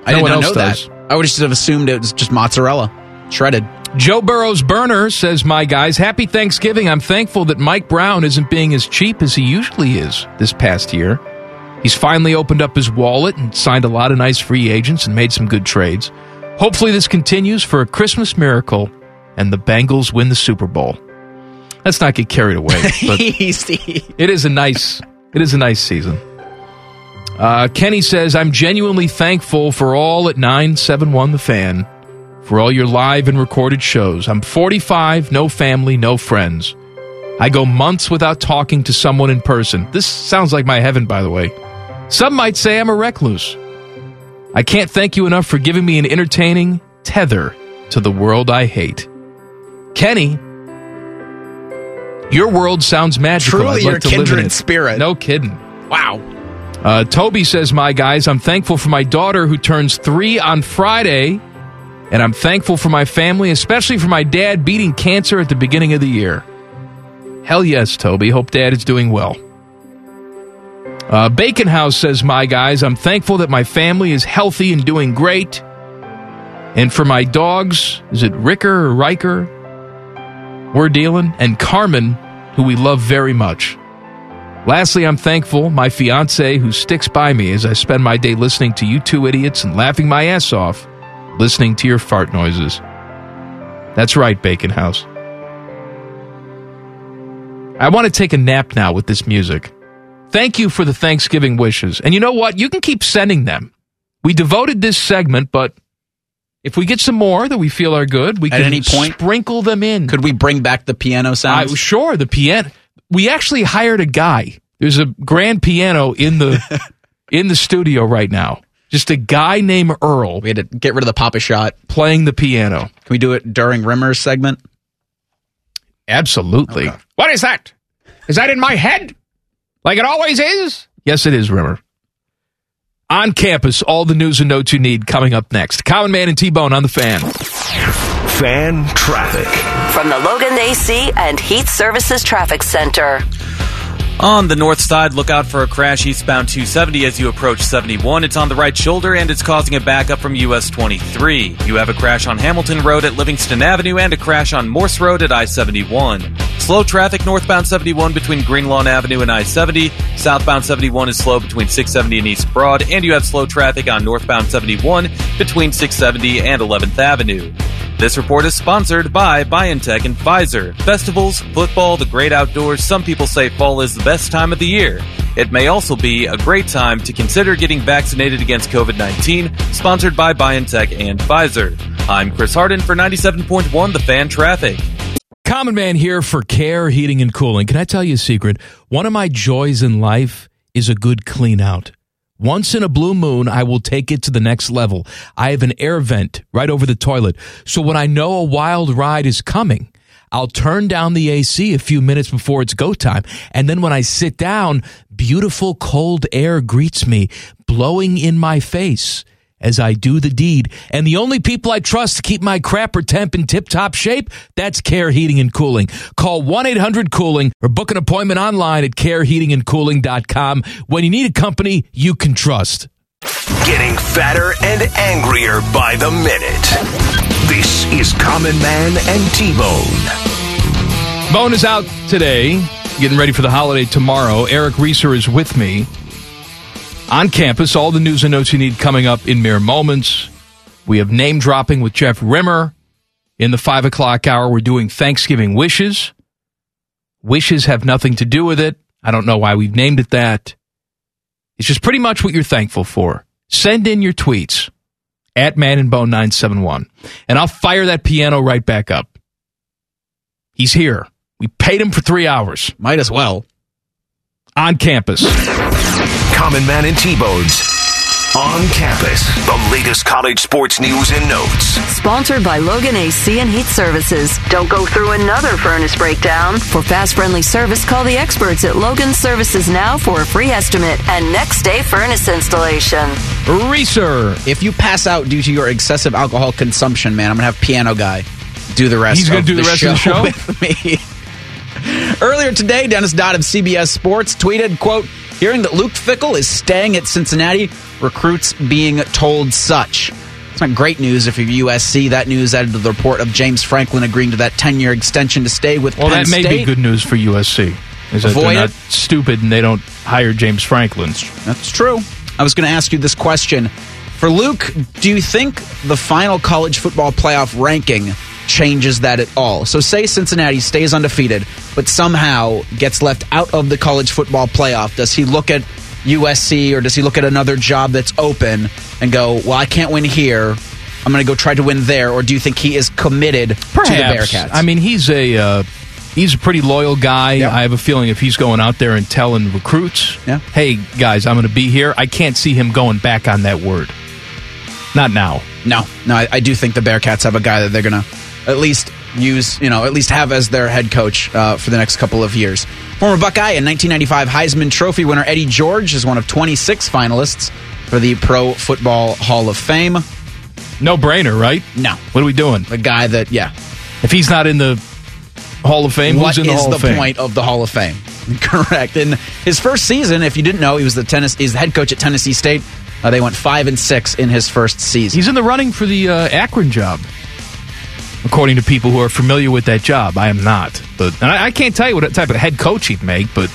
[0.04, 0.88] I no one else know does.
[0.88, 0.92] that.
[1.10, 2.90] I would just have assumed it was just mozzarella,
[3.30, 3.64] shredded.
[3.96, 6.88] Joe Burrow's burner says, My guys, happy Thanksgiving.
[6.88, 10.92] I'm thankful that Mike Brown isn't being as cheap as he usually is this past
[10.92, 11.20] year.
[11.82, 15.14] He's finally opened up his wallet and signed a lot of nice free agents and
[15.14, 16.10] made some good trades.
[16.58, 18.90] Hopefully, this continues for a Christmas miracle
[19.36, 20.98] and the Bengals win the Super Bowl.
[21.84, 22.74] Let's not get carried away.
[23.06, 25.00] But it is a nice
[25.34, 26.18] it is a nice season.
[27.38, 31.86] Uh, Kenny says, I'm genuinely thankful for all at 971 The Fan,
[32.42, 34.26] for all your live and recorded shows.
[34.28, 36.74] I'm 45, no family, no friends.
[37.38, 39.86] I go months without talking to someone in person.
[39.92, 41.50] This sounds like my heaven, by the way.
[42.08, 43.56] Some might say I'm a recluse.
[44.54, 47.54] I can't thank you enough for giving me an entertaining tether
[47.90, 49.06] to the world I hate.
[49.94, 50.38] Kenny,
[52.34, 53.60] your world sounds magical.
[53.60, 54.98] Truly like your to live in kindred spirit.
[54.98, 55.50] No kidding.
[55.90, 56.35] Wow.
[56.86, 61.40] Uh, Toby says, My guys, I'm thankful for my daughter who turns three on Friday,
[62.12, 65.94] and I'm thankful for my family, especially for my dad beating cancer at the beginning
[65.94, 66.44] of the year.
[67.44, 68.30] Hell yes, Toby.
[68.30, 69.34] Hope dad is doing well.
[71.08, 75.12] Uh, Bacon House says, My guys, I'm thankful that my family is healthy and doing
[75.12, 75.60] great.
[76.76, 80.72] And for my dogs, is it Ricker or Riker?
[80.72, 82.12] We're dealing, and Carmen,
[82.54, 83.76] who we love very much.
[84.66, 88.72] Lastly, I'm thankful my fiance who sticks by me as I spend my day listening
[88.74, 90.88] to you two idiots and laughing my ass off,
[91.38, 92.80] listening to your fart noises.
[93.94, 95.04] That's right, Bacon House.
[97.78, 99.72] I want to take a nap now with this music.
[100.30, 102.00] Thank you for the Thanksgiving wishes.
[102.00, 102.58] And you know what?
[102.58, 103.72] You can keep sending them.
[104.24, 105.74] We devoted this segment, but
[106.64, 109.14] if we get some more that we feel are good, we At can any point?
[109.14, 110.08] sprinkle them in.
[110.08, 111.78] Could we bring back the piano I, sounds?
[111.78, 112.72] sure, the piano.
[113.10, 114.58] We actually hired a guy.
[114.78, 116.60] There's a grand piano in the
[117.30, 118.62] in the studio right now.
[118.88, 120.40] Just a guy named Earl.
[120.40, 121.74] We had to get rid of the Papa shot.
[121.88, 122.80] Playing the piano.
[122.80, 124.60] Can we do it during Rimmer's segment?
[126.08, 126.88] Absolutely.
[127.16, 127.72] What is that?
[128.28, 129.14] Is that in my head?
[129.84, 130.86] Like it always is?
[131.04, 131.78] Yes, it is, Rimmer.
[133.08, 135.84] On campus, all the news and notes you need coming up next.
[135.84, 137.20] Common Man and T Bone on the fan.
[137.20, 139.46] Fan traffic.
[139.94, 143.20] From the Logan AC and Heat Services Traffic Center.
[144.20, 148.24] On the north side, look out for a crash eastbound 270 as you approach 71.
[148.24, 151.54] It's on the right shoulder and it's causing a backup from US 23.
[151.66, 155.00] You have a crash on Hamilton Road at Livingston Avenue and a crash on Morse
[155.00, 156.34] Road at I 71.
[156.58, 159.90] Slow traffic northbound 71 between Greenlawn Avenue and I 70.
[160.16, 164.02] Southbound 71 is slow between 670 and East Broad, and you have slow traffic on
[164.02, 167.52] northbound 71 between 670 and 11th Avenue.
[167.98, 170.76] This report is sponsored by BioNTech and Pfizer.
[170.82, 174.66] Festivals, football, the great outdoors, some people say fall is the best time of the
[174.66, 175.00] year.
[175.36, 180.14] It may also be a great time to consider getting vaccinated against COVID 19, sponsored
[180.14, 181.76] by BioNTech and Pfizer.
[182.08, 184.78] I'm Chris Harden for 97.1 The Fan Traffic.
[185.44, 187.66] Common Man here for Care Heating and Cooling.
[187.66, 188.62] Can I tell you a secret?
[188.90, 191.90] One of my joys in life is a good clean out.
[192.38, 195.04] Once in a blue moon, I will take it to the next level.
[195.36, 197.34] I have an air vent right over the toilet.
[197.64, 199.90] So when I know a wild ride is coming,
[200.32, 203.22] I'll turn down the AC a few minutes before it's go time.
[203.52, 204.82] And then when I sit down,
[205.14, 207.28] beautiful cold air greets me,
[207.66, 209.24] blowing in my face
[209.60, 210.72] as I do the deed.
[210.90, 214.30] And the only people I trust to keep my crapper temp in tip top shape,
[214.54, 215.88] that's Care Heating and Cooling.
[216.16, 221.32] Call 1 800 Cooling or book an appointment online at careheatingandcooling.com when you need a
[221.32, 222.88] company you can trust.
[223.64, 226.66] Getting fatter and angrier by the minute.
[227.48, 231.32] This is Common Man and T Bone.
[231.32, 232.64] Bone is out today,
[233.00, 234.44] getting ready for the holiday tomorrow.
[234.44, 235.86] Eric Reeser is with me
[237.10, 237.76] on campus.
[237.76, 240.28] All the news and notes you need coming up in mere moments.
[240.86, 242.74] We have name dropping with Jeff Rimmer
[243.38, 244.48] in the five o'clock hour.
[244.48, 246.12] We're doing Thanksgiving wishes.
[247.22, 248.76] Wishes have nothing to do with it.
[249.02, 250.55] I don't know why we've named it that.
[251.58, 253.24] It's just pretty much what you're thankful for.
[253.48, 254.70] Send in your tweets
[255.34, 256.88] at Man and Bone 971,
[257.28, 259.18] and I'll fire that piano right back up.
[260.52, 261.06] He's here.
[261.38, 262.72] We paid him for three hours.
[262.78, 263.44] Might as well.
[264.56, 265.20] On campus.
[266.34, 267.85] Common Man and T Bones.
[268.36, 269.24] On campus.
[269.46, 271.64] The latest college sports news and notes.
[271.96, 274.36] Sponsored by Logan AC and Heat Services.
[274.50, 276.58] Don't go through another furnace breakdown.
[276.58, 281.00] For fast, friendly service, call the experts at Logan Services now for a free estimate
[281.08, 283.08] and next day furnace installation.
[283.70, 284.34] Reeser.
[284.46, 287.94] If you pass out due to your excessive alcohol consumption, man, I'm gonna have piano
[287.94, 288.22] guy
[288.74, 289.20] do the rest.
[289.20, 290.22] He's gonna of do the rest of the show?
[290.24, 290.98] with me.
[292.20, 295.06] Earlier today, Dennis Dodd of CBS Sports tweeted, "quote
[295.38, 297.68] Hearing that Luke Fickell is staying at Cincinnati,
[298.00, 300.12] recruits being told such.
[300.52, 302.10] It's not great news if you're USC.
[302.10, 305.42] That news added to the report of James Franklin agreeing to that 10 year extension
[305.44, 306.58] to stay with Well, Penn that may State.
[306.60, 307.74] be good news for USC.
[308.12, 308.74] Is that Avoid they're not it.
[308.88, 311.10] stupid and they don't hire James Franklin.
[311.44, 311.98] That's true.
[312.38, 313.68] I was going to ask you this question.
[313.68, 315.56] For Luke, do you think
[315.86, 318.12] the final college football playoff ranking
[318.46, 319.66] changes that at all?
[319.66, 324.96] So, say Cincinnati stays undefeated, but somehow gets left out of the college football playoff.
[324.96, 325.62] Does he look at
[326.06, 328.68] USC or does he look at another job that's open
[329.00, 330.54] and go, well, I can't win here.
[331.04, 332.10] I'm going to go try to win there?
[332.10, 333.60] Or do you think he is committed to the
[334.16, 334.50] Bearcats?
[334.52, 335.62] I mean, he's a uh,
[336.14, 337.34] he's a pretty loyal guy.
[337.48, 340.38] I have a feeling if he's going out there and telling recruits, Yeah.
[340.38, 343.60] "Hey guys, I'm going to be here," I can't see him going back on that
[343.60, 343.88] word.
[344.96, 345.42] Not now.
[345.64, 348.04] No, no, I, I do think the Bearcats have a guy that they're going to
[348.50, 351.76] at least use, you know, at least have as their head coach uh, for the
[351.76, 352.64] next couple of years.
[352.98, 357.50] Former Buckeye and 1995 Heisman Trophy winner Eddie George is one of 26 finalists
[357.88, 359.94] for the Pro Football Hall of Fame.
[360.80, 361.62] No brainer, right?
[361.76, 361.94] No.
[362.12, 362.62] What are we doing?
[362.64, 363.52] The guy that, yeah.
[364.02, 364.76] If he's not in the
[365.62, 366.96] Hall of Fame, What who's in the is Hall the of Fame?
[366.96, 367.96] point of the Hall of Fame?
[368.40, 368.96] Correct.
[368.96, 369.12] In
[369.44, 371.34] his first season, if you didn't know, he was the tennis.
[371.34, 372.60] He's the head coach at Tennessee State.
[373.02, 375.16] Uh, they went five and six in his first season.
[375.16, 376.98] He's in the running for the uh, Akron job,
[378.26, 380.18] according to people who are familiar with that job.
[380.18, 383.02] I am not, but I, I can't tell you what type of head coach he'd
[383.02, 383.54] make, but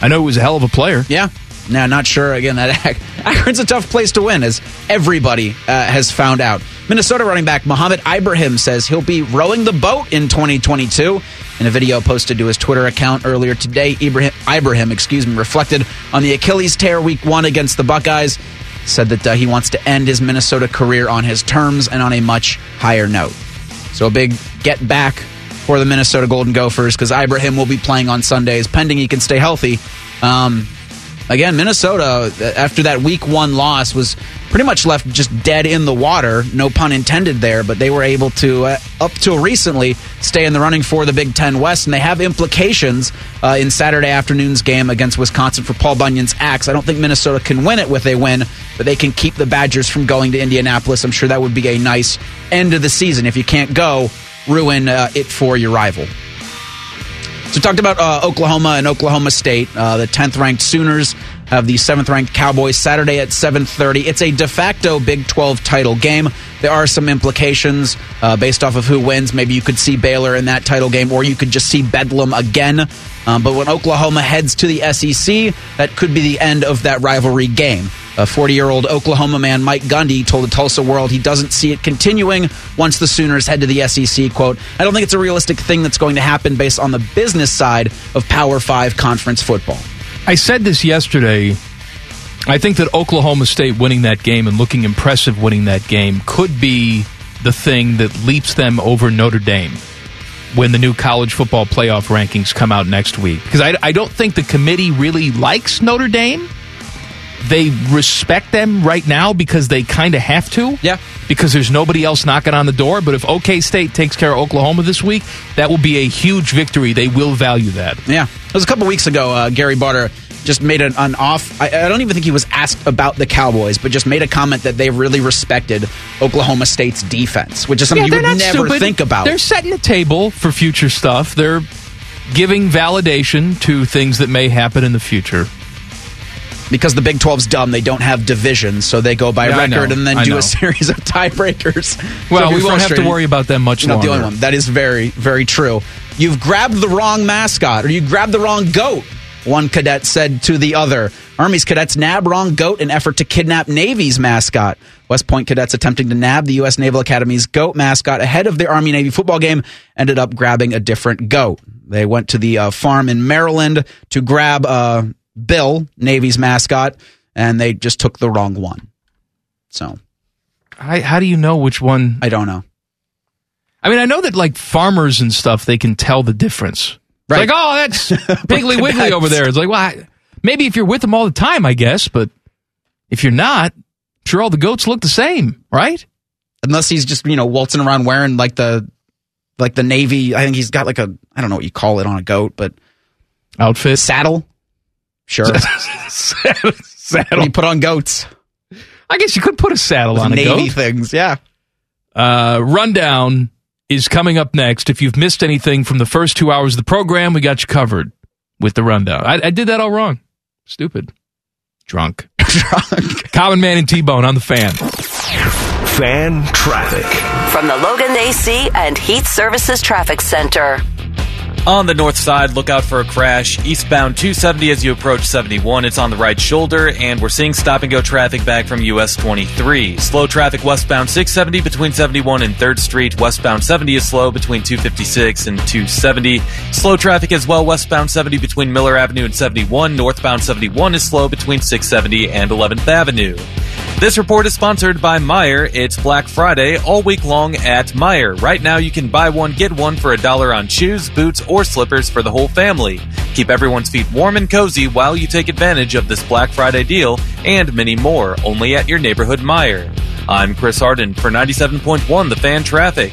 [0.00, 1.02] I know he was a hell of a player.
[1.08, 1.28] Yeah.
[1.68, 2.32] Now, not sure.
[2.32, 2.96] Again, that Ak-
[3.26, 6.62] Akron's a tough place to win, as everybody uh, has found out.
[6.88, 11.20] Minnesota running back Mohamed Ibrahim says he'll be rowing the boat in 2022.
[11.60, 15.84] In a video posted to his Twitter account earlier today, Ibrahim, Ibrahim excuse me, reflected
[16.12, 18.38] on the Achilles tear week one against the Buckeyes.
[18.86, 22.14] Said that uh, he wants to end his Minnesota career on his terms and on
[22.14, 23.34] a much higher note.
[23.92, 25.14] So a big get back
[25.68, 29.20] for the Minnesota Golden Gophers because Ibrahim will be playing on Sundays, pending he can
[29.20, 29.78] stay healthy.
[30.22, 30.66] Um,
[31.28, 34.16] again, Minnesota after that Week One loss was
[34.50, 36.42] pretty much left just dead in the water.
[36.54, 40.52] No pun intended there, but they were able to, uh, up till recently, stay in
[40.52, 44.62] the running for the Big Ten West, and they have implications uh, in Saturday afternoon's
[44.62, 46.68] game against Wisconsin for Paul Bunyan's Axe.
[46.68, 48.44] I don't think Minnesota can win it with a win,
[48.76, 51.04] but they can keep the Badgers from going to Indianapolis.
[51.04, 52.18] I'm sure that would be a nice
[52.50, 53.26] end of the season.
[53.26, 54.08] If you can't go,
[54.48, 56.06] ruin uh, it for your rival.
[57.50, 59.68] So talked about uh, Oklahoma and Oklahoma State.
[59.74, 61.14] Uh, the 10th ranked Sooners
[61.46, 64.04] have the 7th ranked Cowboys Saturday at 7:30.
[64.04, 66.28] It's a de facto Big 12 title game.
[66.60, 69.32] There are some implications uh, based off of who wins.
[69.32, 72.34] Maybe you could see Baylor in that title game, or you could just see Bedlam
[72.34, 72.86] again.
[73.26, 77.00] Um, but when Oklahoma heads to the SEC, that could be the end of that
[77.00, 77.88] rivalry game.
[78.18, 81.72] A 40 year old Oklahoma man, Mike Gundy, told the Tulsa World he doesn't see
[81.72, 84.32] it continuing once the Sooners head to the SEC.
[84.32, 86.98] Quote, I don't think it's a realistic thing that's going to happen based on the
[87.14, 89.78] business side of Power 5 conference football.
[90.26, 91.52] I said this yesterday.
[92.48, 96.60] I think that Oklahoma State winning that game and looking impressive winning that game could
[96.60, 97.04] be
[97.44, 99.72] the thing that leaps them over Notre Dame
[100.54, 103.42] when the new college football playoff rankings come out next week.
[103.44, 106.48] Because I, I don't think the committee really likes Notre Dame.
[107.46, 110.76] They respect them right now because they kind of have to.
[110.82, 110.98] Yeah.
[111.28, 113.00] Because there's nobody else knocking on the door.
[113.00, 115.22] But if OK State takes care of Oklahoma this week,
[115.56, 116.92] that will be a huge victory.
[116.94, 117.96] They will value that.
[118.08, 118.24] Yeah.
[118.48, 120.10] It was a couple weeks ago, uh, Gary Barta
[120.44, 121.60] just made an, an off.
[121.60, 124.26] I, I don't even think he was asked about the Cowboys, but just made a
[124.28, 125.84] comment that they really respected
[126.22, 128.80] Oklahoma State's defense, which is something Yeah, you they're would not never stupid.
[128.80, 129.24] think about.
[129.26, 131.34] They're setting the table for future stuff.
[131.34, 131.60] They're
[132.34, 135.46] giving validation to things that may happen in the future.
[136.70, 139.92] Because the Big 12's dumb, they don't have divisions, so they go by Yeah, record
[139.92, 140.38] and then I do know.
[140.38, 141.96] a series of tiebreakers.
[142.30, 144.36] Well, So we won't have to worry about them much You're not the only one.
[144.36, 145.80] That is very, very true.
[146.16, 149.04] You've grabbed the wrong mascot, or you grabbed the wrong goat.
[149.44, 151.10] One cadet said to the other.
[151.38, 154.76] Army's cadets nab wrong goat in effort to kidnap Navy's mascot.
[155.08, 156.76] West Point cadets attempting to nab the U.S.
[156.78, 159.62] Naval Academy's goat mascot ahead of the Army Navy football game
[159.96, 161.60] ended up grabbing a different goat.
[161.86, 165.04] They went to the uh, farm in Maryland to grab uh,
[165.46, 166.96] Bill, Navy's mascot,
[167.34, 168.88] and they just took the wrong one.
[169.70, 169.98] So
[170.78, 172.18] I, how do you know which one?
[172.22, 172.64] I don't know.
[173.82, 176.90] I mean, I know that like farmers and stuff, they can tell the difference.
[176.90, 176.98] It's
[177.28, 177.48] Right.
[177.48, 178.10] Like, oh, that's
[178.46, 179.14] Piggly Wiggly cadets.
[179.14, 179.46] over there.
[179.48, 180.08] It's like, well, I,
[180.42, 182.30] maybe if you're with them all the time, I guess, but
[183.10, 183.84] if you're not, I'm
[184.26, 186.04] sure all the goats look the same, right?
[186.64, 188.88] unless he's just you know waltzing around wearing like the
[189.58, 190.34] like the navy.
[190.34, 192.22] I think he's got like a I don't know what you call it on a
[192.22, 192.74] goat, but
[193.58, 193.98] Outfit.
[193.98, 194.44] saddle.
[195.28, 195.44] Sure,
[196.08, 196.72] saddle.
[197.38, 198.24] What you put on goats?
[199.10, 200.72] I guess you could put a saddle on a navy goat.
[200.72, 201.12] things.
[201.12, 201.36] Yeah.
[202.16, 203.50] Uh, rundown
[203.90, 204.88] is coming up next.
[204.90, 207.66] If you've missed anything from the first two hours of the program, we got you
[207.66, 208.10] covered
[208.58, 209.24] with the rundown.
[209.26, 210.20] I, I did that all wrong.
[210.64, 211.12] Stupid.
[211.86, 212.26] Drunk.
[212.38, 213.30] Drunk.
[213.32, 214.72] Common Man and T Bone on the fan.
[214.72, 217.04] Fan traffic.
[217.52, 220.78] From the Logan AC and Heat Services Traffic Center.
[221.66, 223.58] On the north side, look out for a crash.
[223.64, 225.84] Eastbound 270 as you approach 71.
[225.84, 229.14] It's on the right shoulder, and we're seeing stop and go traffic back from US
[229.16, 229.98] 23.
[229.98, 233.20] Slow traffic westbound 670 between 71 and 3rd Street.
[233.20, 236.38] Westbound 70 is slow between 256 and 270.
[236.72, 239.94] Slow traffic as well westbound 70 between Miller Avenue and 71.
[239.94, 243.36] Northbound 71 is slow between 670 and 11th Avenue.
[244.00, 245.68] This report is sponsored by Meijer.
[245.74, 248.40] It's Black Friday all week long at Meijer.
[248.40, 251.64] Right now, you can buy one, get one for a dollar on shoes, boots, or
[251.64, 253.00] slippers for the whole family.
[253.34, 257.18] Keep everyone's feet warm and cozy while you take advantage of this Black Friday deal
[257.44, 259.92] and many more only at your neighborhood Meijer.
[260.28, 263.12] I'm Chris Harden for 97.1 The Fan Traffic.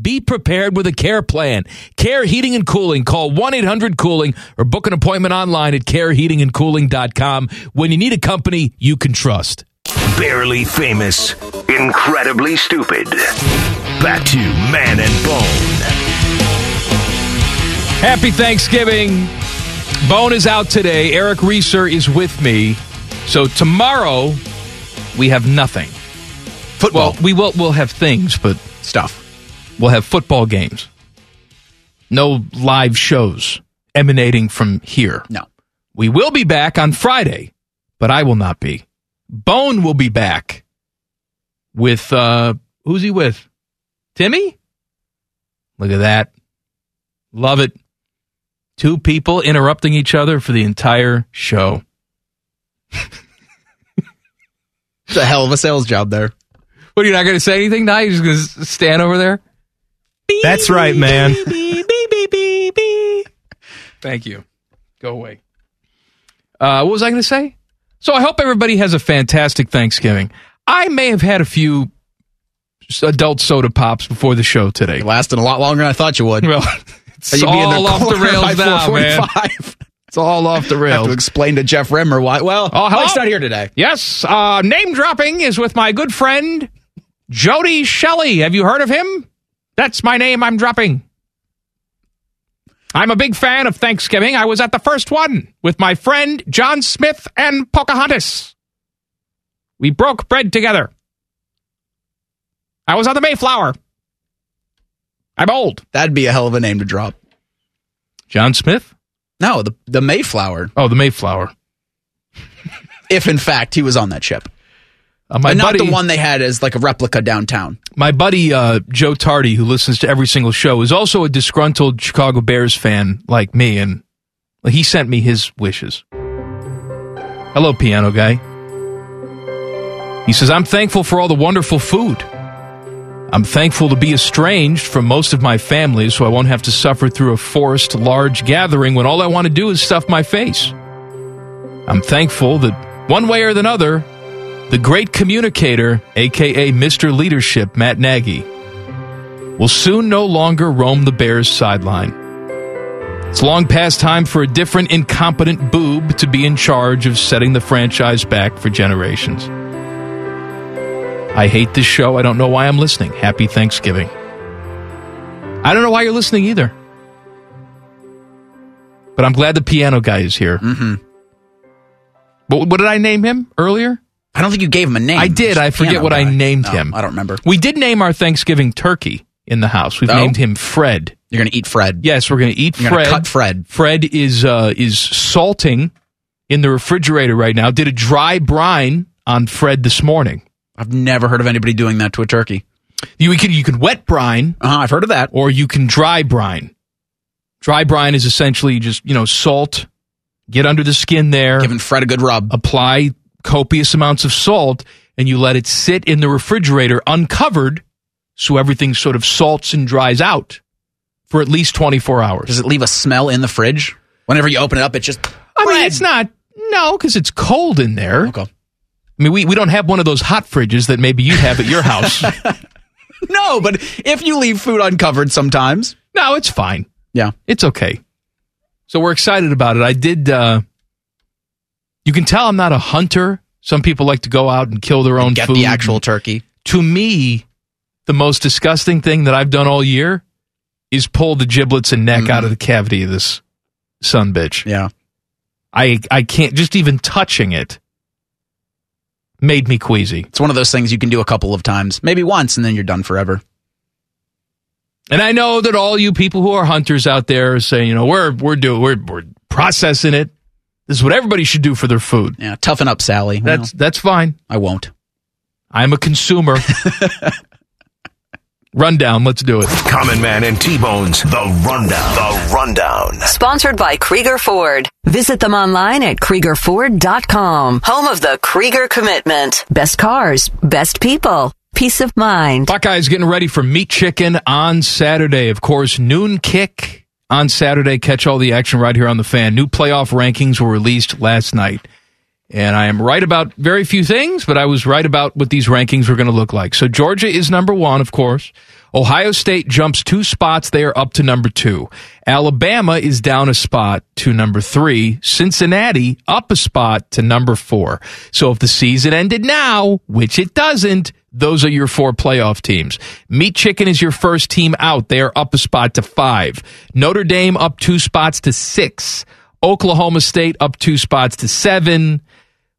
[0.00, 1.64] Be prepared with a care plan.
[1.96, 3.04] Care Heating and Cooling.
[3.04, 8.18] Call 1 800 Cooling or book an appointment online at careheatingandcooling.com when you need a
[8.18, 9.64] company you can trust.
[10.18, 11.34] Barely famous,
[11.68, 13.08] incredibly stupid.
[14.02, 16.04] Back to Man and Bone.
[18.00, 19.26] Happy Thanksgiving.
[20.08, 21.14] Bone is out today.
[21.14, 22.74] Eric Reeser is with me.
[23.26, 24.34] So tomorrow
[25.18, 25.88] we have nothing.
[26.78, 27.12] Football.
[27.12, 29.23] Well, we will we'll have things, but stuff.
[29.78, 30.88] We'll have football games.
[32.10, 33.60] No live shows
[33.94, 35.24] emanating from here.
[35.28, 35.46] No.
[35.94, 37.52] We will be back on Friday,
[37.98, 38.84] but I will not be.
[39.28, 40.64] Bone will be back
[41.74, 43.48] with uh who's he with?
[44.14, 44.58] Timmy?
[45.78, 46.32] Look at that.
[47.32, 47.72] Love it.
[48.76, 51.82] Two people interrupting each other for the entire show.
[55.06, 56.32] It's a hell of a sales job there.
[56.94, 57.98] What are you not going to say anything now?
[57.98, 59.40] You're just going to stand over there?
[60.42, 61.34] That's right, man.
[64.00, 64.44] Thank you.
[65.00, 65.40] Go away.
[66.60, 67.56] Uh, what was I going to say?
[68.00, 70.30] So I hope everybody has a fantastic Thanksgiving.
[70.66, 71.90] I may have had a few
[73.02, 74.98] adult soda pops before the show today.
[74.98, 76.46] It lasted a lot longer than I thought you would.
[76.46, 76.62] Well,
[77.16, 79.28] it's You'd be in all off the rails by now, man.
[80.08, 80.98] It's all off the rails.
[80.98, 82.42] Have to explain to Jeff Rimmer why.
[82.42, 83.02] Well, Oh, hello?
[83.02, 83.70] Mike's not here today.
[83.74, 86.68] Yes, uh, name dropping is with my good friend
[87.30, 88.38] Jody Shelley.
[88.38, 89.28] Have you heard of him?
[89.76, 91.02] That's my name I'm dropping.
[92.94, 94.36] I'm a big fan of Thanksgiving.
[94.36, 98.54] I was at the first one with my friend John Smith and Pocahontas.
[99.80, 100.90] We broke bread together.
[102.86, 103.74] I was on the Mayflower.
[105.36, 105.84] I'm old.
[105.92, 107.14] That'd be a hell of a name to drop.
[108.28, 108.94] John Smith?
[109.40, 110.70] No, the the Mayflower.
[110.76, 111.50] Oh, the Mayflower.
[113.10, 114.48] If in fact he was on that ship,
[115.30, 117.78] Uh, my not buddy, the one they had as like a replica downtown.
[117.96, 122.00] my buddy uh, Joe Tardy, who listens to every single show, is also a disgruntled
[122.00, 124.02] Chicago Bears fan like me, and
[124.68, 126.04] he sent me his wishes.
[126.12, 128.34] Hello, piano guy.
[130.26, 132.22] He says, I'm thankful for all the wonderful food.
[133.32, 136.70] I'm thankful to be estranged from most of my family so I won't have to
[136.70, 140.22] suffer through a forced large gathering when all I want to do is stuff my
[140.22, 140.70] face.
[141.86, 144.04] I'm thankful that one way or another,
[144.70, 147.16] the great communicator, aka Mr.
[147.16, 148.42] Leadership, Matt Nagy,
[149.58, 152.12] will soon no longer roam the Bears sideline.
[153.28, 157.52] It's long past time for a different incompetent boob to be in charge of setting
[157.52, 159.48] the franchise back for generations.
[161.36, 162.16] I hate this show.
[162.16, 163.12] I don't know why I'm listening.
[163.12, 164.08] Happy Thanksgiving.
[165.64, 166.72] I don't know why you're listening either.
[169.16, 170.58] But I'm glad the piano guy is here.
[170.58, 170.94] Mm-hmm.
[172.46, 174.00] What, what did I name him earlier?
[174.34, 175.18] I don't think you gave him a name.
[175.18, 175.58] I did.
[175.58, 176.94] I forget what I named No, him.
[176.94, 177.36] I don't remember.
[177.44, 180.00] We did name our Thanksgiving turkey in the house.
[180.00, 180.14] We've Oh?
[180.16, 181.16] named him Fred.
[181.30, 182.00] You're gonna eat Fred.
[182.02, 183.06] Yes, we're going to eat You're Fred.
[183.06, 183.66] cut Fred.
[183.68, 185.90] Fred is uh, is salting
[186.48, 187.70] in the refrigerator right now.
[187.70, 190.42] Did a dry brine on Fred this morning.
[190.76, 192.64] I've never heard of anybody doing that to a turkey.
[193.18, 195.30] You can you can wet brine, Uh-huh, I've heard of that.
[195.32, 196.74] or you can dry brine.
[197.60, 199.86] Dry brine is essentially just you know salt,
[200.50, 202.48] get under the skin there, Giving Fred a good rub.
[202.52, 203.10] apply
[203.44, 204.84] copious amounts of salt,
[205.16, 207.84] and you let it sit in the refrigerator uncovered,
[208.34, 210.60] so everything sort of salts and dries out
[211.26, 212.48] for at least twenty four hours.
[212.48, 213.94] Does it leave a smell in the fridge?
[214.26, 215.20] Whenever you open it up, it just.
[215.56, 216.28] I mean, it's not
[216.70, 218.26] no because it's cold in there.
[218.26, 218.42] Okay.
[218.42, 221.60] I mean, we, we don't have one of those hot fridges that maybe you have
[221.60, 222.20] at your house.
[223.28, 225.94] no, but if you leave food uncovered sometimes.
[226.16, 226.86] No, it's fine.
[227.12, 227.30] Yeah.
[227.46, 228.00] It's okay.
[228.86, 229.82] So we're excited about it.
[229.82, 230.62] I did uh
[232.04, 233.40] you can tell I'm not a hunter.
[233.60, 235.56] Some people like to go out and kill their own Get food.
[235.56, 236.42] the actual turkey.
[236.66, 237.46] To me,
[238.06, 240.22] the most disgusting thing that I've done all year
[240.90, 243.40] is pull the giblets and neck out of the cavity of this
[244.02, 244.64] son bitch.
[244.66, 244.88] Yeah.
[245.72, 247.80] I I can't just even touching it
[249.40, 250.20] made me queasy.
[250.20, 252.64] It's one of those things you can do a couple of times, maybe once, and
[252.64, 253.40] then you're done forever.
[255.10, 257.94] And I know that all you people who are hunters out there are saying, you
[257.94, 260.30] know, we're we're doing we're we're processing it.
[260.86, 262.36] This is what everybody should do for their food.
[262.38, 263.40] Yeah, toughen up, Sally.
[263.40, 264.38] That's that's fine.
[264.50, 264.90] I won't.
[265.70, 266.56] I'm a consumer.
[268.74, 269.68] Rundown, let's do it.
[269.88, 272.14] Common Man and T-Bone's The Rundown.
[272.16, 273.20] The Rundown.
[273.20, 274.88] Sponsored by Krieger Ford.
[275.06, 277.82] Visit them online at KriegerFord.com.
[277.84, 279.64] Home of the Krieger Commitment.
[279.70, 282.66] Best cars, best people, peace of mind.
[282.66, 285.50] Buckeyes getting ready for meat chicken on Saturday.
[285.50, 287.98] Of course, noon kick on Saturday.
[287.98, 289.54] Catch all the action right here on the fan.
[289.54, 291.86] New playoff rankings were released last night.
[292.54, 295.66] And I am right about very few things, but I was right about what these
[295.66, 296.76] rankings were going to look like.
[296.76, 298.52] So Georgia is number one, of course.
[298.94, 300.70] Ohio State jumps two spots.
[300.70, 301.90] They are up to number two.
[302.24, 305.18] Alabama is down a spot to number three.
[305.20, 308.00] Cincinnati up a spot to number four.
[308.30, 313.00] So if the season ended now, which it doesn't, those are your four playoff teams.
[313.28, 315.08] Meat Chicken is your first team out.
[315.08, 316.62] They are up a spot to five.
[316.94, 319.24] Notre Dame up two spots to six.
[319.60, 322.22] Oklahoma State up two spots to seven.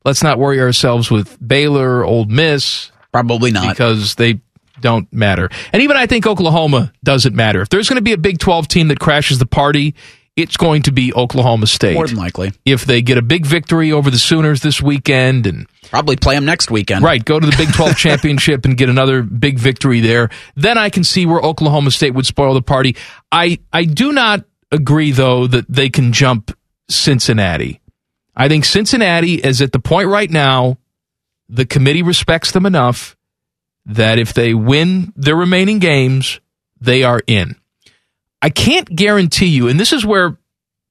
[0.06, 2.92] Let's not worry ourselves with Baylor, Ole Miss.
[3.12, 3.70] Probably not.
[3.70, 4.40] Because they
[4.80, 5.50] don't matter.
[5.74, 7.62] And even I think Oklahoma doesn't matter.
[7.62, 9.96] If there's going to be a Big 12 team that crashes the party,
[10.36, 11.94] it's going to be Oklahoma State.
[11.94, 12.52] More than likely.
[12.66, 16.46] If they get a big victory over the Sooners this weekend and Probably play them
[16.46, 17.04] next weekend.
[17.04, 20.30] Right, go to the Big 12 championship and get another big victory there.
[20.56, 22.96] Then I can see where Oklahoma State would spoil the party.
[23.32, 26.56] I I do not agree though that they can jump
[26.90, 27.80] Cincinnati.
[28.36, 30.78] I think Cincinnati is at the point right now
[31.48, 33.16] the committee respects them enough
[33.86, 36.40] that if they win their remaining games,
[36.82, 37.56] they are in.
[38.42, 40.38] I can't guarantee you, and this is where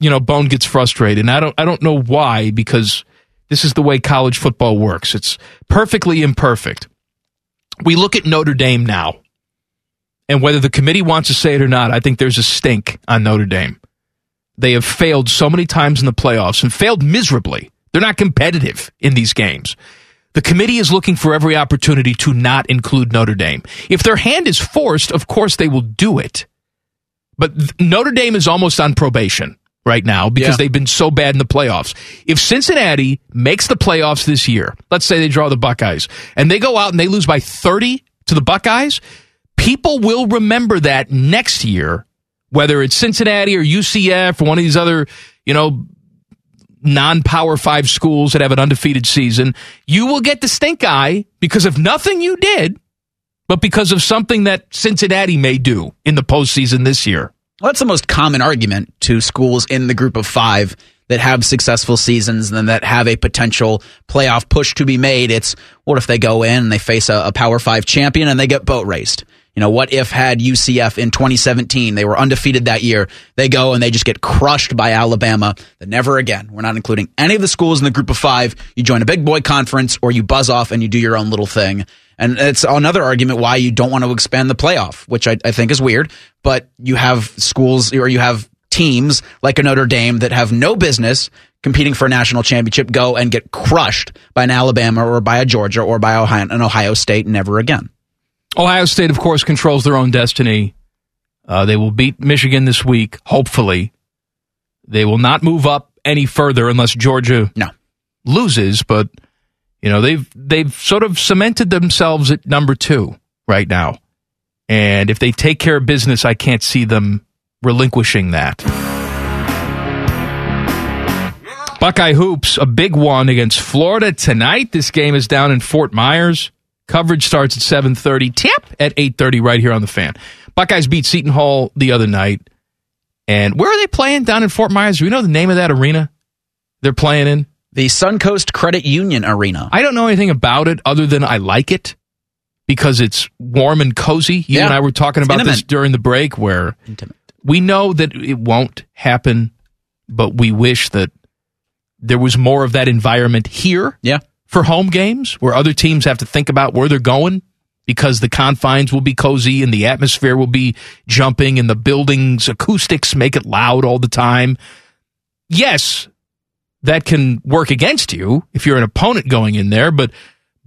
[0.00, 3.04] you know Bone gets frustrated, and I don't I don't know why because
[3.48, 5.14] this is the way college football works.
[5.14, 5.38] It's
[5.68, 6.88] perfectly imperfect.
[7.84, 9.20] We look at Notre Dame now,
[10.28, 12.98] and whether the committee wants to say it or not, I think there's a stink
[13.08, 13.80] on Notre Dame.
[14.56, 17.70] They have failed so many times in the playoffs and failed miserably.
[17.92, 19.76] They're not competitive in these games.
[20.34, 23.62] The committee is looking for every opportunity to not include Notre Dame.
[23.88, 26.46] If their hand is forced, of course they will do it.
[27.38, 29.56] But th- Notre Dame is almost on probation
[29.86, 30.56] right now because Yeah.
[30.56, 31.94] they've been so bad in the playoffs.
[32.26, 36.58] If Cincinnati makes the playoffs this year, let's say they draw the Buckeyes, and they
[36.58, 39.00] go out and they lose by 30 to the Buckeyes,
[39.56, 42.06] people will remember that next year,
[42.54, 45.06] whether it's Cincinnati or UCF or one of these other,
[45.44, 45.84] you know,
[46.80, 49.54] non power five schools that have an undefeated season,
[49.86, 52.78] you will get the stink eye because of nothing you did,
[53.48, 57.32] but because of something that Cincinnati may do in the postseason this year.
[57.60, 60.76] Well, that's the most common argument to schools in the group of five
[61.08, 65.30] that have successful seasons and that have a potential playoff push to be made.
[65.30, 65.54] It's
[65.84, 68.46] what if they go in and they face a, a Power Five champion and they
[68.46, 69.24] get boat raced?
[69.54, 73.72] You know, what if had UCF in 2017, they were undefeated that year, they go
[73.72, 76.48] and they just get crushed by Alabama, then never again.
[76.50, 78.56] We're not including any of the schools in the group of five.
[78.74, 81.30] You join a big boy conference or you buzz off and you do your own
[81.30, 81.86] little thing.
[82.18, 85.52] And it's another argument why you don't want to expand the playoff, which I, I
[85.52, 86.12] think is weird.
[86.42, 90.74] But you have schools or you have teams like a Notre Dame that have no
[90.74, 91.30] business
[91.62, 95.44] competing for a national championship go and get crushed by an Alabama or by a
[95.44, 97.88] Georgia or by Ohio, an Ohio State never again.
[98.56, 100.74] Ohio State, of course, controls their own destiny.
[101.46, 103.92] Uh, they will beat Michigan this week, hopefully.
[104.86, 107.68] They will not move up any further unless Georgia no.
[108.24, 109.08] loses, but
[109.82, 113.18] you know they've they've sort of cemented themselves at number two
[113.48, 113.98] right now,
[114.68, 117.26] and if they take care of business, I can't see them
[117.62, 118.62] relinquishing that.
[121.80, 124.72] Buckeye hoops, a big one against Florida tonight.
[124.72, 126.50] This game is down in Fort Myers.
[126.88, 128.34] Coverage starts at 7:30.
[128.34, 130.14] Tip at 8:30 right here on the fan.
[130.54, 132.48] Buckeyes beat Seton Hall the other night.
[133.26, 134.98] And where are they playing down in Fort Myers?
[134.98, 136.10] Do we know the name of that arena
[136.82, 137.46] they're playing in?
[137.72, 139.68] The Suncoast Credit Union Arena.
[139.72, 141.96] I don't know anything about it other than I like it
[142.68, 144.36] because it's warm and cozy.
[144.46, 144.66] You Yeah.
[144.66, 146.76] and I were talking It's about this during the break where
[147.42, 149.50] we know that it won't happen,
[150.08, 151.10] but we wish that
[151.98, 153.98] there was more of that environment here.
[154.02, 154.18] Yeah.
[154.46, 157.42] For home games where other teams have to think about where they're going
[157.86, 160.74] because the confines will be cozy and the atmosphere will be
[161.06, 164.56] jumping and the building's acoustics make it loud all the time.
[165.48, 166.08] Yes,
[166.82, 170.10] that can work against you if you're an opponent going in there, but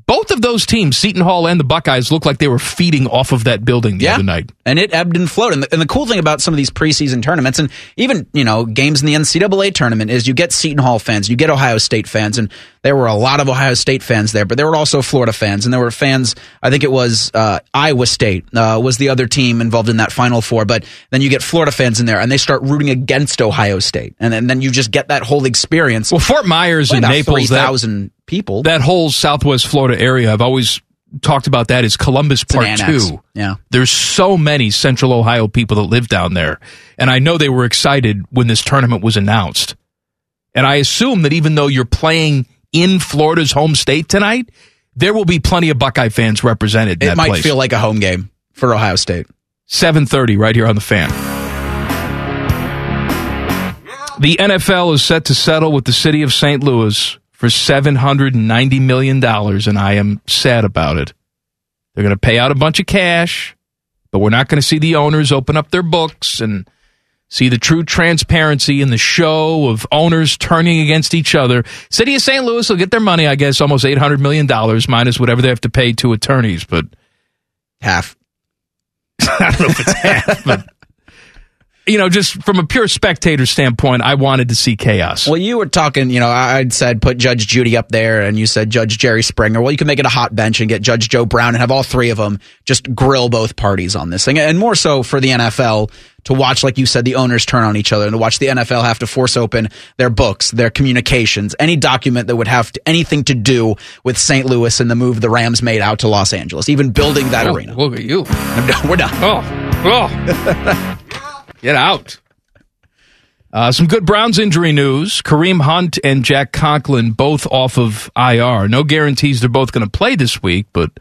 [0.08, 3.34] both of those teams, Seton Hall and the Buckeyes, looked like they were feeding off
[3.34, 4.54] of that building the other night.
[4.66, 5.52] And it ebbed and flowed.
[5.52, 8.46] And the, and the cool thing about some of these preseason tournaments and even, you
[8.46, 11.78] know, games in the NCAA tournament is you get Seton Hall fans, you get Ohio
[11.78, 12.50] State fans, and
[12.84, 15.66] there were a lot of Ohio State fans there, but there were also Florida fans,
[15.66, 19.28] and there were fans, I think it was uh, Iowa State uh, was the other
[19.28, 22.32] team involved in that Final Four, but then you get Florida fans in there, and
[22.32, 24.16] they start rooting against Ohio State.
[24.22, 26.14] And, then then you just get that whole experience.
[26.14, 28.64] Well, Fort Myers and Naples, that- 3,000 people.
[28.64, 30.80] That whole Southwest Florida area, I've always
[31.22, 32.80] talked about that as Columbus an Part.
[32.80, 33.24] Two.
[33.34, 33.56] Yeah.
[33.72, 36.60] There's so many Central Ohio people that live down there.
[36.98, 39.76] And I know they were excited when this tournament was announced.
[40.54, 44.50] And I assume that even though you're playing in Florida's home state tonight,
[44.96, 47.44] there will be plenty of Buckeye fans represented It that might place.
[47.44, 49.28] feel like a home game for Ohio State.
[49.70, 51.10] 7:30 right here on the fan.
[54.20, 56.64] The NFL is set to settle with the city of St.
[56.64, 61.14] Louis for 790 million dollars and I am sad about it.
[61.94, 63.56] They're going to pay out a bunch of cash,
[64.12, 66.68] but we're not going to see the owners open up their books and
[67.30, 71.64] see the true transparency in the show of owners turning against each other.
[71.92, 72.44] City of St.
[72.44, 75.62] Louis will get their money, I guess, almost 800 million dollars minus whatever they have
[75.62, 76.86] to pay to attorneys, but
[77.82, 78.18] half.
[79.22, 80.68] I don't know if it's half, but
[81.88, 85.28] you know, just from a pure spectator standpoint, I wanted to see chaos.
[85.28, 88.38] Well, you were talking, you know, I- I'd said put Judge Judy up there, and
[88.38, 89.62] you said Judge Jerry Springer.
[89.62, 91.72] Well, you can make it a hot bench and get Judge Joe Brown and have
[91.72, 94.38] all three of them just grill both parties on this thing.
[94.40, 95.92] And more so for the NFL
[96.26, 98.48] to watch, like you said, the owners turn on each other and to watch the
[98.48, 102.82] NFL have to force open their books, their communications, any document that would have to,
[102.86, 104.46] anything to do with St.
[104.46, 107.54] Louis and the move the Rams made out to Los Angeles, even building that Oh,
[107.56, 107.78] arena.
[107.78, 108.24] Look at you.
[108.90, 109.10] We're done.
[109.24, 109.42] Oh,
[109.86, 110.94] oh.
[111.68, 112.18] Get out.
[113.52, 115.22] Uh, some good Browns injury news.
[115.22, 118.70] Kareem Hunt and Jack Conklin both off of IR.
[118.70, 120.92] No guarantees they're both going to play this week, but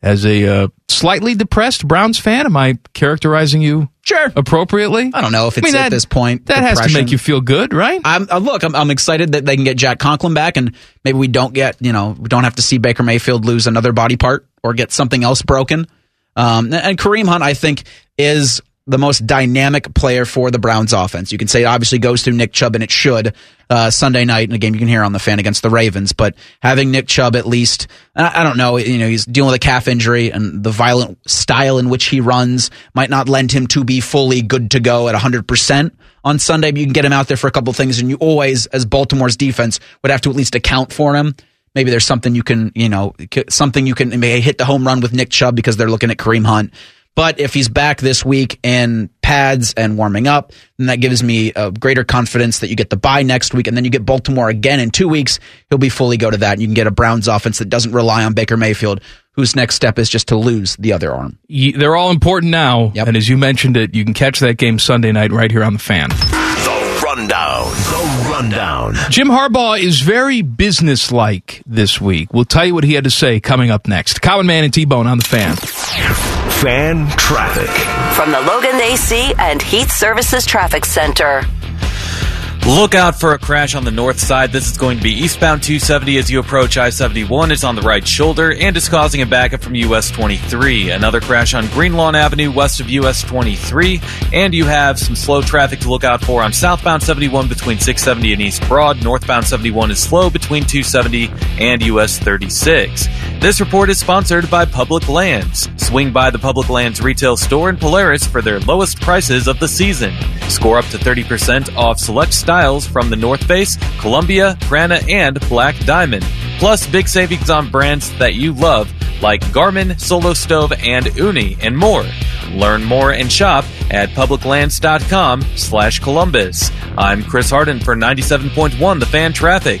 [0.00, 5.10] as a uh, slightly depressed Browns fan, am I characterizing you sure appropriately?
[5.12, 6.46] I don't know if it's I mean, at that- this point.
[6.46, 8.00] That has to make you feel good, right?
[8.06, 8.62] I'm uh, look.
[8.62, 10.74] I'm, I'm excited that they can get Jack Conklin back, and
[11.04, 13.92] maybe we don't get you know we don't have to see Baker Mayfield lose another
[13.92, 15.88] body part or get something else broken.
[16.36, 17.82] Um, and Kareem Hunt, I think,
[18.16, 21.32] is the most dynamic player for the Browns offense.
[21.32, 23.34] You can say it obviously goes through Nick Chubb, and it should
[23.70, 26.12] uh, Sunday night in a game you can hear on the fan against the Ravens.
[26.12, 29.64] But having Nick Chubb at least, I, don't know, you know, he's dealing with a
[29.64, 33.84] calf injury, and the violent style in which he runs might not lend him to
[33.84, 36.70] be fully good to go at 100 percent on Sunday.
[36.70, 38.84] But you can get him out there for a couple things, and you always, as
[38.84, 41.34] Baltimore's defense, would have to at least account for him.
[41.74, 43.14] Maybe there's something you can, you know,
[43.48, 46.44] something you can hit the home run with Nick Chubb because they're looking at Kareem
[46.44, 46.72] Hunt.
[47.16, 51.52] But if he's back this week in pads and warming up, then that gives me
[51.54, 54.48] a greater confidence that you get the bye next week, and then you get Baltimore
[54.48, 55.38] again in two weeks.
[55.70, 57.92] He'll be fully go to that, and you can get a Browns offense that doesn't
[57.92, 59.00] rely on Baker Mayfield,
[59.32, 61.38] whose next step is just to lose the other arm.
[61.48, 62.92] They're all important now.
[63.06, 65.72] And as you mentioned it, you can catch that game Sunday night right here on
[65.72, 66.08] the fan.
[66.08, 67.53] The Rundown.
[68.34, 68.94] The Rundown.
[69.10, 72.32] Jim Harbaugh is very businesslike this week.
[72.34, 74.22] We'll tell you what he had to say coming up next.
[74.22, 75.54] Common Man and T Bone on the fan.
[75.54, 77.70] Fan traffic.
[78.16, 81.42] From the Logan AC and Heat Services Traffic Center.
[82.66, 84.50] Look out for a crash on the north side.
[84.50, 87.52] This is going to be eastbound 270 as you approach I 71.
[87.52, 90.88] It's on the right shoulder and is causing a backup from US 23.
[90.88, 94.00] Another crash on Greenlawn Avenue west of US 23.
[94.32, 98.32] And you have some slow traffic to look out for on southbound 71 between 670
[98.32, 99.04] and East Broad.
[99.04, 101.28] Northbound 71 is slow between 270
[101.62, 103.08] and US 36.
[103.40, 105.68] This report is sponsored by Public Lands.
[105.76, 109.68] Swing by the Public Lands retail store in Polaris for their lowest prices of the
[109.68, 110.14] season.
[110.48, 115.76] Score up to 30% off select styles from the North Face, Columbia, Prana, and Black
[115.80, 116.24] Diamond.
[116.60, 121.76] Plus, big savings on brands that you love like Garmin, Solo Stove, and Ooni, and
[121.76, 122.04] more.
[122.52, 126.70] Learn more and shop at publiclands.com slash Columbus.
[126.96, 129.80] I'm Chris Harden for 97.1 The Fan Traffic.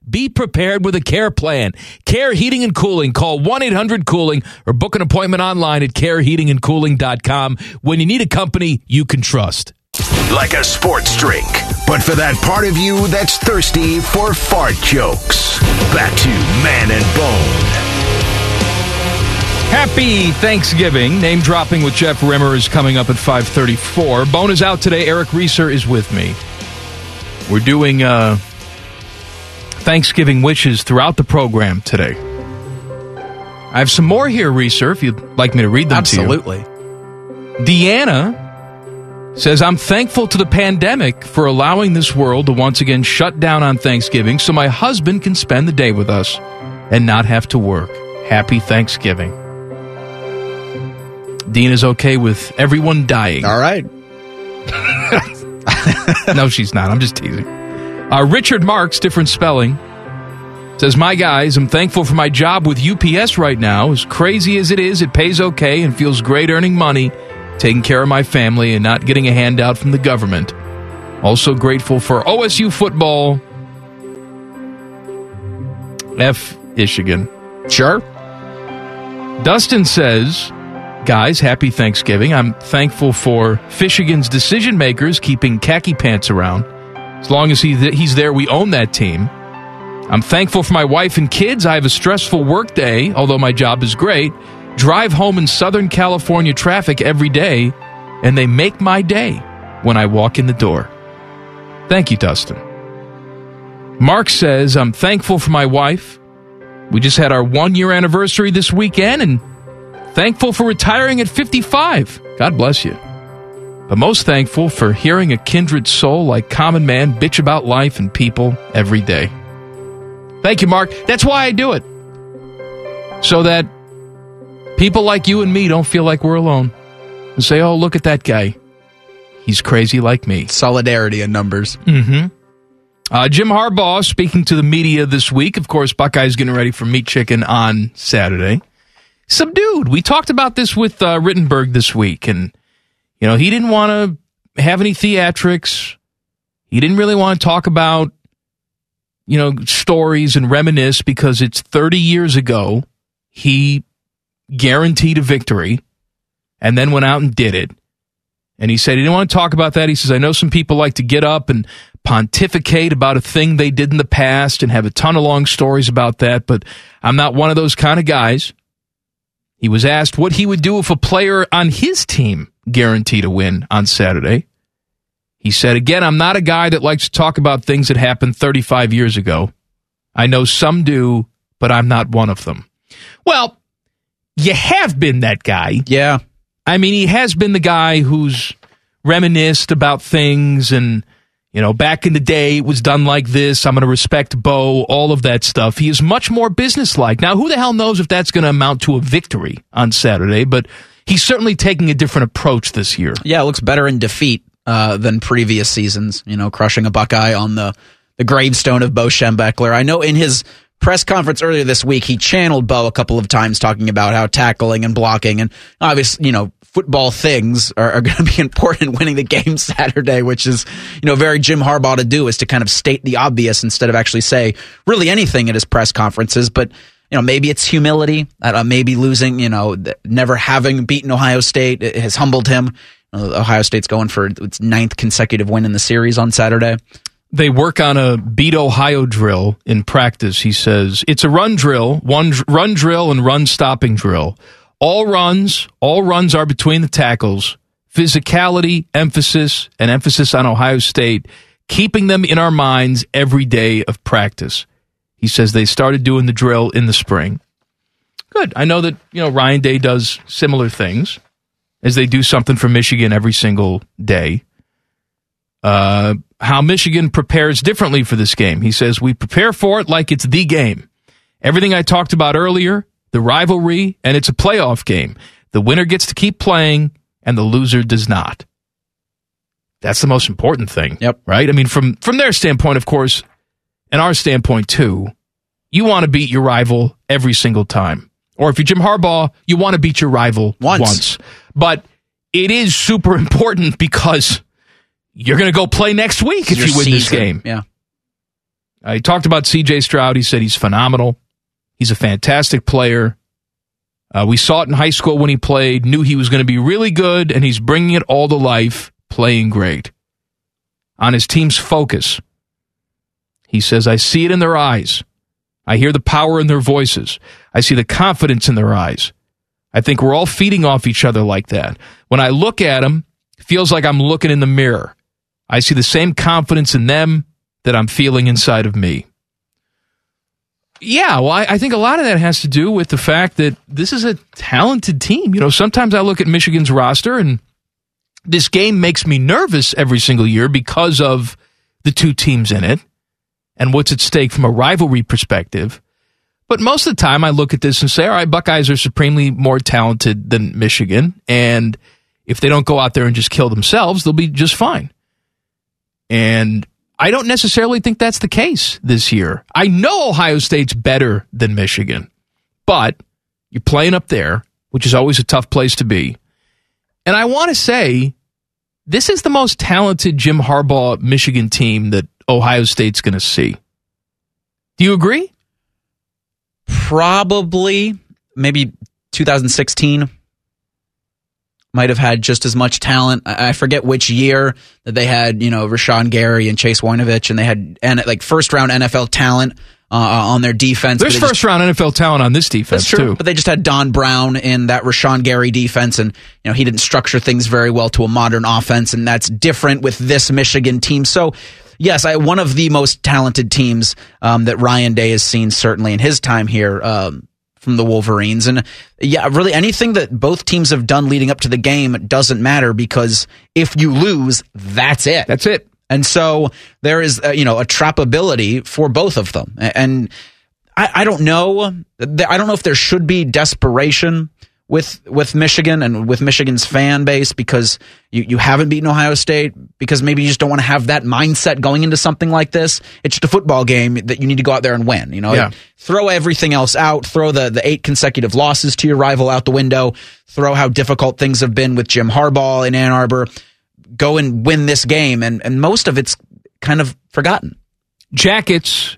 [0.09, 1.71] Be prepared with a care plan.
[2.05, 3.13] Care Heating and Cooling.
[3.13, 8.27] Call 1 800 Cooling or book an appointment online at careheatingandcooling.com when you need a
[8.27, 9.73] company you can trust.
[10.33, 11.45] Like a sports drink.
[11.85, 15.59] but for that part of you that's thirsty for fart jokes.
[15.93, 16.29] Back to
[16.63, 17.91] Man and Bone.
[19.69, 21.21] Happy Thanksgiving.
[21.21, 24.25] Name dropping with Jeff Rimer is coming up at 534.
[24.25, 25.05] Bone is out today.
[25.07, 26.33] Eric Reeser is with me.
[27.49, 28.37] We're doing uh,
[29.81, 32.15] Thanksgiving wishes throughout the program today.
[33.73, 36.63] I have some more here, Reeser, if you'd like me to read them Absolutely.
[36.63, 36.67] to you.
[37.65, 43.39] Deanna says, I'm thankful to the pandemic for allowing this world to once again shut
[43.39, 46.37] down on Thanksgiving so my husband can spend the day with us
[46.91, 47.89] and not have to work.
[48.27, 49.31] Happy Thanksgiving.
[51.51, 53.45] Dean is okay with everyone dying.
[53.45, 53.85] All right.
[56.35, 56.91] no, she's not.
[56.91, 57.45] I'm just teasing.
[58.11, 59.77] Uh, Richard Marks, different spelling,
[60.77, 63.91] says, My guys, I'm thankful for my job with UPS right now.
[63.93, 67.11] As crazy as it is, it pays okay and feels great earning money,
[67.57, 70.53] taking care of my family, and not getting a handout from the government.
[71.23, 73.39] Also grateful for OSU football.
[76.19, 76.57] F.
[76.75, 77.29] Michigan.
[77.69, 77.99] Sure.
[79.43, 80.51] Dustin says,
[81.05, 82.33] Guys, happy Thanksgiving.
[82.33, 86.65] I'm thankful for Michigan's decision makers keeping khaki pants around.
[87.21, 89.29] As long as he, he's there, we own that team.
[90.09, 91.65] I'm thankful for my wife and kids.
[91.65, 94.33] I have a stressful work day, although my job is great.
[94.75, 97.71] Drive home in Southern California traffic every day,
[98.23, 99.35] and they make my day
[99.83, 100.89] when I walk in the door.
[101.87, 102.57] Thank you, Dustin.
[103.99, 106.19] Mark says, I'm thankful for my wife.
[106.89, 109.39] We just had our one year anniversary this weekend, and
[110.13, 112.21] Thankful for retiring at 55.
[112.37, 112.97] God bless you.
[113.91, 118.13] But most thankful for hearing a kindred soul like Common Man bitch about life and
[118.13, 119.29] people every day.
[120.43, 120.93] Thank you, Mark.
[121.07, 121.83] That's why I do it.
[123.21, 123.65] So that
[124.77, 126.71] people like you and me don't feel like we're alone
[127.33, 128.55] and say, oh, look at that guy.
[129.43, 130.47] He's crazy like me.
[130.47, 131.75] Solidarity in numbers.
[131.85, 132.27] Mm-hmm.
[133.13, 135.57] Uh, Jim Harbaugh speaking to the media this week.
[135.57, 138.61] Of course, Buckeyes getting ready for meat chicken on Saturday
[139.27, 139.87] subdued.
[139.87, 142.53] We talked about this with uh, Rittenberg this week, and
[143.21, 144.19] you know he didn't want
[144.55, 145.95] to have any theatrics.
[146.65, 148.11] He didn't really want to talk about
[149.25, 152.83] you know stories and reminisce because it's 30 years ago
[153.29, 153.85] he
[154.55, 155.79] guaranteed a victory
[156.59, 157.71] and then went out and did it.
[158.59, 159.89] And he said he didn't want to talk about that.
[159.89, 161.65] He says, I know some people like to get up and
[162.03, 165.45] pontificate about a thing they did in the past and have a ton of long
[165.45, 166.63] stories about that, but
[167.01, 168.53] I'm not one of those kind of guys.
[169.57, 173.29] He was asked what he would do if a player on his team guaranteed a
[173.29, 174.47] win on Saturday.
[175.37, 178.35] He said, Again, I'm not a guy that likes to talk about things that happened
[178.35, 179.51] 35 years ago.
[180.15, 181.27] I know some do,
[181.59, 182.69] but I'm not one of them.
[183.25, 183.57] Well,
[184.35, 185.81] you have been that guy.
[185.87, 186.19] Yeah.
[186.65, 188.53] I mean, he has been the guy who's
[189.03, 191.03] reminisced about things and
[191.53, 193.65] you know, back in the day, it was done like this.
[193.65, 195.77] I'm going to respect Bo, all of that stuff.
[195.77, 197.19] He is much more businesslike.
[197.19, 200.45] Now, who the hell knows if that's going to amount to a victory on Saturday,
[200.45, 200.67] but
[201.05, 203.13] he's certainly taking a different approach this year.
[203.23, 207.33] Yeah, it looks better in defeat uh, than previous seasons, you know, crushing a Buckeye
[207.33, 207.73] on the,
[208.17, 209.73] the gravestone of Bo Schembechler.
[209.73, 210.43] I know in his
[210.79, 214.27] press conference earlier this week, he channeled Bo a couple of times talking about how
[214.27, 218.83] tackling and blocking and obviously, you know, football things are, are going to be important
[218.83, 220.65] in winning the game Saturday, which is,
[220.95, 223.89] you know, very Jim Harbaugh to do is to kind of state the obvious instead
[223.89, 224.55] of actually say
[224.87, 226.49] really anything at his press conferences.
[226.49, 226.71] But,
[227.11, 228.27] you know, maybe it's humility.
[228.41, 229.75] Uh, maybe losing, you know,
[230.05, 232.73] never having beaten Ohio State has humbled him.
[233.13, 236.77] Uh, Ohio State's going for its ninth consecutive win in the series on Saturday.
[237.33, 240.41] They work on a beat Ohio drill in practice.
[240.41, 244.37] He says it's a run drill, one run drill and run stopping drill
[244.81, 247.57] all runs, all runs are between the tackles.
[247.93, 251.27] Physicality, emphasis, and emphasis on Ohio State,
[251.67, 254.65] keeping them in our minds every day of practice.
[255.21, 257.39] He says they started doing the drill in the spring.
[258.31, 258.53] Good.
[258.55, 261.19] I know that, you know, Ryan Day does similar things
[261.83, 264.43] as they do something for Michigan every single day.
[265.63, 268.61] Uh, how Michigan prepares differently for this game.
[268.61, 270.89] He says, We prepare for it like it's the game.
[271.41, 275.17] Everything I talked about earlier, the rivalry, and it's a playoff game.
[275.51, 276.91] The winner gets to keep playing,
[277.21, 278.45] and the loser does not.
[279.81, 280.97] That's the most important thing.
[281.01, 281.21] Yep.
[281.25, 281.49] Right?
[281.49, 283.23] I mean, from from their standpoint, of course,
[283.91, 285.07] and our standpoint too,
[285.71, 288.09] you want to beat your rival every single time.
[288.37, 290.81] Or if you're Jim Harbaugh, you want to beat your rival once.
[290.81, 291.17] once.
[291.55, 291.85] But
[292.33, 294.41] it is super important because
[295.13, 297.41] you're going to go play next week if Your you win this game.
[297.45, 297.61] Yeah.
[298.83, 300.15] I talked about CJ Stroud.
[300.15, 301.19] He said he's phenomenal.
[301.75, 303.17] He's a fantastic player.
[304.13, 306.45] Uh, we saw it in high school when he played, knew he was going to
[306.45, 309.91] be really good, and he's bringing it all to life, playing great.
[310.97, 312.19] on his team's focus.
[313.51, 315.03] He says, I see it in their eyes.
[315.67, 317.19] I hear the power in their voices.
[317.53, 319.11] I see the confidence in their eyes.
[319.73, 321.77] I think we're all feeding off each other like that.
[322.07, 323.03] When I look at them,
[323.37, 324.95] it feels like I'm looking in the mirror.
[325.49, 327.25] I see the same confidence in them
[327.65, 329.05] that I'm feeling inside of me.
[330.79, 333.35] Yeah, well, I, I think a lot of that has to do with the fact
[333.35, 335.35] that this is a talented team.
[335.35, 337.41] You know, sometimes I look at Michigan's roster and
[338.23, 341.35] this game makes me nervous every single year because of
[341.83, 342.79] the two teams in it
[343.61, 345.83] and what's at stake from a rivalry perspective.
[346.47, 348.75] But most of the time, I look at this and say, all right, Buckeyes are
[348.75, 351.21] supremely more talented than Michigan.
[351.27, 351.77] And
[352.25, 354.91] if they don't go out there and just kill themselves, they'll be just fine.
[356.09, 356.65] And
[356.97, 359.45] I don't necessarily think that's the case this year.
[359.53, 362.09] I know Ohio State's better than Michigan,
[362.65, 362.95] but
[363.51, 366.17] you're playing up there, which is always a tough place to be.
[367.05, 368.15] And I want to say
[368.87, 373.57] this is the most talented Jim Harbaugh Michigan team that Ohio State's going to see.
[374.77, 375.31] Do you agree?
[376.67, 377.97] Probably,
[378.35, 378.71] maybe
[379.11, 380.09] 2016
[381.73, 383.23] might have had just as much talent.
[383.25, 387.39] I forget which year that they had, you know, Rashan Gary and Chase Winovich, and
[387.39, 389.53] they had and like first round NFL talent
[389.89, 391.01] uh, on their defense.
[391.01, 393.09] There's first round NFL talent on this defense, That's true.
[393.09, 393.15] too.
[393.15, 396.63] But they just had Don Brown in that Rashan Gary defense, and you know he
[396.63, 400.79] didn't structure things very well to a modern offense, and that's different with this Michigan
[400.79, 401.05] team.
[401.05, 401.33] So.
[401.81, 405.93] Yes, I, one of the most talented teams um, that Ryan Day has seen, certainly
[405.93, 408.45] in his time here um, from the Wolverines.
[408.45, 408.63] And
[408.99, 412.73] yeah, really anything that both teams have done leading up to the game doesn't matter
[412.73, 413.25] because
[413.55, 415.25] if you lose, that's it.
[415.25, 415.67] That's it.
[415.89, 416.51] And so
[416.83, 419.55] there is, uh, you know, a trappability for both of them.
[419.57, 420.11] And
[420.77, 421.61] I, I don't know.
[421.63, 424.29] I don't know if there should be desperation
[424.71, 427.77] with with Michigan and with Michigan's fan base because
[428.09, 431.03] you, you haven't beaten Ohio State because maybe you just don't want to have that
[431.03, 432.79] mindset going into something like this.
[433.03, 435.11] It's just a football game that you need to go out there and win.
[435.11, 435.51] You know, Yeah.
[435.75, 437.05] throw everything else out.
[437.05, 439.91] Throw the the eight consecutive losses to your rival out the window.
[440.27, 443.27] Throw how difficult things have been with Jim Harbaugh in Ann Arbor.
[443.97, 446.15] Go and win this game, and and most of it's
[446.61, 447.57] kind of forgotten.
[448.13, 448.97] Jackets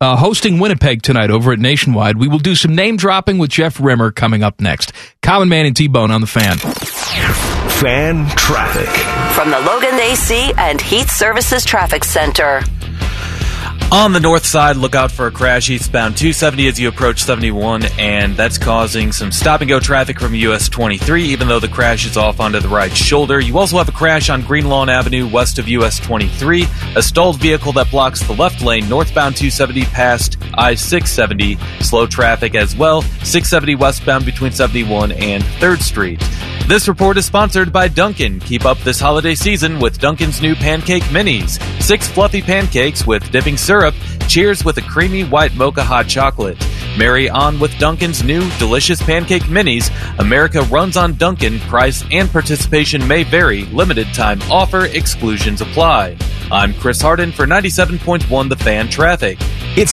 [0.00, 2.18] uh, hosting Winnipeg tonight over at Nationwide.
[2.18, 4.92] We will do some name dropping with Jeff Rimer coming up next.
[5.22, 6.58] Common Man and T Bone on the fan.
[6.58, 8.88] Fan traffic.
[9.34, 12.62] From the Logan AC and Heat Services Traffic Center.
[13.92, 17.84] On the north side, look out for a crash eastbound 270 as you approach 71,
[18.00, 22.04] and that's causing some stop and go traffic from US 23, even though the crash
[22.04, 23.38] is off onto the right shoulder.
[23.38, 27.38] You also have a crash on Green Lawn Avenue west of US 23, a stalled
[27.38, 31.56] vehicle that blocks the left lane northbound 270 past I 670.
[31.80, 36.20] Slow traffic as well, 670 westbound between 71 and 3rd Street.
[36.66, 38.40] This report is sponsored by Dunkin'.
[38.40, 41.62] Keep up this holiday season with Dunkin's new pancake minis.
[41.80, 43.75] Six fluffy pancakes with dipping syrup.
[44.28, 46.58] Cheers with a creamy white mocha hot chocolate.
[46.98, 49.90] Marry on with Dunkin's new delicious pancake minis.
[50.18, 51.58] America runs on Dunkin'.
[51.60, 53.64] Price and participation may vary.
[53.66, 54.86] Limited time offer.
[54.86, 56.16] Exclusions apply.
[56.50, 59.38] I'm Chris Harden for 97.1 The Fan Traffic.
[59.76, 59.92] It's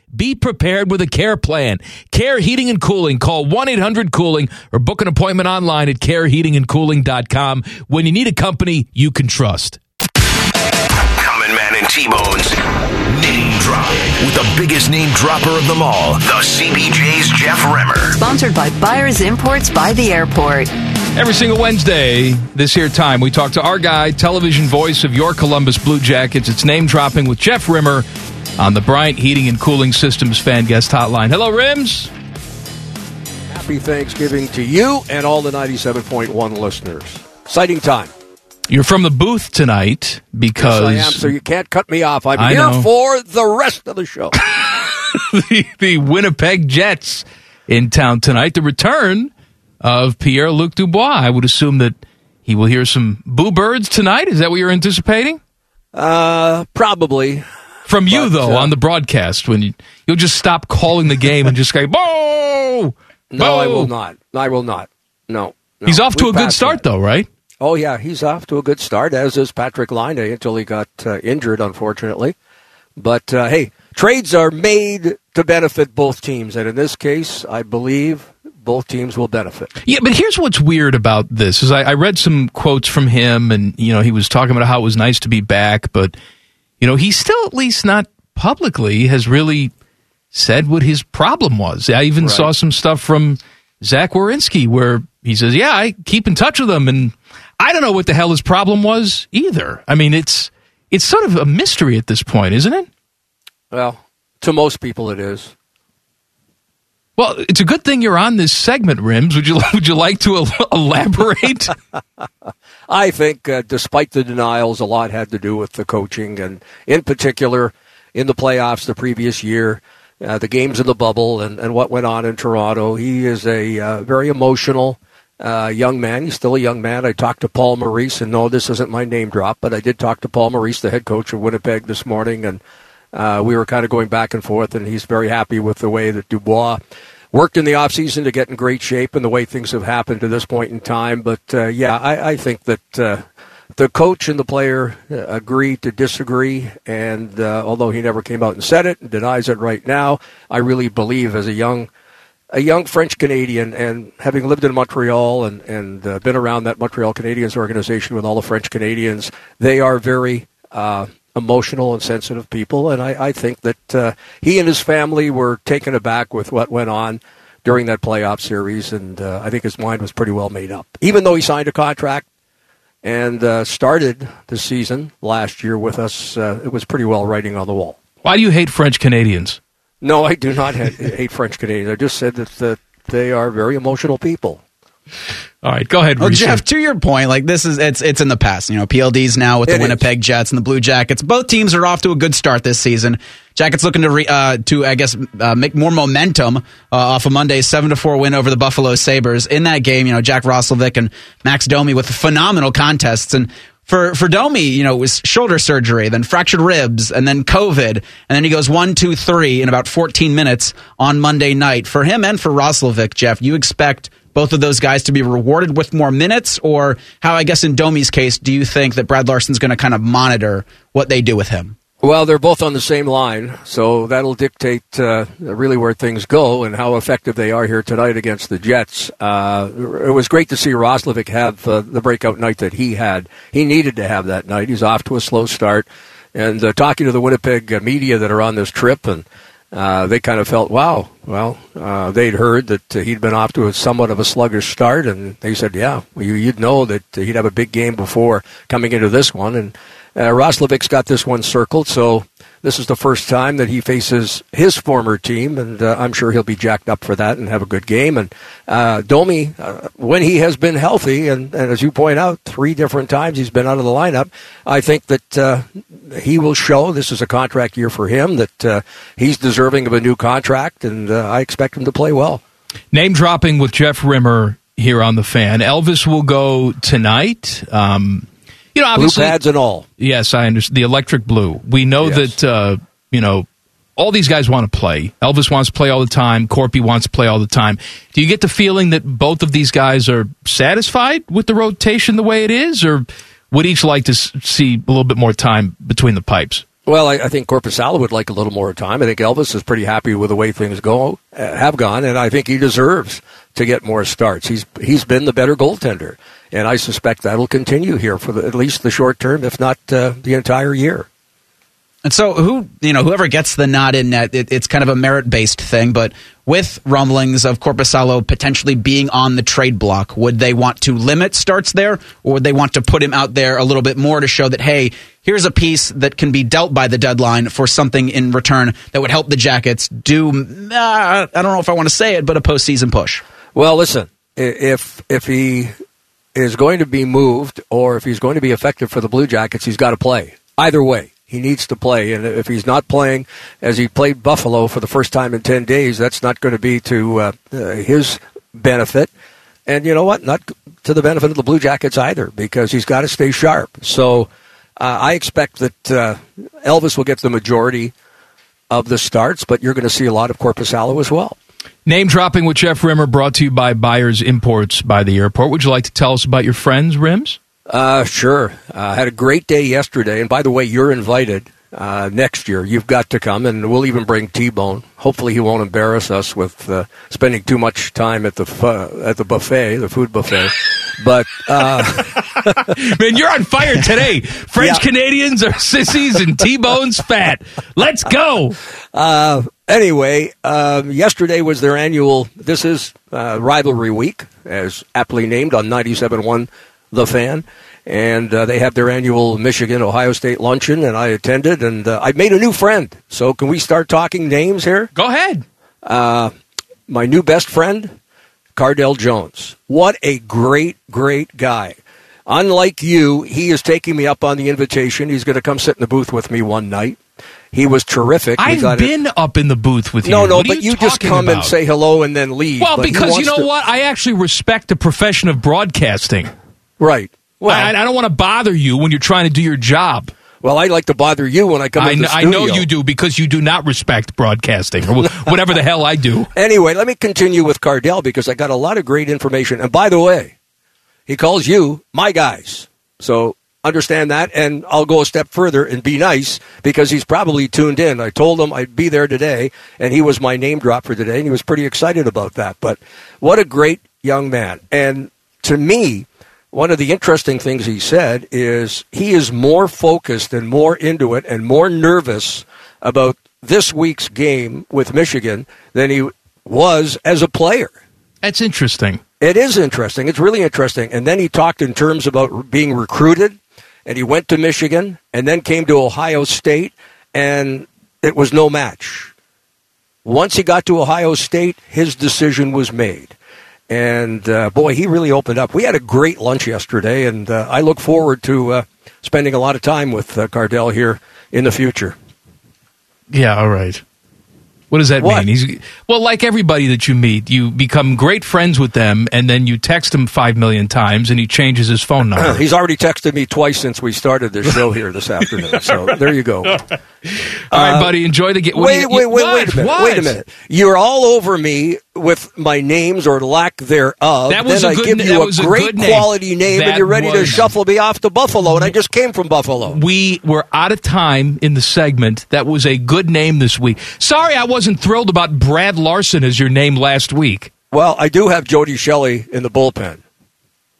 [0.15, 1.79] Be prepared with a care plan.
[2.11, 3.19] Care Heating and Cooling.
[3.19, 8.33] Call 1 800 Cooling or book an appointment online at careheatingandcooling.com when you need a
[8.33, 9.79] company you can trust.
[9.99, 12.51] Common Man and T-Bones.
[13.21, 13.89] Name drop
[14.21, 18.13] with the biggest name dropper of them all, the CBJ's Jeff Rimer.
[18.13, 20.69] Sponsored by Byers Imports by the Airport.
[21.17, 25.33] Every single Wednesday, this here time, we talk to our guy, television voice of your
[25.33, 26.49] Columbus Blue Jackets.
[26.49, 28.03] It's name dropping with Jeff Rimer
[28.59, 31.29] on the Bryant Heating and Cooling Systems fan guest hotline.
[31.29, 32.07] Hello, Rims.
[33.53, 37.03] Happy Thanksgiving to you and all the 97.1 listeners.
[37.43, 38.09] Exciting time.
[38.69, 42.25] You're from the booth tonight because Yes, I am, so you can't cut me off.
[42.25, 42.81] I'm I here know.
[42.81, 44.29] for the rest of the show.
[45.33, 47.25] the, the Winnipeg Jets
[47.67, 48.53] in town tonight.
[48.53, 49.33] The return
[49.79, 51.03] of Pierre Luc Dubois.
[51.15, 51.95] I would assume that
[52.41, 54.27] he will hear some boo birds tonight.
[54.27, 55.41] Is that what you're anticipating?
[55.93, 57.43] Uh, probably.
[57.91, 59.73] From you, But, though, uh, on the broadcast, when you,
[60.07, 62.95] you'll just stop calling the game and just go, "Boo!"
[63.29, 64.15] No, I will not.
[64.33, 64.89] I will not.
[65.27, 65.55] No.
[65.81, 65.87] no.
[65.87, 67.27] He's off to We a good start, though, right?
[67.59, 70.87] Oh yeah, he's off to a good start, as is Patrik Laine until he got
[71.05, 72.35] uh, injured, unfortunately.
[72.95, 77.63] But uh, hey, trades are made to benefit both teams, and in this case, I
[77.63, 79.69] believe both teams will benefit.
[79.85, 83.51] Yeah, but here's what's weird about this is I, I read some quotes from him,
[83.51, 86.15] and you know he was talking about how it was nice to be back, but
[86.81, 89.71] you know he's still at least not publicly has really
[90.29, 91.89] said what his problem was.
[91.89, 92.33] I even Right.
[92.33, 93.37] saw some stuff from
[93.83, 97.11] Zach Werenski where he says, "Yeah, I keep in touch with him," and
[97.59, 99.83] I don't know what the hell his problem was either.
[99.87, 100.49] I mean, it's
[100.89, 102.87] it's sort of a mystery at this point, isn't it?
[103.71, 103.97] Well,
[104.41, 105.55] to most people, it is.
[107.21, 109.35] Well, it's a good thing you're on this segment, Rims.
[109.35, 111.67] Would you would you like to elaborate?
[112.89, 116.65] I think, uh, despite the denials, a lot had to do with the coaching, and
[116.87, 117.73] in particular,
[118.15, 119.83] in the playoffs the previous year,
[120.19, 122.95] uh, the games in the bubble, and, and what went on in Toronto.
[122.95, 124.97] He is a uh, very emotional
[125.39, 126.23] uh, young man.
[126.23, 127.05] He's still a young man.
[127.05, 129.99] I talked to Paul Maurice, and no, this isn't my name drop, but I did
[129.99, 132.63] talk to Paul Maurice, the head coach of Winnipeg, this morning, and
[133.13, 135.89] uh, we were kind of going back and forth, and he's very happy with the
[135.89, 136.79] way that Dubois
[137.31, 140.21] worked in the offseason to get in great shape and the way things have happened
[140.21, 141.21] to this point in time.
[141.21, 143.21] But uh, yeah, I, I think that uh,
[143.77, 146.71] the coach and the player uh, agree to disagree.
[146.85, 150.19] And uh, although he never came out and said it and denies it right now,
[150.49, 151.89] I really believe as a young
[152.53, 156.79] a young French Canadian, and having lived in Montreal and and uh, been around that
[156.79, 162.49] Montreal Canadiens organization with all the French Canadians, they are very uh, emotional and sensitive
[162.49, 166.51] people, and I, I think that uh, he and his family were taken aback with
[166.51, 167.21] what went on
[167.63, 170.87] during that playoff series, and uh, I think his mind was pretty well made up.
[170.99, 172.27] Even though he signed a contract
[173.03, 177.55] and uh, started the season last year with us, uh, it was pretty well writing
[177.55, 177.99] on the wall.
[178.21, 179.61] Why do you hate French Canadians?
[179.99, 181.89] No, I do not ha- hate French Canadians.
[181.89, 184.61] I just said that, that they are very emotional people.
[185.63, 186.39] All right, go ahead, Well, Reese.
[186.39, 188.69] Jeff, to your point, like this is it's it's in the past.
[188.69, 189.81] You know, PLD's now with the It is.
[189.83, 191.21] Winnipeg Jets and the Blue Jackets.
[191.21, 193.19] Both teams are off to a good start this season.
[193.53, 196.61] Jackets looking to re, uh, to I guess uh, make more momentum uh,
[196.91, 199.45] off of Monday's seven to four win over the Buffalo Sabres.
[199.45, 201.11] In that game, you know, Jack Roslovic and
[201.45, 203.51] Max Domi with phenomenal contests and.
[203.83, 207.97] For for Domi, you know, it was shoulder surgery, then fractured ribs, and then COVID,
[207.97, 211.87] and then he goes one, two, three in about 14 minutes on Monday night.
[211.87, 215.77] For him and for Roslovic, Jeff, you expect both of those guys to be rewarded
[215.77, 219.27] with more minutes, or how I guess in Domi's case, do you think that Brad
[219.27, 221.77] Larsen's going to kind of monitor what they do with him?
[222.03, 226.63] Well, they're both on the same line, so that'll dictate uh, really where things go
[226.63, 229.11] and how effective they are here tonight against the Jets.
[229.19, 233.29] Uh, it was great to see Roslovic have uh, the breakout night that he had.
[233.51, 234.69] He needed to have that night.
[234.69, 235.87] He's off to a slow start.
[236.33, 239.23] And uh, talking to the Winnipeg media that are on this trip, and
[239.71, 243.53] uh, they kind of felt, wow, well, uh, they'd heard that uh, he'd been off
[243.53, 246.83] to a somewhat of a sluggish start, and they said, yeah, well, you, you'd know
[246.85, 249.55] that he'd have a big game before coming into this one.
[249.55, 249.77] And
[250.15, 252.25] uh, Roslovic's got this one circled, so
[252.61, 256.31] this is the first time that he faces his former team, and uh, I'm sure
[256.31, 258.17] he'll be jacked up for that and have a good game.
[258.17, 258.33] And
[258.67, 262.73] uh, Domi, uh, when he has been healthy, and, and as you point out, three
[262.73, 264.29] different times he's been out of the lineup,
[264.65, 265.63] I think that uh,
[266.19, 268.81] he will show this is a contract year for him, that uh,
[269.17, 272.41] he's deserving of a new contract, and uh, I expect him to play well.
[272.91, 275.59] Name dropping with Jeff Rimer here on the fan.
[275.59, 277.63] Elvis will go tonight.
[277.71, 278.27] Um,
[278.75, 279.85] you know, Blue obviously, pads and all.
[279.97, 280.77] Yes, I understand.
[280.77, 281.59] The electric blue.
[281.67, 282.35] We know Yes.
[282.41, 282.77] that, uh,
[283.11, 283.47] you know,
[283.95, 285.13] all these guys want to play.
[285.21, 286.47] Elvis wants to play all the time.
[286.47, 287.77] Korpi wants to play all the time.
[288.13, 292.15] Do you get the feeling that both of these guys are satisfied with the rotation
[292.15, 293.05] the way it is, or
[293.51, 296.65] would each like to see a little bit more time between the pipes?
[296.85, 299.03] Well, I, I think Korpisalo would like a little more time.
[299.03, 302.17] I think Elvis is pretty happy with the way things go uh, have gone, and
[302.17, 303.21] I think he deserves
[303.55, 304.47] to get more starts.
[304.47, 306.17] He's he's been the better goaltender,
[306.51, 309.77] and I suspect that'll continue here for the, at least the short term, if not
[309.91, 311.07] uh, the entire year.
[312.03, 314.89] And so, who you know, whoever gets the nod in net, it, it's kind of
[314.89, 315.93] a merit based thing.
[315.93, 316.13] But
[316.47, 321.35] with rumblings of Korpisalo potentially being on the trade block, would they want to limit
[321.35, 324.19] starts there, or would they want to put him out there a little bit more
[324.19, 324.91] to show that hey,
[325.21, 329.01] here's a piece that can be dealt by the deadline for something in return that
[329.01, 330.29] would help the Jackets do?
[330.29, 333.21] Uh, I don't know if I want to say it, but a postseason push.
[333.53, 335.69] Well, listen, if if he
[336.35, 339.27] is going to be moved or if he's going to be effective for the Blue
[339.27, 340.35] Jackets, he's got to play.
[340.57, 342.13] Either way, he needs to play.
[342.13, 343.25] And if he's not playing
[343.61, 346.59] as he played Buffalo for the first time in 10 days, that's not going to
[346.59, 348.19] be to uh, uh, his
[348.53, 349.09] benefit.
[349.67, 350.23] And you know what?
[350.23, 350.41] Not
[350.83, 353.69] to the benefit of the Blue Jackets either, because he's got to stay sharp.
[353.81, 354.23] So
[354.77, 356.15] uh, I expect that uh,
[356.65, 357.93] Elvis will get the majority
[358.69, 361.37] of the starts, but you're going to see a lot of Korpisalo as well.
[361.91, 365.51] Name dropping with Jeff Rimer brought to you by Byers Imports by the airport.
[365.51, 367.39] Would you like to tell us about your friends, Rims?
[367.65, 368.53] Uh, sure.
[368.73, 372.47] I uh, had a great day yesterday, and by the way, you're invited uh, next
[372.47, 372.63] year.
[372.63, 374.83] You've got to come, and we'll even bring T-Bone.
[374.95, 379.17] Hopefully, he won't embarrass us with uh, spending too much time at the fu- at
[379.17, 380.47] the buffet, the food buffet.
[381.03, 381.83] but uh,
[382.99, 384.21] Man, you're on fire today.
[384.21, 387.41] French Canadians are sissies and T-Bone's fat.
[387.75, 388.53] Let's go.
[388.93, 392.27] Uh, anyway, um, yesterday was their annual.
[392.35, 396.47] This is uh, rivalry week, as aptly named on 97.1
[396.91, 397.43] The Fan,
[397.85, 401.99] and uh, they have their annual Michigan Ohio State luncheon, and I attended, and uh,
[402.01, 402.95] I made a new friend.
[403.07, 404.89] So, can we start talking names here?
[404.93, 405.45] Go ahead.
[405.83, 406.31] Uh,
[406.87, 408.01] my new best friend,
[408.55, 409.55] Cardale Jones.
[409.67, 411.75] What a great, great guy.
[412.27, 415.09] Unlike you, he is taking me up on the invitation.
[415.09, 416.97] He's going to come sit in the booth with me one night.
[417.51, 418.39] He was terrific.
[418.39, 420.11] I've got it- been up in the booth with you.
[420.11, 422.61] No, no, but you, just talking come and say hello and then leave.
[422.61, 423.67] Well, But because you know to- what?
[423.67, 426.29] I actually respect the profession of broadcasting.
[426.79, 427.11] Right.
[427.39, 430.11] Well, I, I don't want to bother you when you're trying to do your job.
[430.41, 432.45] Well, I like to bother you when I come I, in the kn- I know
[432.47, 436.25] you do because you do not respect broadcasting or whatever the hell I do.
[436.35, 439.61] Anyway, let me continue with Cardale because I got a lot of great information.
[439.61, 440.37] And by the way,
[441.05, 442.67] he calls you my guys.
[442.99, 444.31] So understand that.
[444.33, 447.99] And I'll go a step further and be nice because he's probably tuned in.
[447.99, 451.17] I told him I'd be there today, and he was my name drop for today,
[451.17, 452.57] and he was pretty excited about that.
[452.59, 452.79] But
[453.19, 454.59] what a great young man.
[454.71, 455.11] And
[455.43, 456.07] to me,
[456.51, 461.15] one of the interesting things he said is he is more focused and more into
[461.15, 462.45] it and more nervous
[462.81, 466.07] about this week's game with Michigan than he
[466.45, 467.71] was as a player.
[468.21, 468.99] That's interesting.
[469.19, 470.07] It is interesting.
[470.07, 470.91] It's really interesting.
[470.91, 473.39] And then he talked in terms about being recruited,
[473.85, 476.73] and he went to Michigan, and then came to Ohio State,
[477.13, 477.67] and
[478.03, 479.13] it was no match.
[480.03, 483.15] Once he got to Ohio State, his decision was made.
[483.71, 485.53] And uh, boy, he really opened up.
[485.53, 488.63] We had a great lunch yesterday, and uh, I look forward to uh,
[489.01, 490.99] spending a lot of time with uh, Cardale here
[491.31, 491.95] in the future.
[493.09, 493.81] Yeah, all right.
[494.67, 495.27] What does that mean?
[495.27, 499.47] He's well, like everybody that you meet, you become great friends with them, and then
[499.47, 502.33] you text him five million times, and he changes his phone number.
[502.37, 505.61] He's already texted me twice since we started this show here this afternoon.
[505.61, 506.57] So there you go.
[507.51, 508.53] All right, uh, buddy, enjoy the game.
[508.55, 509.83] Wait, wait, wait, wait a minute.
[509.83, 510.29] Wait a minute.
[510.49, 514.29] You're all over me with my names or lack thereof.
[514.31, 515.89] That was then a I good give you a a great name.
[515.89, 518.91] quality name, That and you're ready to shuffle me off to Buffalo, and I just
[518.91, 519.71] came from Buffalo.
[519.71, 522.27] We were out of time in the segment.
[522.29, 523.79] That was a good name this week.
[523.99, 527.51] Sorry, I wasn't thrilled about Brad Larsen as your name last week.
[527.71, 530.01] Well, I do have Jody Shelley in the bullpen.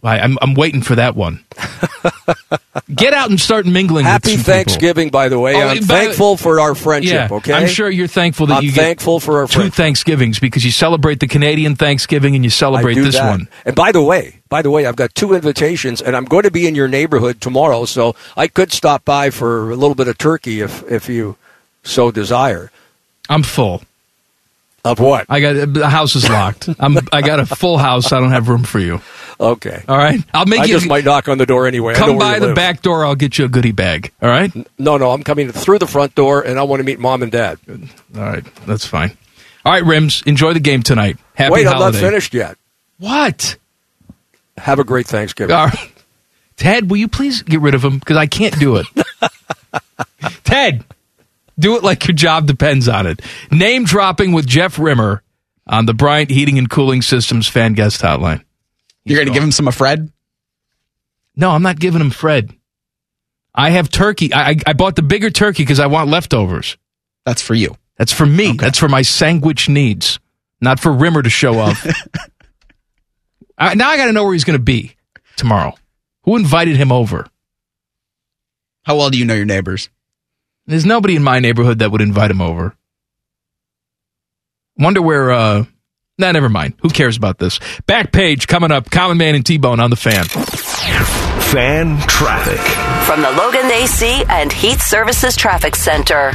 [0.03, 1.43] I, I'm, I'm waiting for that one.
[2.95, 4.05] Get out and start mingling.
[4.05, 4.53] Happy with some people.
[4.53, 5.55] Thanksgiving, by the way.
[5.55, 7.29] Oh, I'm thankful for our friendship.
[7.29, 9.69] Yeah, okay, I'm sure you're thankful that I'm you get thankful for our two.
[9.69, 13.29] Thanksgivings because you celebrate the Canadian Thanksgiving and you celebrate this that.
[13.29, 13.47] one.
[13.65, 16.51] And by the way, by the way, I've got two invitations, and I'm going to
[16.51, 20.17] be in your neighborhood tomorrow, so I could stop by for a little bit of
[20.17, 21.37] turkey if if you
[21.83, 22.71] so desire.
[23.29, 23.83] I'm full.
[24.83, 25.27] Of what?
[25.29, 26.67] I got the house is locked.
[26.79, 28.11] I'm I got a full house.
[28.11, 28.99] I don't have room for you.
[29.41, 29.83] Okay.
[29.87, 30.19] All right.
[30.35, 31.95] I'll make I you just might knock on the door anyway.
[31.95, 32.55] Come by the live.
[32.55, 33.03] back door.
[33.03, 34.11] I'll get you a goodie bag.
[34.21, 34.51] All right.
[34.77, 37.31] No, no, I'm coming through the front door, and I want to meet mom and
[37.31, 37.57] dad.
[37.67, 38.45] All right.
[38.67, 39.17] That's fine.
[39.65, 40.21] All right, Rims.
[40.27, 41.17] Enjoy the game tonight.
[41.33, 41.85] Happy Wait, holiday.
[41.85, 42.55] I'm not finished yet.
[42.99, 43.57] What?
[44.57, 45.55] Have a great Thanksgiving.
[45.55, 45.91] All right.
[46.57, 48.85] Ted, will you please get rid of him because I can't do it.
[50.43, 50.85] Ted,
[51.57, 53.21] do it like your job depends on it.
[53.49, 55.23] Name dropping with Jeff Rimer
[55.65, 58.43] on the Bryant Heating and Cooling Systems fan guest hotline.
[59.05, 60.11] You're going to give him some of Fred?
[61.35, 62.53] No, I'm not giving him Fred.
[63.53, 64.33] I have turkey.
[64.33, 66.77] I, I, I bought the bigger turkey because I want leftovers.
[67.25, 67.75] That's for you.
[67.97, 68.53] That's for me.
[68.53, 70.19] That's for my sandwich needs,
[70.59, 71.85] not for Rimer to show off.
[73.57, 74.95] I, now I got to know where he's going to be
[75.35, 75.73] tomorrow.
[76.23, 77.27] Who invited him over?
[78.83, 79.89] How well do you know your neighbors?
[80.65, 82.75] There's nobody in my neighborhood that would invite him over.
[84.77, 85.31] Wonder where.
[85.31, 85.65] uh
[86.21, 86.75] Nah, never mind.
[86.83, 87.59] Who cares about this?
[87.87, 88.91] Back page coming up.
[88.91, 90.25] Common Man and T Bone on the fan.
[90.25, 92.59] Fan traffic.
[93.07, 96.33] From the Logan AC and Heat Services Traffic Center.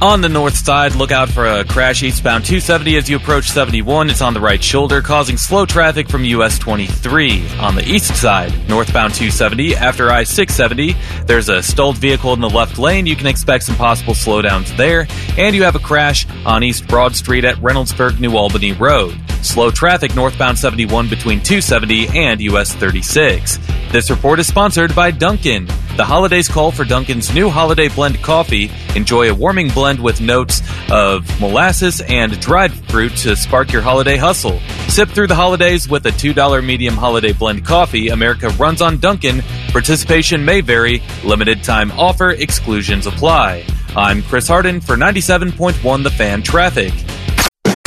[0.00, 4.10] On the north side, look out for a crash eastbound 270 as you approach 71.
[4.10, 7.44] It's on the right shoulder, causing slow traffic from US 23.
[7.58, 10.96] On the east side, northbound 270, after I 670,
[11.26, 13.06] there's a stalled vehicle in the left lane.
[13.06, 15.08] You can expect some possible slowdowns there.
[15.36, 19.20] And you have a crash on East Broad Street at Reynoldsburg, New Albany Road.
[19.42, 23.58] Slow traffic northbound 71 between 270 and US 36.
[23.90, 25.66] This report is sponsored by Dunkin'.
[25.98, 28.70] The holidays call for Dunkin's new holiday blend coffee.
[28.94, 30.62] Enjoy a warming blend with notes
[30.92, 34.60] of molasses and dried fruit to spark your holiday hustle.
[34.86, 38.10] Sip through the holidays with a $2 medium holiday blend coffee.
[38.10, 39.42] America runs on Dunkin'.
[39.72, 41.02] Participation may vary.
[41.24, 42.30] Limited time offer.
[42.30, 43.64] Exclusions apply.
[43.96, 46.92] I'm Chris Harden for 97.1 The Fan Traffic.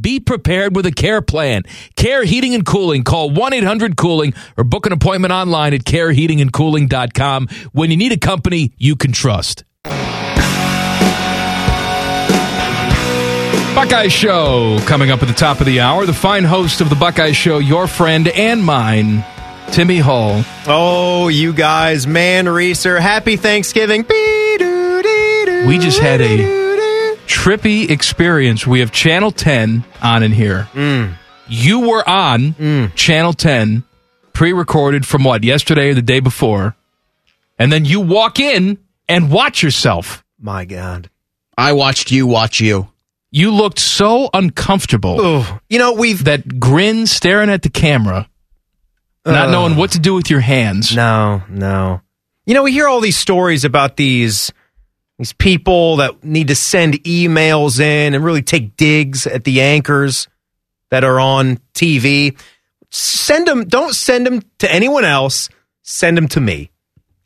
[0.00, 1.62] Be prepared with a care plan.
[1.96, 3.04] Care Heating and Cooling.
[3.04, 8.18] Call 1 800 Cooling or book an appointment online at careheatingandcooling.com when you need a
[8.18, 9.64] company you can trust.
[13.74, 16.04] Buckeye Show coming up at the top of the hour.
[16.04, 19.24] The fine host of the Buckeye Show, your friend and mine,
[19.70, 20.42] Timmy Hall.
[20.66, 24.04] Oh, you guys, man, Reeser, happy Thanksgiving.
[24.08, 26.67] We just had a
[27.28, 28.66] trippy experience.
[28.66, 30.68] We have Channel 10 on in here.
[30.72, 31.14] Mm.
[31.46, 32.94] You were on mm.
[32.94, 33.84] Channel 10,
[34.32, 36.74] pre recorded from what, yesterday or the day before.
[37.58, 38.78] And then you walk in
[39.08, 40.24] and watch yourself.
[40.40, 41.10] My God.
[41.56, 42.88] I watched you watch you.
[43.30, 45.44] You looked so uncomfortable.
[45.68, 46.24] You know, we've.
[46.24, 48.28] That grin staring at the camera,
[49.26, 50.94] not knowing what to do with your hands.
[50.96, 52.00] No, no.
[52.46, 54.52] You know, we hear all these stories about these
[55.18, 60.28] these people that need to send emails in and really take digs at the anchors
[60.90, 62.38] that are on TV.
[62.90, 63.64] Send them.
[63.64, 65.48] Don't send them to anyone else.
[65.82, 66.70] Send them to me.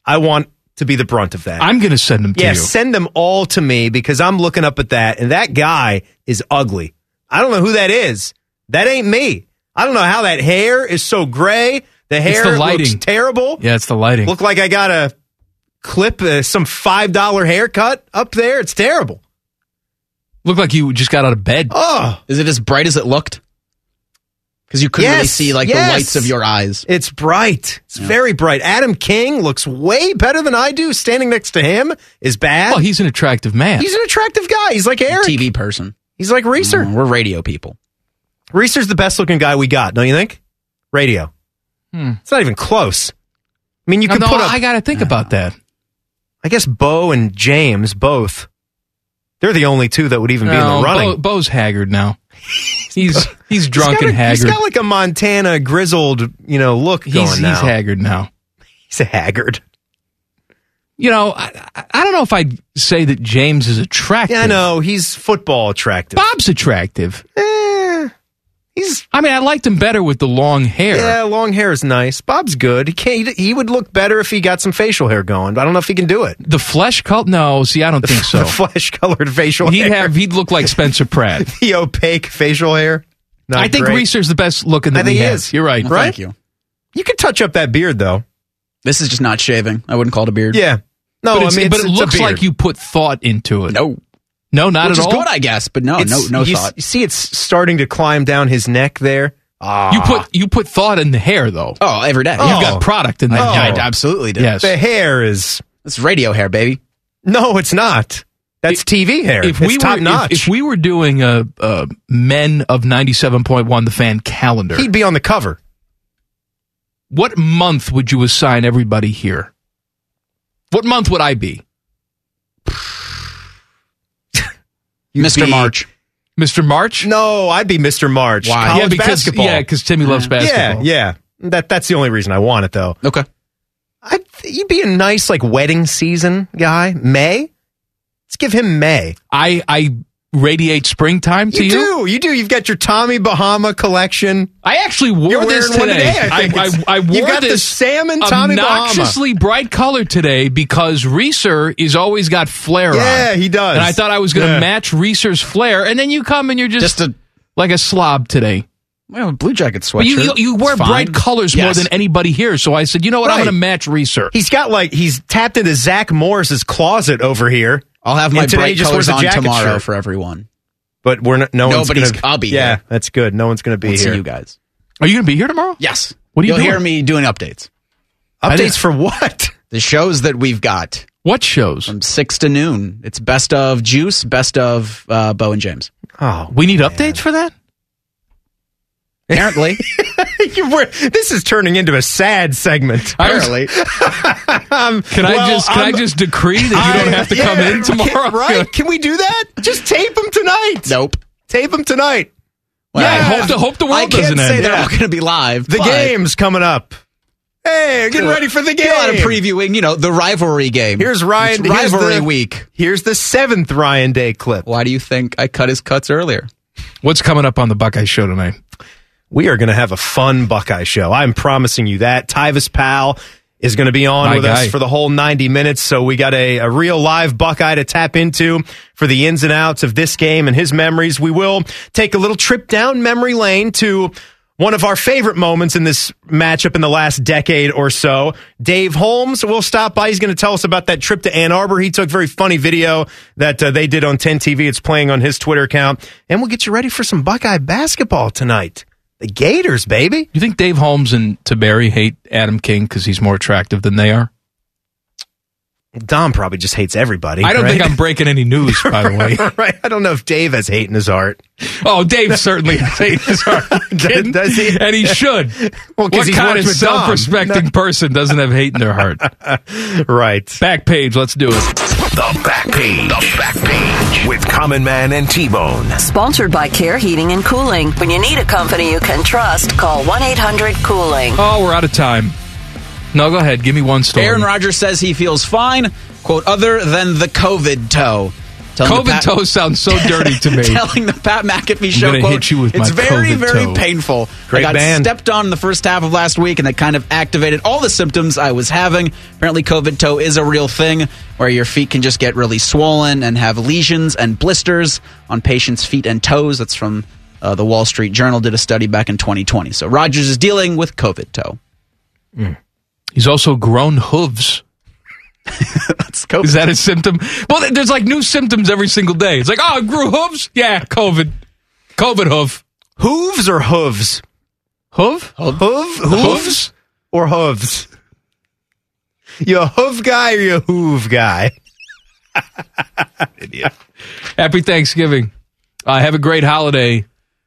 [0.05, 1.62] I want to be the brunt of that.
[1.62, 2.56] I'm going to send them to yeah, you.
[2.56, 6.43] send them all to me because I'm looking up at that, and that guy is
[6.51, 6.94] ugly.
[7.28, 8.35] I don't know who that is.
[8.70, 9.47] That ain't me.
[9.77, 11.82] I don't know how that hair is so gray.
[12.09, 13.59] The hair the looks terrible.
[13.60, 14.27] Yeah, it's the lighting.
[14.27, 15.16] Look like I got a
[15.82, 18.60] clip uh, some five dollar haircut up there.
[18.60, 19.22] It's terrible.
[20.44, 21.68] Look like you just got out of bed.
[21.70, 23.40] Oh, Is it as bright as it looked?
[24.66, 25.86] Because you couldn't really see like yes.
[25.86, 26.86] the whites of your eyes.
[26.88, 27.80] it's bright.
[27.84, 28.62] It's very bright.
[28.62, 30.94] Adam King looks way better than I do.
[30.94, 31.92] Standing next to him
[32.22, 32.70] is bad.
[32.70, 33.80] Well, he's an attractive man.
[33.82, 34.72] He's an attractive guy.
[34.72, 35.26] He's like Eric.
[35.26, 35.94] TV person.
[36.16, 36.84] He's like Reeser.
[36.84, 37.76] Mm, we're radio people.
[38.54, 40.40] Reeser's the best looking guy we got, don't you think?
[40.90, 41.32] Radio.
[41.92, 42.12] Hmm.
[42.22, 43.10] It's not even close.
[43.86, 44.52] I mean, you No, can no, put up.
[44.52, 45.54] I got to think about that.
[46.44, 48.48] I guess Bo and James both.
[49.40, 51.10] They're the only two that would even be in No, the running.
[51.12, 52.16] Bo, Bo's haggard now.
[52.93, 57.05] He's he's drunk got and a- He's got like a Montana grizzled, you know, look
[57.05, 57.60] He's, going he's now.
[57.60, 58.31] haggard now.
[58.89, 59.60] He's a haggard.
[60.98, 64.36] You know, I, I- I don't know if I'd say that James is attractive.
[64.36, 64.81] Yeah, I know.
[64.81, 66.16] He's football attractive.
[66.16, 67.24] Bob's attractive.
[67.36, 67.40] Eh,
[68.74, 69.06] he's.
[69.12, 70.96] I mean, I liked him better with the long hair.
[70.96, 72.20] Yeah, long hair is nice.
[72.20, 72.88] Bob's good.
[72.88, 73.28] He can't.
[73.36, 75.78] He would look better if he got some facial hair going, but I don't know
[75.78, 76.36] if he can do it.
[76.40, 77.24] The flesh color?
[77.26, 78.38] No, see, I don't think so.
[78.40, 79.84] The flesh colored facial hair.
[79.84, 80.02] He'd hair.
[80.02, 80.14] have.
[80.14, 81.46] He'd look like Spencer Pratt.
[81.60, 83.04] the opaque facial hair.
[83.48, 83.96] Not I think great.
[83.96, 85.34] Reeser's the best looking that I think we he have.
[85.34, 85.52] is.
[85.52, 85.82] You're right.
[85.84, 86.04] Well, Right?
[86.04, 86.34] Thank you.
[86.94, 88.24] You could touch up that beard though.
[88.84, 89.82] This is just not shaving.
[89.88, 90.54] I wouldn't call it a beard.
[90.56, 90.78] Yeah.
[91.22, 93.72] No, but I it's- mean, but it's- it looks like you put thought into it.
[93.72, 93.96] No.
[94.52, 95.12] No, not Which at is all.
[95.12, 96.74] good, I guess, but no, It's- no, no you, thought.
[96.76, 99.34] You see, it's starting to climb down his neck there.
[99.60, 101.74] Ah, You put you put thought in the hair though.
[101.80, 102.32] Oh, every day.
[102.32, 102.60] You've Oh.
[102.60, 103.40] got product in there.
[103.40, 103.52] Oh.
[103.54, 104.40] Yeah, I absolutely do.
[104.42, 104.62] Yes.
[104.62, 106.80] the hair is It's radio hair, baby.
[107.24, 108.24] no, it's not.
[108.60, 109.44] That's TV hair.
[109.44, 110.32] If it's we top were notch.
[110.32, 114.20] if, if we were doing a, a men of ninety seven point one the fan
[114.20, 115.58] calendar, He'd be on the cover.
[117.08, 119.52] what month would you assign everybody here?
[120.70, 121.62] What month would I be?
[125.14, 125.44] You'd Mr.
[125.44, 125.89] be- March.
[126.40, 126.64] Mr.
[126.64, 127.06] March?
[127.06, 128.10] No, I'd be Mr.
[128.10, 128.48] March.
[128.48, 128.68] Why?
[128.68, 129.44] College yeah, because basketball.
[129.44, 130.82] yeah, because Timmy loves basketball.
[130.84, 131.48] Yeah, yeah.
[131.51, 132.97] That that's the only reason I want it though.
[133.05, 133.24] Okay.
[134.02, 136.94] I'd you'd be a nice like wedding season guy.
[136.94, 137.51] May.
[138.26, 139.16] Let's give him May.
[139.30, 139.97] I I
[140.32, 141.70] radiate springtime to You, you.
[142.04, 142.32] do, you do.
[142.32, 144.50] You've got your Tommy Bahama collection.
[144.64, 146.12] I actually wore You're this wearing one today.
[146.14, 146.56] today, I think.
[146.88, 148.82] I, I, I wore you got the this salmon Tommy Bahama.
[148.92, 152.96] obnoxiously bright color today because Reeser is always got flair on.
[152.96, 153.76] Yeah, he does.
[153.76, 154.60] And I thought I was going to Yeah.
[154.60, 157.14] match Reeser's flair, and then you come and you're just, Just a
[157.56, 158.66] like a slob today.
[159.10, 159.98] well, blue jacket sweatshirt.
[159.98, 163.10] But you, you, you wear bright colors more than anybody here, so I said, you
[163.10, 164.30] know what, I'm going to match Reeser.
[164.32, 167.82] He's got like he's tapped into Zach Morris's closet over here.
[168.02, 169.82] I'll have my today bright colors on tomorrow shirt.
[169.82, 170.48] for everyone.
[171.02, 172.26] But we're not, no one's Nobody's- gonna.
[172.26, 172.84] I'll be Yeah, here.
[172.88, 173.34] that's good.
[173.34, 174.14] No one's going to be We'll see here.
[174.14, 174.58] you guys.
[175.00, 175.76] Are you going to be here tomorrow?
[175.78, 176.14] Yes.
[176.32, 177.70] What are you You'll hear me doing updates.
[178.42, 179.48] Updates for what?
[179.72, 181.86] The shows that we've got What shows?
[181.86, 183.00] from six to noon.
[183.04, 185.90] It's best of Juice, best of uh, Bo and James.
[186.20, 187.54] Oh, We need updates for that?
[189.32, 189.76] Apparently,
[190.54, 193.14] You were- this is turning into a sad segment.
[193.18, 193.68] apparently.
[194.70, 197.28] Um, Can I well, just can i I'm- just decree that you I- don't have
[197.28, 198.30] to yeah, come in tomorrow?
[198.30, 198.72] can- right?
[198.72, 199.44] Can we do that?
[199.60, 200.80] Just tape them tonight.
[200.90, 201.16] nope.
[201.48, 202.32] Tape them tonight.
[202.94, 204.64] Well, yeah, I hope the hope the world I can't doesn't say end.
[204.64, 204.82] they're Yeah.
[204.82, 205.66] all going to be live.
[205.66, 206.94] The game's coming up.
[207.64, 208.90] Hey, getting ready for the game.
[208.90, 210.98] A lot of previewing, you know, the rivalry game.
[210.98, 211.64] Here's Ryan.
[211.64, 212.66] It's here's rivalry the- week.
[212.72, 214.66] Here's the seventh Ryan Day clip.
[214.66, 216.48] Why do you think I cut his cuts earlier?
[217.02, 218.54] What's coming up on the Buckeye Show tonight?
[219.32, 221.10] We are going to have a fun Buckeye show.
[221.10, 222.28] I'm promising you that.
[222.28, 223.18] Tyvis Powell
[223.60, 224.64] is going to be on My with guy.
[224.66, 225.80] us for the whole 90 minutes.
[225.80, 228.62] So we got a, a real live Buckeye to tap into
[228.94, 231.18] for the ins and outs of this game and his memories.
[231.18, 231.62] We will
[231.94, 234.10] take a little trip down memory lane to
[234.59, 238.34] one of our favorite moments in this matchup in the last decade or so.
[238.60, 240.09] Dave Holmes will stop by.
[240.09, 241.78] He's going to tell us about that trip to Ann Arbor.
[241.80, 243.06] He took very funny video
[243.38, 244.68] that uh, they did on 10 TV.
[244.68, 246.06] It's playing on his Twitter account.
[246.28, 248.84] And we'll get you ready for some Buckeye basketball tonight.
[249.22, 250.28] The Gators, baby.
[250.32, 254.10] You think Dave Holmes and Tiberi hate Adam King because he's more attractive than they
[254.10, 254.31] are?
[255.98, 257.44] Dom probably just hates everybody.
[257.44, 257.73] I don't right?
[257.73, 259.36] think I'm breaking any news, by the way.
[259.59, 259.74] right.
[259.85, 261.43] I don't know if Dave has hate in his heart.
[261.85, 263.64] Oh, Dave certainly has hate in his heart.
[263.90, 264.32] Kidding?
[264.32, 264.74] Does he?
[264.81, 265.52] And he should.
[265.98, 269.20] Well, 'cause what he's kind of self-respecting person doesn't have hate in their heart?
[270.09, 270.59] right.
[270.59, 271.14] Back page.
[271.14, 271.52] Let's do it.
[271.52, 273.09] The back page.
[273.09, 275.86] The back page with Common Man and T Bone.
[275.98, 277.93] Sponsored by Care Heating and Cooling.
[277.93, 281.35] When you need a company you can trust, call 1 800 Cooling.
[281.39, 282.31] Oh, we're out of time.
[283.14, 283.62] No, go ahead.
[283.62, 284.26] Give me one story.
[284.26, 288.32] Aaron Rodgers says he feels fine, quote, other than the COVID toe.
[288.76, 290.62] COVID toe sounds so dirty to me.
[290.64, 293.74] telling the Pat McAfee show, gonna quote, hit you with it's very, COVID very toe."
[293.74, 294.28] painful.
[294.48, 295.05] Great I got band.
[295.05, 297.80] stepped on in the first half of last week, and that kind of activated all
[297.80, 299.12] the symptoms I was having.
[299.36, 301.06] Apparently, COVID toe is a real thing
[301.36, 305.84] where your feet can just get really swollen and have lesions and blisters on patients'
[305.84, 306.59] feet and toes.
[306.59, 307.05] That's from
[307.43, 309.72] uh, the Wall Street Journal, did a study back in 2020.
[309.72, 311.59] So Rodgers is dealing with COVID toe.
[313.12, 314.62] He's also grown hooves.
[315.44, 316.44] That's COVID.
[316.44, 317.18] Is that a symptom?
[317.51, 319.39] Well, there's like new symptoms every single day.
[319.40, 320.51] It's like, oh, it grew hooves?
[320.55, 321.32] Yeah, COVID.
[321.97, 322.64] COVID hoof.
[322.98, 324.22] Hooves or hooves?
[324.93, 325.34] Hoof?
[325.36, 325.98] Hoof?
[325.98, 326.72] Hooves?
[327.10, 327.89] Or hooves?
[329.39, 331.51] You a hoof guy or you a hoove guy?
[333.39, 333.72] Idiot.
[334.36, 335.32] Happy Thanksgiving.
[335.84, 337.05] Uh, have a great holiday.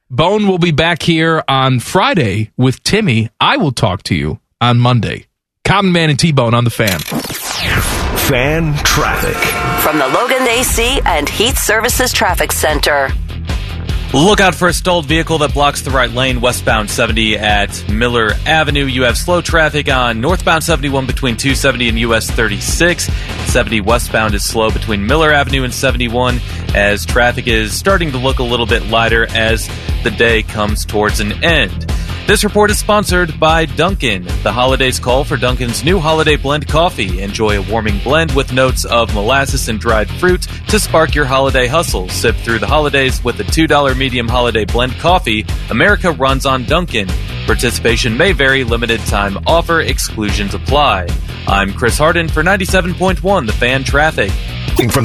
[0.09, 3.29] Bone will be back here on Friday with Timmy.
[3.39, 5.25] I will talk to you on Monday.
[5.65, 6.99] Common Man and T Bone on the fan.
[6.99, 9.35] Fan traffic.
[9.83, 13.09] From the Logan AC and Heat Services Traffic Center.
[14.13, 18.29] Look out for a stalled vehicle that blocks the right lane westbound 70 at Miller
[18.45, 18.85] Avenue.
[18.85, 23.11] You have slow traffic on northbound 71 between 270 and US 36.
[23.51, 26.39] 70 westbound is slow between Miller Avenue and 71
[26.75, 29.67] as traffic is starting to look a little bit lighter as
[30.03, 31.91] the day comes towards an end.
[32.27, 34.23] This report is sponsored by Dunkin'.
[34.41, 37.21] The holidays call for Dunkin's new holiday blend coffee.
[37.21, 41.67] Enjoy a warming blend with notes of molasses and dried fruit to spark your holiday
[41.67, 42.09] hustle.
[42.09, 45.45] Sip through the holidays with a $2 medium holiday blend coffee.
[45.69, 47.09] America runs on Dunkin'.
[47.45, 51.05] Participation may vary, limited time offer, exclusions apply.
[51.47, 54.31] I'm Chris Harden for 97.1 The Fan Traffic.
[54.91, 55.04] From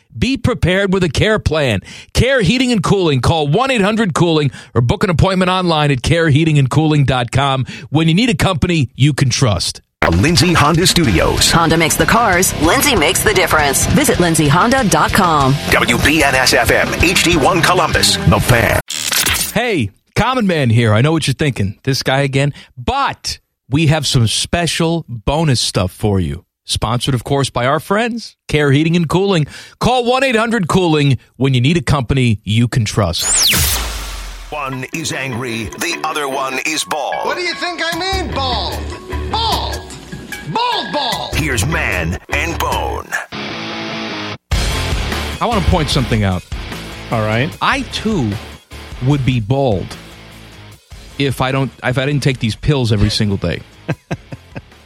[0.17, 1.81] Be prepared with a care plan.
[2.13, 3.21] Care Heating and Cooling.
[3.21, 8.35] Call 1 800 Cooling or book an appointment online at careheatingandcooling.com when you need a
[8.35, 9.81] company you can trust.
[10.09, 11.51] Lindsay Honda Studios.
[11.51, 13.85] Honda makes the cars, Lindsay makes the difference.
[13.87, 15.53] Visit lindsayhonda.com.
[15.53, 18.15] WBNS FM, HD1 Columbus.
[18.17, 18.79] The Fan.
[19.53, 20.93] Hey, Common Man here.
[20.93, 21.79] I know what you're thinking.
[21.83, 22.53] This guy again.
[22.77, 23.39] But
[23.69, 26.45] we have some special bonus stuff for you.
[26.71, 29.45] Sponsored, of course, by our friends, Care Heating and Cooling.
[29.79, 33.53] Call 1 800 Cooling when you need a company you can trust.
[34.51, 37.25] One is angry, the other one is bald.
[37.25, 39.31] What do you think I mean, bald?
[39.31, 40.53] Bald!
[40.53, 41.35] Bald bald!
[41.35, 43.07] Here's Man and Bone.
[45.41, 46.45] I want to point something out.
[47.11, 47.55] All right.
[47.61, 48.31] I too
[49.05, 49.97] would be bald
[51.17, 53.61] if I don't if I didn't take these pills every single day.